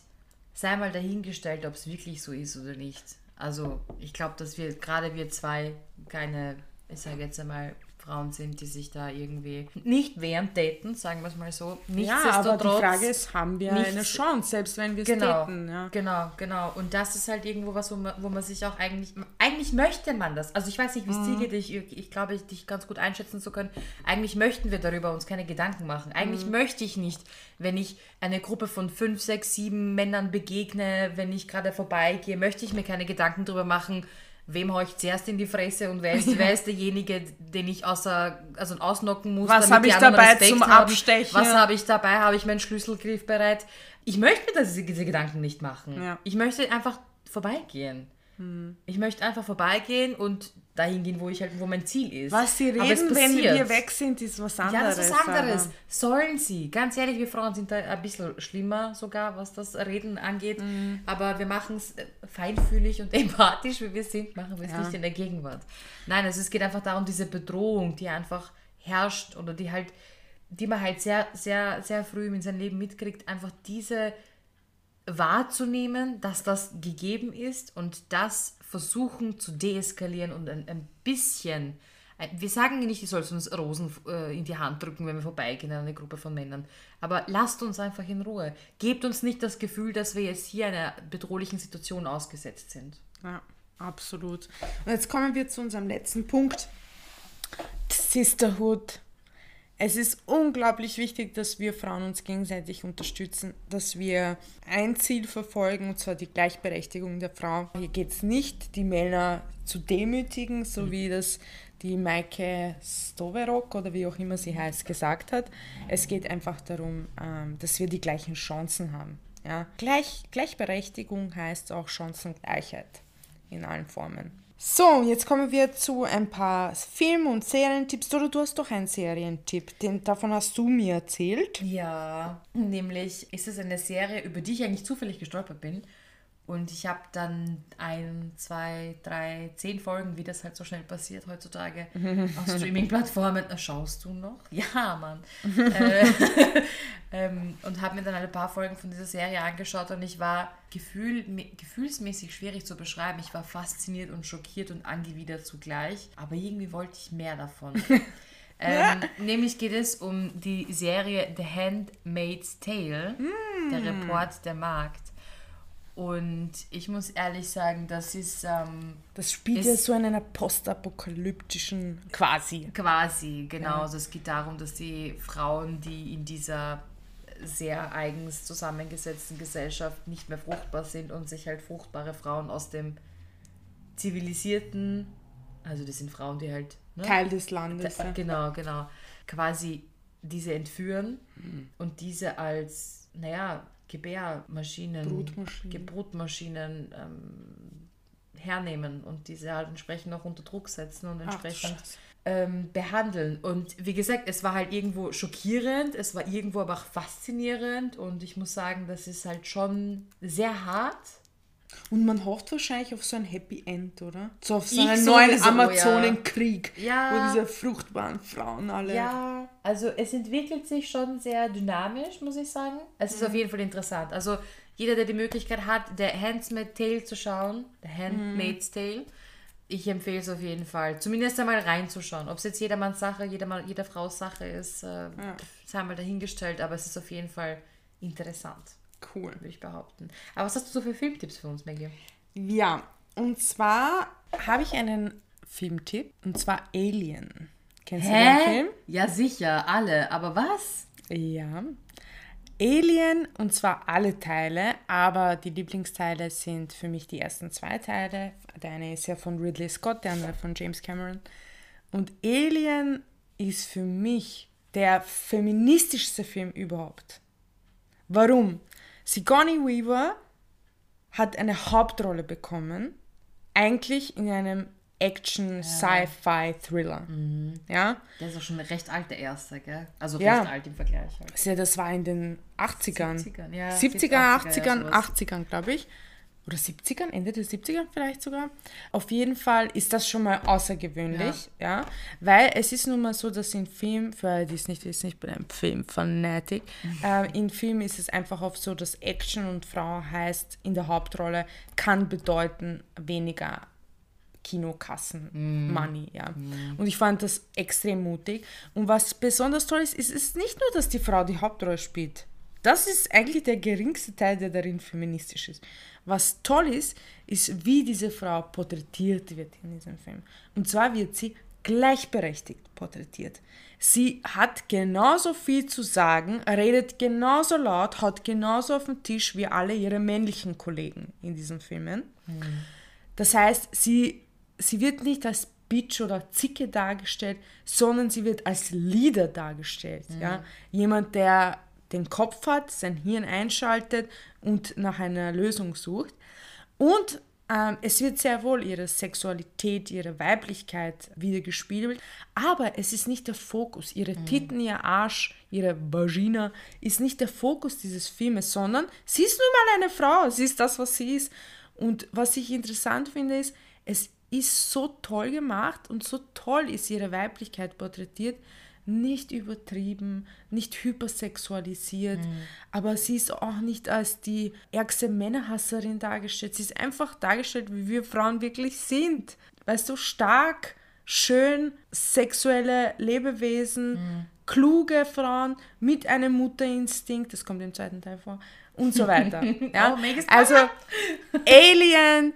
sei 0.54 0.78
mal 0.78 0.92
dahingestellt, 0.92 1.66
ob 1.66 1.74
es 1.74 1.88
wirklich 1.88 2.22
so 2.24 2.32
ist 2.32 2.56
oder 2.56 2.76
nicht. 2.76 3.04
Also 3.36 3.82
ich 4.00 4.14
glaube, 4.14 4.36
dass 4.38 4.58
wir, 4.58 4.74
gerade 4.74 5.14
wir 5.14 5.30
zwei, 5.30 5.74
keine, 6.08 6.56
ich 6.88 7.00
sage 7.00 7.22
jetzt 7.22 7.40
einmal, 7.40 7.76
Frauen 8.06 8.32
sind, 8.32 8.62
die 8.62 8.66
sich 8.66 8.92
da 8.92 9.10
irgendwie 9.10 9.68
nicht 9.84 10.22
während 10.22 10.56
daten, 10.56 10.94
sagen 10.94 11.22
wir 11.22 11.30
es 11.30 11.36
mal 11.36 11.52
so. 11.52 11.80
Ja, 11.88 12.22
aber 12.32 12.58
die 12.58 12.68
Frage 12.68 13.08
ist, 13.08 13.34
haben 13.34 13.60
wir 13.60 13.74
eine 13.74 14.04
Chance, 14.04 14.50
selbst 14.50 14.78
wenn 14.78 14.96
wir 14.96 15.04
es 15.04 15.10
genau, 15.10 15.26
daten? 15.26 15.68
Ja. 15.68 15.88
Genau, 15.90 16.32
genau. 16.38 16.72
Und 16.76 16.94
das 16.94 17.16
ist 17.16 17.28
halt 17.28 17.46
irgendwo 17.46 17.74
was, 17.74 17.92
wo 17.92 17.96
man, 17.96 18.14
wo 18.20 18.30
man 18.30 18.44
sich 18.44 18.66
auch 18.66 18.78
eigentlich, 18.78 19.14
eigentlich 19.40 19.74
möchte 19.74 20.14
man 20.14 20.36
das. 20.36 20.54
Also 20.54 20.70
ich 20.70 20.78
weiß 20.78 20.96
nicht, 20.96 21.08
wie 21.08 21.12
es 21.12 21.18
mhm. 21.18 21.40
dir 21.40 21.48
geht, 21.48 21.54
ich, 21.54 21.98
ich 21.98 22.12
glaube, 22.12 22.36
ich, 22.36 22.46
dich 22.46 22.68
ganz 22.68 22.88
gut 22.88 23.00
einschätzen 23.00 23.42
zu 23.42 23.52
können. 23.52 23.70
Eigentlich 24.04 24.36
möchten 24.36 24.70
wir 24.70 24.80
darüber 24.80 25.12
uns 25.12 25.26
keine 25.26 25.46
Gedanken 25.46 25.88
machen. 25.88 26.12
Eigentlich 26.12 26.46
mhm. 26.46 26.52
möchte 26.52 26.84
ich 26.84 26.98
nicht, 26.98 27.22
wenn 27.58 27.78
ich 27.78 27.98
eine 28.22 28.40
Gruppe 28.40 28.68
von 28.68 28.90
fünf, 28.90 29.22
sechs, 29.22 29.56
sieben 29.56 29.96
Männern 29.96 30.30
begegne, 30.32 31.12
wenn 31.16 31.32
ich 31.32 31.48
gerade 31.48 31.72
vorbeigehe, 31.72 32.38
möchte 32.38 32.66
ich 32.66 32.74
mir 32.74 32.84
keine 32.84 33.06
Gedanken 33.06 33.46
darüber 33.46 33.64
machen, 33.64 34.06
wem 34.48 34.74
haue 34.74 34.84
ich 34.84 34.96
zuerst 34.98 35.28
in 35.28 35.38
die 35.38 35.48
Fresse 35.48 35.90
und 35.90 36.02
wer 36.02 36.14
ist, 36.14 36.28
wer 36.38 36.54
ist 36.54 36.68
derjenige, 36.68 37.22
den 37.40 37.68
ich 37.68 37.86
außer, 37.86 38.40
also 38.58 38.76
ausnocken 38.76 39.36
muss. 39.36 39.50
Was 39.50 39.72
habe 39.72 39.88
ich 39.88 39.96
dabei 39.96 40.34
Respekt 40.34 40.50
zum 40.52 40.62
haben. 40.62 40.72
Abstechen? 40.72 41.34
Was 41.34 41.54
habe 41.54 41.74
ich 41.74 41.86
dabei? 41.86 42.20
Habe 42.20 42.36
ich 42.36 42.46
meinen 42.46 42.60
Schlüsselgriff 42.60 43.26
bereit? 43.26 43.66
Ich 44.04 44.18
möchte 44.18 44.54
mir 44.54 44.64
diese, 44.64 44.84
diese 44.84 45.06
Gedanken 45.06 45.42
nicht 45.42 45.62
machen. 45.62 46.02
Ja. 46.02 46.20
Ich 46.24 46.36
möchte 46.36 46.72
einfach 46.72 47.00
vorbeigehen. 47.30 48.08
Hm. 48.38 48.78
Ich 48.86 48.98
möchte 48.98 49.26
einfach 49.26 49.44
vorbeigehen 49.44 50.14
und 50.14 50.54
dahin 50.76 51.04
gehen, 51.04 51.20
wo 51.20 51.30
ich 51.30 51.42
halt, 51.42 51.58
wo 51.58 51.66
mein 51.66 51.86
Ziel 51.86 52.12
ist. 52.12 52.34
Was 52.34 52.58
sie 52.58 52.70
reden, 52.70 53.16
wenn 53.16 53.38
wir 53.38 53.70
weg 53.70 53.90
sind, 53.90 54.22
ist 54.22 54.42
was 54.42 54.60
anderes. 54.60 54.82
Ja, 54.82 54.90
das 54.90 54.98
ist 55.00 55.12
was 55.12 55.28
anderes. 55.28 55.70
Sollen 55.88 56.38
sie. 56.38 56.70
Ganz 56.70 56.98
ehrlich, 56.98 57.18
wir 57.18 57.30
Frauen 57.30 57.56
sind 57.56 57.72
da 57.72 57.78
ein 57.78 58.02
bisschen 58.02 58.40
schlimmer 58.42 58.94
sogar, 58.94 59.38
was 59.38 59.54
das 59.54 59.76
Reden 59.76 60.18
angeht. 60.18 60.60
Mhm. 60.60 61.00
Aber 61.06 61.40
wir 61.40 61.46
machen 61.46 61.78
es 61.78 61.92
äh, 61.92 62.06
feinfühlig 62.28 63.02
und 63.02 63.14
empathisch, 63.14 63.80
wie 63.82 63.94
wir 63.94 64.04
sind, 64.04 64.36
machen 64.36 64.58
wir 64.58 64.66
es 64.66 64.72
ja. 64.72 64.80
nicht 64.80 64.94
in 64.94 65.02
der 65.02 65.12
Gegenwart. 65.12 65.62
Nein, 66.08 66.26
also 66.26 66.42
es 66.42 66.50
geht 66.50 66.62
einfach 66.62 66.84
darum, 66.84 67.06
diese 67.06 67.26
Bedrohung, 67.26 67.96
die 67.96 68.10
einfach 68.10 68.52
herrscht 68.80 69.38
oder 69.38 69.54
die 69.54 69.72
halt, 69.72 69.88
die 70.50 70.68
man 70.68 70.82
halt 70.82 71.00
sehr, 71.00 71.26
sehr, 71.34 71.82
sehr 71.84 72.04
früh 72.04 72.28
in 72.28 72.42
seinem 72.42 72.60
Leben 72.60 72.78
mitkriegt, 72.78 73.28
einfach 73.30 73.52
diese 73.66 74.14
wahrzunehmen, 75.06 76.20
dass 76.22 76.44
das 76.44 76.72
gegeben 76.82 77.34
ist 77.34 77.76
und 77.76 78.04
das 78.10 78.58
versuchen 78.62 79.40
zu 79.40 79.52
deeskalieren 79.52 80.32
und 80.32 80.50
ein, 80.50 80.68
ein 80.68 80.88
bisschen, 81.04 81.78
wir 82.38 82.50
sagen 82.50 82.80
nicht, 82.80 83.02
ihr 83.02 83.08
sollt 83.08 83.32
uns 83.32 83.56
Rosen 83.56 83.94
äh, 84.08 84.38
in 84.38 84.46
die 84.46 84.58
Hand 84.58 84.82
drücken, 84.82 85.06
wenn 85.06 85.16
wir 85.16 85.22
vorbeigehen 85.22 85.72
an 85.72 85.80
eine 85.80 85.94
Gruppe 85.94 86.18
von 86.18 86.34
Männern, 86.34 86.66
aber 87.02 87.24
lasst 87.28 87.62
uns 87.62 87.80
einfach 87.80 88.08
in 88.08 88.22
Ruhe. 88.22 88.56
Gebt 88.80 89.06
uns 89.06 89.22
nicht 89.22 89.44
das 89.44 89.60
Gefühl, 89.60 89.94
dass 89.94 90.16
wir 90.16 90.24
jetzt 90.24 90.48
hier 90.48 90.68
einer 90.68 90.94
bedrohlichen 91.10 91.60
Situation 91.60 92.08
ausgesetzt 92.08 92.72
sind. 92.72 92.98
Ja. 93.24 93.42
Absolut. 93.78 94.48
Und 94.86 94.92
jetzt 94.92 95.10
kommen 95.10 95.36
wir 95.36 95.48
zu 95.48 95.62
unserem 95.62 95.88
letzten 95.88 96.28
Punkt. 96.28 96.70
Sisterhood. 97.92 99.02
Es 99.78 99.98
ist 99.98 100.20
unglaublich 100.26 100.98
wichtig, 100.98 101.34
dass 101.34 101.60
wir 101.60 101.74
Frauen 101.74 102.04
uns 102.04 102.24
gegenseitig 102.24 102.86
unterstützen, 102.86 103.54
dass 103.70 104.00
wir 104.00 104.38
ein 104.66 104.96
Ziel 104.96 105.28
verfolgen, 105.28 105.90
und 105.90 106.00
zwar 106.00 106.16
die 106.16 106.28
Gleichberechtigung 106.28 107.20
der 107.20 107.30
Frau. 107.30 107.70
Hier 107.78 107.90
geht 107.90 108.12
es 108.12 108.24
nicht, 108.24 108.76
die 108.78 108.86
Männer 108.86 109.44
zu 109.66 109.80
demütigen, 109.80 110.64
so 110.64 110.84
mhm. 110.84 110.92
wie 110.92 111.10
das 111.10 111.40
die 111.82 111.98
Maike 111.98 112.76
Stoverok 112.82 113.76
oder 113.76 113.94
wie 113.94 114.06
auch 114.06 114.18
immer 114.18 114.38
sie 114.38 114.58
heißt, 114.58 114.86
gesagt 114.86 115.34
hat. 115.34 115.52
Es 115.90 116.08
geht 116.08 116.30
einfach 116.30 116.62
darum, 116.62 117.08
ähm, 117.22 117.58
dass 117.60 117.78
wir 117.80 117.88
die 117.88 118.00
gleichen 118.00 118.34
Chancen 118.34 118.94
haben. 118.94 119.20
Ja? 119.44 119.68
Gleich, 119.78 120.24
Gleichberechtigung 120.32 121.36
heißt 121.36 121.74
auch 121.74 121.90
Chancengleichheit 121.90 123.02
in 123.50 123.66
allen 123.66 123.88
Formen. 123.88 124.32
So, 124.58 125.04
jetzt 125.04 125.26
kommen 125.26 125.52
wir 125.52 125.74
zu 125.74 126.06
ein 126.06 126.30
paar 126.30 126.74
Film- 126.76 127.28
und 127.28 127.44
Serientipps. 127.44 128.14
Oder 128.14 128.30
du 128.30 128.40
hast 128.40 128.58
doch 128.58 128.72
einen 128.72 128.88
Serientipp, 128.88 129.78
den, 129.80 130.04
davon 130.04 130.32
hast 130.32 130.58
du 130.58 130.68
mir 130.68 130.96
erzählt. 130.96 131.62
Ja, 131.62 132.42
nämlich 132.54 133.32
ist 133.34 133.48
es 133.48 133.60
eine 133.60 133.78
Serie, 133.78 134.22
über 134.22 134.42
die 134.42 134.54
ich 134.54 134.64
eigentlich 134.64 134.86
zufällig 134.86 135.20
gestolpert 135.20 135.60
bin. 135.60 135.84
Und 136.48 136.72
ich 136.72 136.86
habe 136.86 137.00
dann 137.12 137.64
ein, 137.80 138.32
zwei, 138.36 138.96
drei, 139.02 139.50
zehn 139.56 139.80
Folgen, 139.80 140.16
wie 140.16 140.24
das 140.24 140.44
halt 140.44 140.56
so 140.56 140.64
schnell 140.64 140.84
passiert 140.84 141.26
heutzutage, 141.26 141.88
auf 142.38 142.48
Streaming-Plattformen. 142.56 143.46
Schaust 143.58 144.06
du 144.06 144.14
noch? 144.14 144.40
Ja, 144.52 144.96
Mann. 144.96 145.24
äh, 145.58 146.06
ähm, 147.12 147.58
und 147.64 147.82
habe 147.82 147.96
mir 147.96 148.04
dann 148.04 148.14
ein 148.14 148.32
paar 148.32 148.48
Folgen 148.48 148.76
von 148.76 148.92
dieser 148.92 149.06
Serie 149.06 149.42
angeschaut 149.42 149.92
und 149.92 150.02
ich 150.02 150.20
war 150.20 150.52
gefühl, 150.72 151.26
gefühlsmäßig 151.58 152.34
schwierig 152.34 152.66
zu 152.66 152.78
beschreiben. 152.78 153.20
Ich 153.20 153.34
war 153.34 153.44
fasziniert 153.44 154.12
und 154.12 154.26
schockiert 154.26 154.72
und 154.72 154.86
angewidert 154.86 155.46
zugleich. 155.46 156.10
Aber 156.16 156.36
irgendwie 156.36 156.72
wollte 156.72 156.98
ich 156.98 157.12
mehr 157.12 157.36
davon. 157.36 157.74
Ähm, 158.58 159.02
nämlich 159.18 159.58
geht 159.58 159.74
es 159.74 159.96
um 159.96 160.32
die 160.40 160.72
Serie 160.72 161.34
The 161.36 161.44
Handmaid's 161.44 162.60
Tale, 162.60 163.16
mm. 163.20 163.70
der 163.70 163.84
Report 163.84 164.46
der 164.46 164.54
Magd. 164.54 165.02
Und 165.96 166.52
ich 166.72 166.90
muss 166.90 167.10
ehrlich 167.12 167.48
sagen, 167.48 167.88
das 167.88 168.16
ist. 168.16 168.44
Ähm, 168.44 168.98
das 169.14 169.32
spielt 169.32 169.66
ja 169.66 169.78
so 169.78 169.94
in 169.94 170.04
einer 170.04 170.20
postapokalyptischen. 170.20 172.02
Quasi. 172.12 172.70
Quasi, 172.74 173.48
genau. 173.50 173.70
Ja. 173.70 173.82
Also 173.82 173.96
es 173.96 174.10
geht 174.10 174.28
darum, 174.28 174.58
dass 174.58 174.74
die 174.74 175.14
Frauen, 175.14 175.80
die 175.80 176.14
in 176.14 176.26
dieser 176.26 176.84
sehr 177.42 177.94
eigens 177.94 178.44
zusammengesetzten 178.44 179.38
Gesellschaft 179.38 180.08
nicht 180.08 180.28
mehr 180.28 180.38
fruchtbar 180.38 180.84
sind 180.84 181.12
und 181.12 181.30
sich 181.30 181.48
halt 181.48 181.62
fruchtbare 181.62 182.14
Frauen 182.14 182.50
aus 182.50 182.70
dem 182.70 182.98
zivilisierten, 183.96 185.08
also 185.64 185.86
das 185.86 185.98
sind 185.98 186.12
Frauen, 186.12 186.40
die 186.40 186.52
halt. 186.52 186.78
Ne, 186.96 187.04
Teil 187.04 187.30
des 187.30 187.52
Landes. 187.52 187.98
Ja. 187.98 188.12
Genau, 188.12 188.52
genau. 188.52 188.90
Quasi 189.28 189.84
diese 190.22 190.54
entführen 190.54 191.20
mhm. 191.36 191.70
und 191.78 192.00
diese 192.02 192.38
als, 192.38 193.08
naja, 193.14 193.66
Gebärmaschinen, 193.88 195.08
Brutmaschinen, 195.08 195.86
Brutmaschinen 195.86 196.96
ähm, 196.96 197.90
hernehmen 198.38 199.04
und 199.04 199.28
diese 199.28 199.54
halt 199.54 199.70
entsprechend 199.70 200.14
auch 200.14 200.26
unter 200.26 200.44
Druck 200.44 200.70
setzen 200.70 201.08
und 201.08 201.22
entsprechend 201.22 201.78
Ach, 201.80 201.98
ähm, 202.26 202.72
behandeln. 202.74 203.38
Und 203.38 203.76
wie 203.84 203.94
gesagt, 203.94 204.28
es 204.28 204.44
war 204.44 204.54
halt 204.54 204.74
irgendwo 204.74 205.12
schockierend, 205.12 205.96
es 205.96 206.16
war 206.16 206.28
irgendwo 206.28 206.62
aber 206.62 206.74
auch 206.74 206.86
faszinierend 206.86 207.98
und 207.98 208.24
ich 208.24 208.38
muss 208.38 208.54
sagen, 208.54 208.88
das 208.88 209.08
ist 209.08 209.26
halt 209.26 209.48
schon 209.48 210.08
sehr 210.22 210.66
hart 210.66 210.98
und 211.90 212.06
man 212.06 212.26
hofft 212.26 212.52
wahrscheinlich 212.52 212.94
auf 212.94 213.04
so 213.04 213.16
ein 213.16 213.26
Happy 213.26 213.64
End, 213.66 214.02
oder? 214.02 214.32
So 214.44 214.56
auf 214.56 214.68
so 214.68 214.82
einen 214.82 215.00
ich 215.00 215.06
neuen 215.06 215.42
Amazonenkrieg, 215.42 216.74
ja. 216.78 217.12
wo 217.12 217.34
diese 217.34 217.46
fruchtbaren 217.46 218.20
Frauen 218.20 218.70
alle. 218.70 218.96
Ja, 218.96 219.48
also 219.66 219.88
es 219.88 220.14
entwickelt 220.14 220.68
sich 220.68 220.88
schon 220.88 221.20
sehr 221.20 221.50
dynamisch, 221.50 222.22
muss 222.22 222.36
ich 222.36 222.52
sagen. 222.52 222.78
Es 223.00 223.16
ist 223.16 223.22
mhm. 223.22 223.28
auf 223.28 223.34
jeden 223.34 223.50
Fall 223.50 223.60
interessant. 223.62 224.14
Also 224.14 224.38
jeder, 224.76 224.96
der 224.96 225.06
die 225.06 225.14
Möglichkeit 225.14 225.66
hat, 225.66 225.98
der 225.98 226.14
Handmaid's 226.22 226.78
Tale 226.78 227.04
zu 227.04 227.16
schauen, 227.16 227.66
der 227.82 227.98
Handmaid's 227.98 228.70
mhm. 228.70 228.74
Tale, 228.74 229.06
ich 229.68 229.88
empfehle 229.88 230.20
es 230.20 230.30
auf 230.30 230.40
jeden 230.40 230.68
Fall, 230.68 231.02
zumindest 231.02 231.40
einmal 231.40 231.58
reinzuschauen. 231.58 232.30
Ob 232.30 232.38
es 232.38 232.44
jetzt 232.44 232.60
jedermanns 232.60 233.00
Sache, 233.00 233.26
jedermann, 233.26 233.68
jeder 233.68 233.86
Frau's 233.86 234.20
Sache 234.20 234.46
ist, 234.46 234.84
äh, 234.84 234.88
ja. 234.88 235.36
ist 235.66 235.74
einmal 235.74 235.96
dahingestellt, 235.96 236.62
aber 236.62 236.76
es 236.76 236.86
ist 236.86 236.98
auf 236.98 237.10
jeden 237.10 237.30
Fall 237.30 237.58
interessant. 238.02 238.74
Cool. 239.16 239.34
Würde 239.34 239.48
ich 239.48 239.60
behaupten. 239.60 240.10
Aber 240.36 240.46
was 240.46 240.56
hast 240.56 240.68
du 240.68 240.74
so 240.74 240.82
für 240.82 240.94
Filmtipps 240.94 241.38
für 241.38 241.48
uns, 241.48 241.66
Maggie? 241.66 241.90
Ja, 242.36 242.84
und 243.16 243.42
zwar 243.42 244.10
habe 244.46 244.62
ich 244.62 244.74
einen 244.74 245.24
Filmtipp, 245.48 246.14
und 246.24 246.38
zwar 246.38 246.70
Alien. 246.76 247.50
Kennst 247.86 248.08
Hä? 248.08 248.12
du 248.12 248.40
den 248.40 248.54
Film? 248.54 248.68
Ja, 248.88 249.08
sicher, 249.08 249.68
alle. 249.68 250.12
Aber 250.12 250.36
was? 250.36 250.88
Ja. 251.10 251.64
Alien, 252.60 253.28
und 253.38 253.54
zwar 253.54 253.88
alle 253.88 254.20
Teile, 254.20 254.76
aber 254.88 255.36
die 255.36 255.50
Lieblingsteile 255.50 256.30
sind 256.30 256.72
für 256.72 256.88
mich 256.88 257.06
die 257.06 257.20
ersten 257.20 257.52
zwei 257.52 257.78
Teile. 257.80 258.32
Der 258.62 258.72
eine 258.72 258.94
ist 258.94 259.08
ja 259.08 259.16
von 259.16 259.40
Ridley 259.40 259.68
Scott, 259.68 260.04
der 260.06 260.14
andere 260.14 260.34
von 260.34 260.54
James 260.56 260.82
Cameron. 260.82 261.20
Und 261.92 262.14
Alien 262.24 263.04
ist 263.38 263.68
für 263.68 263.84
mich 263.84 264.50
der 264.74 265.02
feministischste 265.02 266.24
Film 266.24 266.52
überhaupt. 266.52 267.20
Warum? 268.08 268.62
Sigourney 269.04 269.60
Weaver 269.60 270.16
hat 271.12 271.38
eine 271.38 271.72
Hauptrolle 271.72 272.24
bekommen, 272.24 272.96
eigentlich 273.54 274.18
in 274.18 274.30
einem 274.30 274.68
Action-Sci-Fi-Thriller. 275.00 277.02
Mhm. 277.08 277.60
Ja? 277.68 277.98
Der 278.20 278.30
ist 278.30 278.38
auch 278.38 278.42
schon 278.42 278.60
recht 278.60 278.90
alt, 278.90 279.10
der 279.10 279.20
erste, 279.20 279.60
gell? 279.60 279.88
Also 280.00 280.20
ja. 280.20 280.40
recht 280.40 280.52
alt 280.52 280.68
im 280.68 280.76
Vergleich. 280.76 281.20
Halt. 281.20 281.46
Ja, 281.46 281.56
das 281.56 281.78
war 281.78 281.94
in 281.94 282.04
den 282.04 282.40
80ern. 282.58 283.18
70ern, 283.18 283.54
ja. 283.54 283.70
70er, 283.70 284.42
80ern, 284.42 284.90
80ern, 284.90 284.92
80ern 284.92 285.46
glaube 285.46 285.74
ich 285.74 285.88
oder 286.48 286.58
70ern, 286.58 287.12
Ende 287.12 287.32
der 287.32 287.44
70er 287.44 287.86
vielleicht 287.92 288.22
sogar. 288.22 288.50
Auf 288.92 289.10
jeden 289.12 289.36
Fall 289.36 289.68
ist 289.74 289.94
das 289.94 290.08
schon 290.08 290.24
mal 290.24 290.40
außergewöhnlich, 290.46 291.50
ja, 291.60 291.82
ja 291.82 291.86
weil 292.20 292.52
es 292.54 292.72
ist 292.72 292.88
nun 292.88 293.02
mal 293.02 293.14
so, 293.14 293.30
dass 293.30 293.54
in 293.54 293.66
Film, 293.66 294.14
für 294.14 294.30
alle, 294.30 294.46
die 294.46 294.56
es 294.56 294.68
nicht 294.68 294.86
wissen, 294.86 295.08
ich 295.08 295.20
bin 295.20 295.32
ein 295.32 295.46
Filmfanatic, 295.50 296.64
mhm. 296.84 297.00
äh, 297.04 297.38
in 297.38 297.50
Film 297.50 297.82
ist 297.82 298.00
es 298.00 298.10
einfach 298.10 298.42
oft 298.42 298.62
so, 298.62 298.76
dass 298.76 298.96
Action 298.96 299.48
und 299.48 299.66
Frau 299.66 300.04
heißt 300.04 300.60
in 300.64 300.76
der 300.76 300.88
Hauptrolle, 300.88 301.46
kann 301.76 302.10
bedeuten 302.10 302.84
weniger 303.00 303.62
Kinokassen 304.46 305.30
mm. 305.34 305.74
Money, 305.74 306.08
ja. 306.14 306.30
Mm. 306.30 306.76
Und 306.78 306.86
ich 306.86 306.98
fand 306.98 307.24
das 307.24 307.42
extrem 307.56 308.04
mutig. 308.04 308.46
Und 308.76 308.88
was 308.88 309.14
besonders 309.14 309.66
toll 309.66 309.82
ist, 309.82 309.96
ist 309.96 310.14
es 310.14 310.36
nicht 310.36 310.60
nur, 310.60 310.70
dass 310.74 310.88
die 310.88 311.00
Frau 311.00 311.24
die 311.24 311.38
Hauptrolle 311.38 311.80
spielt. 311.80 312.28
Das 312.62 312.88
ist 312.88 313.14
eigentlich 313.14 313.44
der 313.44 313.58
geringste 313.58 314.16
Teil, 314.16 314.38
der 314.38 314.50
darin 314.50 314.80
feministisch 314.80 315.50
ist. 315.50 315.64
Was 316.06 316.42
toll 316.44 316.68
ist, 316.68 316.98
ist, 317.26 317.66
wie 317.66 317.84
diese 317.84 318.12
Frau 318.12 318.44
porträtiert 318.44 319.36
wird 319.36 319.54
in 319.64 319.72
diesem 319.72 319.98
Film. 319.98 320.22
Und 320.56 320.68
zwar 320.68 320.94
wird 320.94 321.16
sie 321.16 321.36
gleichberechtigt 321.64 322.74
porträtiert. 322.76 323.42
Sie 323.80 324.22
hat 324.24 324.70
genauso 324.70 325.34
viel 325.34 325.66
zu 325.66 325.82
sagen, 325.82 326.42
redet 326.48 327.00
genauso 327.00 327.58
laut, 327.58 328.02
hat 328.02 328.24
genauso 328.24 328.76
auf 328.76 328.86
dem 328.86 329.02
Tisch 329.02 329.36
wie 329.36 329.48
alle 329.48 329.74
ihre 329.74 330.00
männlichen 330.00 330.58
Kollegen 330.58 331.14
in 331.24 331.36
diesen 331.36 331.60
Filmen. 331.60 332.04
Mhm. 332.28 332.44
Das 333.16 333.34
heißt, 333.34 333.70
sie, 333.72 334.25
sie 334.58 334.80
wird 334.82 335.04
nicht 335.04 335.26
als 335.26 335.48
Bitch 335.70 336.02
oder 336.02 336.32
Zicke 336.32 336.68
dargestellt, 336.68 337.38
sondern 337.64 338.10
sie 338.10 338.24
wird 338.24 338.46
als 338.46 338.72
Leader 338.72 339.28
dargestellt. 339.28 340.10
Mhm. 340.10 340.22
Ja? 340.22 340.44
Jemand, 340.72 341.16
der 341.16 341.60
den 341.92 342.10
Kopf 342.10 342.46
hat, 342.48 342.72
sein 342.72 342.98
Hirn 342.98 343.24
einschaltet 343.24 344.10
und 344.42 344.78
nach 344.78 345.00
einer 345.00 345.32
Lösung 345.32 345.76
sucht. 345.76 346.14
Und 346.78 347.22
ähm, 347.48 347.78
es 347.82 348.02
wird 348.02 348.18
sehr 348.18 348.42
wohl 348.42 348.64
ihre 348.64 348.88
Sexualität, 348.88 349.92
ihre 349.92 350.18
Weiblichkeit 350.20 351.12
wiedergespiegelt, 351.16 352.02
aber 352.34 352.78
es 352.78 352.92
ist 352.92 353.08
nicht 353.08 353.28
der 353.28 353.36
Fokus. 353.36 353.96
Ihre 353.96 354.16
mhm. 354.16 354.26
Titten, 354.26 354.60
ihr 354.60 354.84
Arsch, 354.84 355.36
ihre 355.52 355.78
Vagina 355.92 356.52
ist 356.82 357.00
nicht 357.00 357.22
der 357.22 357.28
Fokus 357.28 357.78
dieses 357.78 358.08
Filmes, 358.08 358.52
sondern 358.52 358.88
sie 359.06 359.24
ist 359.24 359.40
nun 359.40 359.48
mal 359.54 359.84
eine 359.84 359.94
Frau, 359.94 360.30
sie 360.30 360.44
ist 360.44 360.60
das, 360.60 360.80
was 360.80 360.98
sie 360.98 361.16
ist. 361.16 361.32
Und 361.76 362.08
was 362.12 362.36
ich 362.38 362.52
interessant 362.52 363.10
finde, 363.10 363.38
ist, 363.38 363.56
es 363.86 364.10
ist 364.30 364.72
so 364.72 364.98
toll 365.02 365.32
gemacht 365.32 365.90
und 365.90 366.04
so 366.04 366.20
toll 366.34 366.70
ist 366.70 366.90
ihre 366.90 367.12
Weiblichkeit 367.12 367.78
porträtiert, 367.78 368.38
nicht 368.86 369.32
übertrieben, 369.32 370.28
nicht 370.52 370.84
hypersexualisiert, 370.84 372.20
mhm. 372.20 372.42
aber 372.72 372.98
sie 372.98 373.16
ist 373.16 373.34
auch 373.34 373.60
nicht 373.62 373.90
als 373.90 374.22
die 374.22 374.54
ärgste 374.72 375.10
Männerhasserin 375.10 375.98
dargestellt. 375.98 376.56
Sie 376.56 376.64
ist 376.64 376.80
einfach 376.80 377.16
dargestellt, 377.16 377.68
wie 377.72 377.88
wir 377.88 378.04
Frauen 378.04 378.42
wirklich 378.42 378.78
sind. 378.78 379.38
Weißt 379.66 379.90
du, 379.90 379.96
stark, 379.96 380.76
schön, 381.04 381.72
sexuelle 381.92 382.94
Lebewesen, 383.00 383.94
mhm. 383.94 384.26
kluge 384.46 385.06
Frauen 385.06 385.56
mit 385.80 386.06
einem 386.06 386.34
Mutterinstinkt, 386.34 387.34
das 387.34 387.44
kommt 387.44 387.64
im 387.64 387.74
zweiten 387.74 388.02
Teil 388.02 388.20
vor, 388.20 388.40
und 388.76 388.94
so 388.94 389.08
weiter. 389.08 389.44
ja? 389.74 389.98
oh, 389.98 390.22
also 390.28 390.56
Alien, 391.48 392.34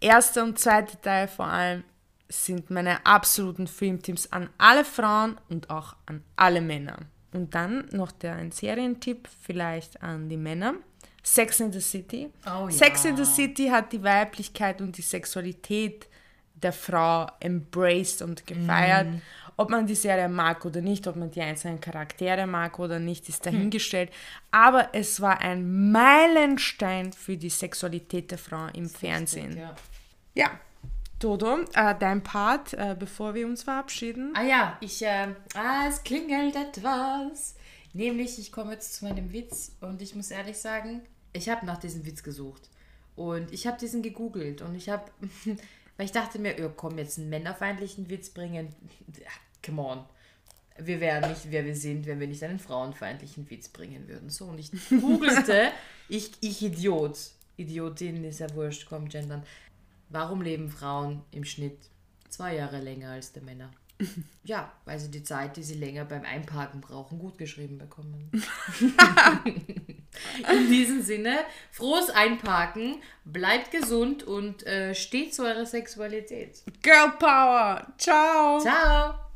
erster 0.00 0.42
und 0.42 0.58
zweiter 0.58 1.00
Teil 1.00 1.28
vor 1.28 1.46
allem 1.46 1.84
sind 2.28 2.70
meine 2.70 3.04
absoluten 3.04 3.66
Filmtipps 3.66 4.28
an 4.30 4.48
alle 4.56 4.84
Frauen 4.84 5.38
und 5.48 5.68
auch 5.70 5.96
an 6.06 6.22
alle 6.36 6.60
Männer. 6.60 6.98
Und 7.32 7.54
dann 7.54 7.86
noch 7.92 8.12
der 8.12 8.36
ein 8.36 8.52
Serientipp 8.52 9.28
vielleicht 9.42 10.02
an 10.02 10.28
die 10.28 10.36
Männer. 10.36 10.74
Sex 11.22 11.60
in 11.60 11.72
the 11.72 11.80
City. 11.80 12.30
Oh, 12.46 12.66
ja. 12.66 12.70
Sex 12.70 13.04
in 13.04 13.16
the 13.16 13.24
City 13.24 13.68
hat 13.68 13.92
die 13.92 14.02
Weiblichkeit 14.02 14.80
und 14.80 14.96
die 14.96 15.02
Sexualität 15.02 16.08
der 16.54 16.72
Frau 16.72 17.26
embraced 17.40 18.22
und 18.22 18.46
gefeiert. 18.46 19.08
Mm. 19.08 19.20
Ob 19.56 19.68
man 19.68 19.86
die 19.86 19.94
Serie 19.94 20.28
mag 20.28 20.64
oder 20.64 20.80
nicht, 20.80 21.06
ob 21.06 21.16
man 21.16 21.30
die 21.30 21.42
einzelnen 21.42 21.80
Charaktere 21.80 22.46
mag 22.46 22.78
oder 22.78 22.98
nicht, 22.98 23.28
ist 23.28 23.44
dahingestellt. 23.44 24.08
Hm. 24.08 24.16
Aber 24.50 24.88
es 24.94 25.20
war 25.20 25.40
ein 25.40 25.90
Meilenstein 25.92 27.12
für 27.12 27.36
die 27.36 27.50
Sexualität 27.50 28.30
der 28.30 28.38
Frau 28.38 28.68
im 28.72 28.88
Fernsehen. 28.88 29.48
Richtig, 29.48 29.62
ja. 29.62 29.76
Ja. 30.40 30.60
Dodo, 31.18 31.60
äh, 31.74 31.94
dein 31.98 32.22
Part, 32.22 32.72
äh, 32.72 32.96
bevor 32.98 33.34
wir 33.34 33.46
uns 33.46 33.62
verabschieden. 33.62 34.32
Ah 34.34 34.42
ja, 34.42 34.78
ich, 34.80 35.02
äh, 35.02 35.34
ah, 35.54 35.86
es 35.86 36.02
klingelt 36.02 36.56
etwas. 36.56 37.56
Nämlich, 37.92 38.38
ich 38.38 38.50
komme 38.50 38.72
jetzt 38.72 38.94
zu 38.94 39.04
meinem 39.04 39.32
Witz 39.32 39.72
und 39.80 40.00
ich 40.00 40.14
muss 40.14 40.30
ehrlich 40.30 40.56
sagen, 40.56 41.02
ich 41.32 41.48
habe 41.48 41.66
nach 41.66 41.76
diesem 41.76 42.06
Witz 42.06 42.22
gesucht. 42.22 42.70
Und 43.16 43.52
ich 43.52 43.66
habe 43.66 43.78
diesen 43.78 44.02
gegoogelt 44.02 44.62
und 44.62 44.74
ich 44.74 44.88
habe, 44.88 45.04
weil 45.96 46.06
ich 46.06 46.12
dachte 46.12 46.38
mir, 46.38 46.56
oh, 46.64 46.70
komm, 46.74 46.96
jetzt 46.96 47.18
einen 47.18 47.28
männerfeindlichen 47.28 48.08
Witz 48.08 48.30
bringen 48.30 48.74
come 49.64 49.82
on. 49.82 50.04
Wir 50.78 51.00
wären 51.00 51.28
nicht, 51.28 51.50
wer 51.50 51.66
wir 51.66 51.76
sind, 51.76 52.06
wenn 52.06 52.20
wir 52.20 52.26
nicht 52.26 52.42
einen 52.42 52.58
frauenfeindlichen 52.58 53.50
Witz 53.50 53.68
bringen 53.68 54.08
würden. 54.08 54.30
So, 54.30 54.46
und 54.46 54.58
ich 54.58 54.70
googelte, 54.88 55.72
ich, 56.08 56.30
ich 56.40 56.62
Idiot. 56.62 57.18
Idiotin 57.58 58.24
ist 58.24 58.40
ja 58.40 58.46
wurscht, 58.54 58.86
komm, 58.88 59.08
gendern. 59.08 59.42
Warum 60.10 60.42
leben 60.42 60.68
Frauen 60.68 61.22
im 61.30 61.44
Schnitt 61.44 61.78
zwei 62.28 62.56
Jahre 62.56 62.80
länger 62.80 63.12
als 63.12 63.32
die 63.32 63.40
Männer? 63.40 63.70
Ja, 64.42 64.72
weil 64.86 64.98
sie 64.98 65.10
die 65.10 65.22
Zeit, 65.22 65.58
die 65.58 65.62
sie 65.62 65.74
länger 65.74 66.06
beim 66.06 66.24
Einparken 66.24 66.80
brauchen, 66.80 67.18
gut 67.18 67.36
geschrieben 67.36 67.76
bekommen. 67.76 68.30
In 70.50 70.70
diesem 70.70 71.02
Sinne, 71.02 71.40
frohes 71.70 72.08
Einparken, 72.08 73.02
bleibt 73.26 73.70
gesund 73.70 74.22
und 74.22 74.66
äh, 74.66 74.94
steht 74.94 75.34
zu 75.34 75.44
eurer 75.44 75.66
Sexualität. 75.66 76.62
Girl 76.82 77.12
Power! 77.18 77.86
Ciao! 77.98 78.60
Ciao! 78.60 79.29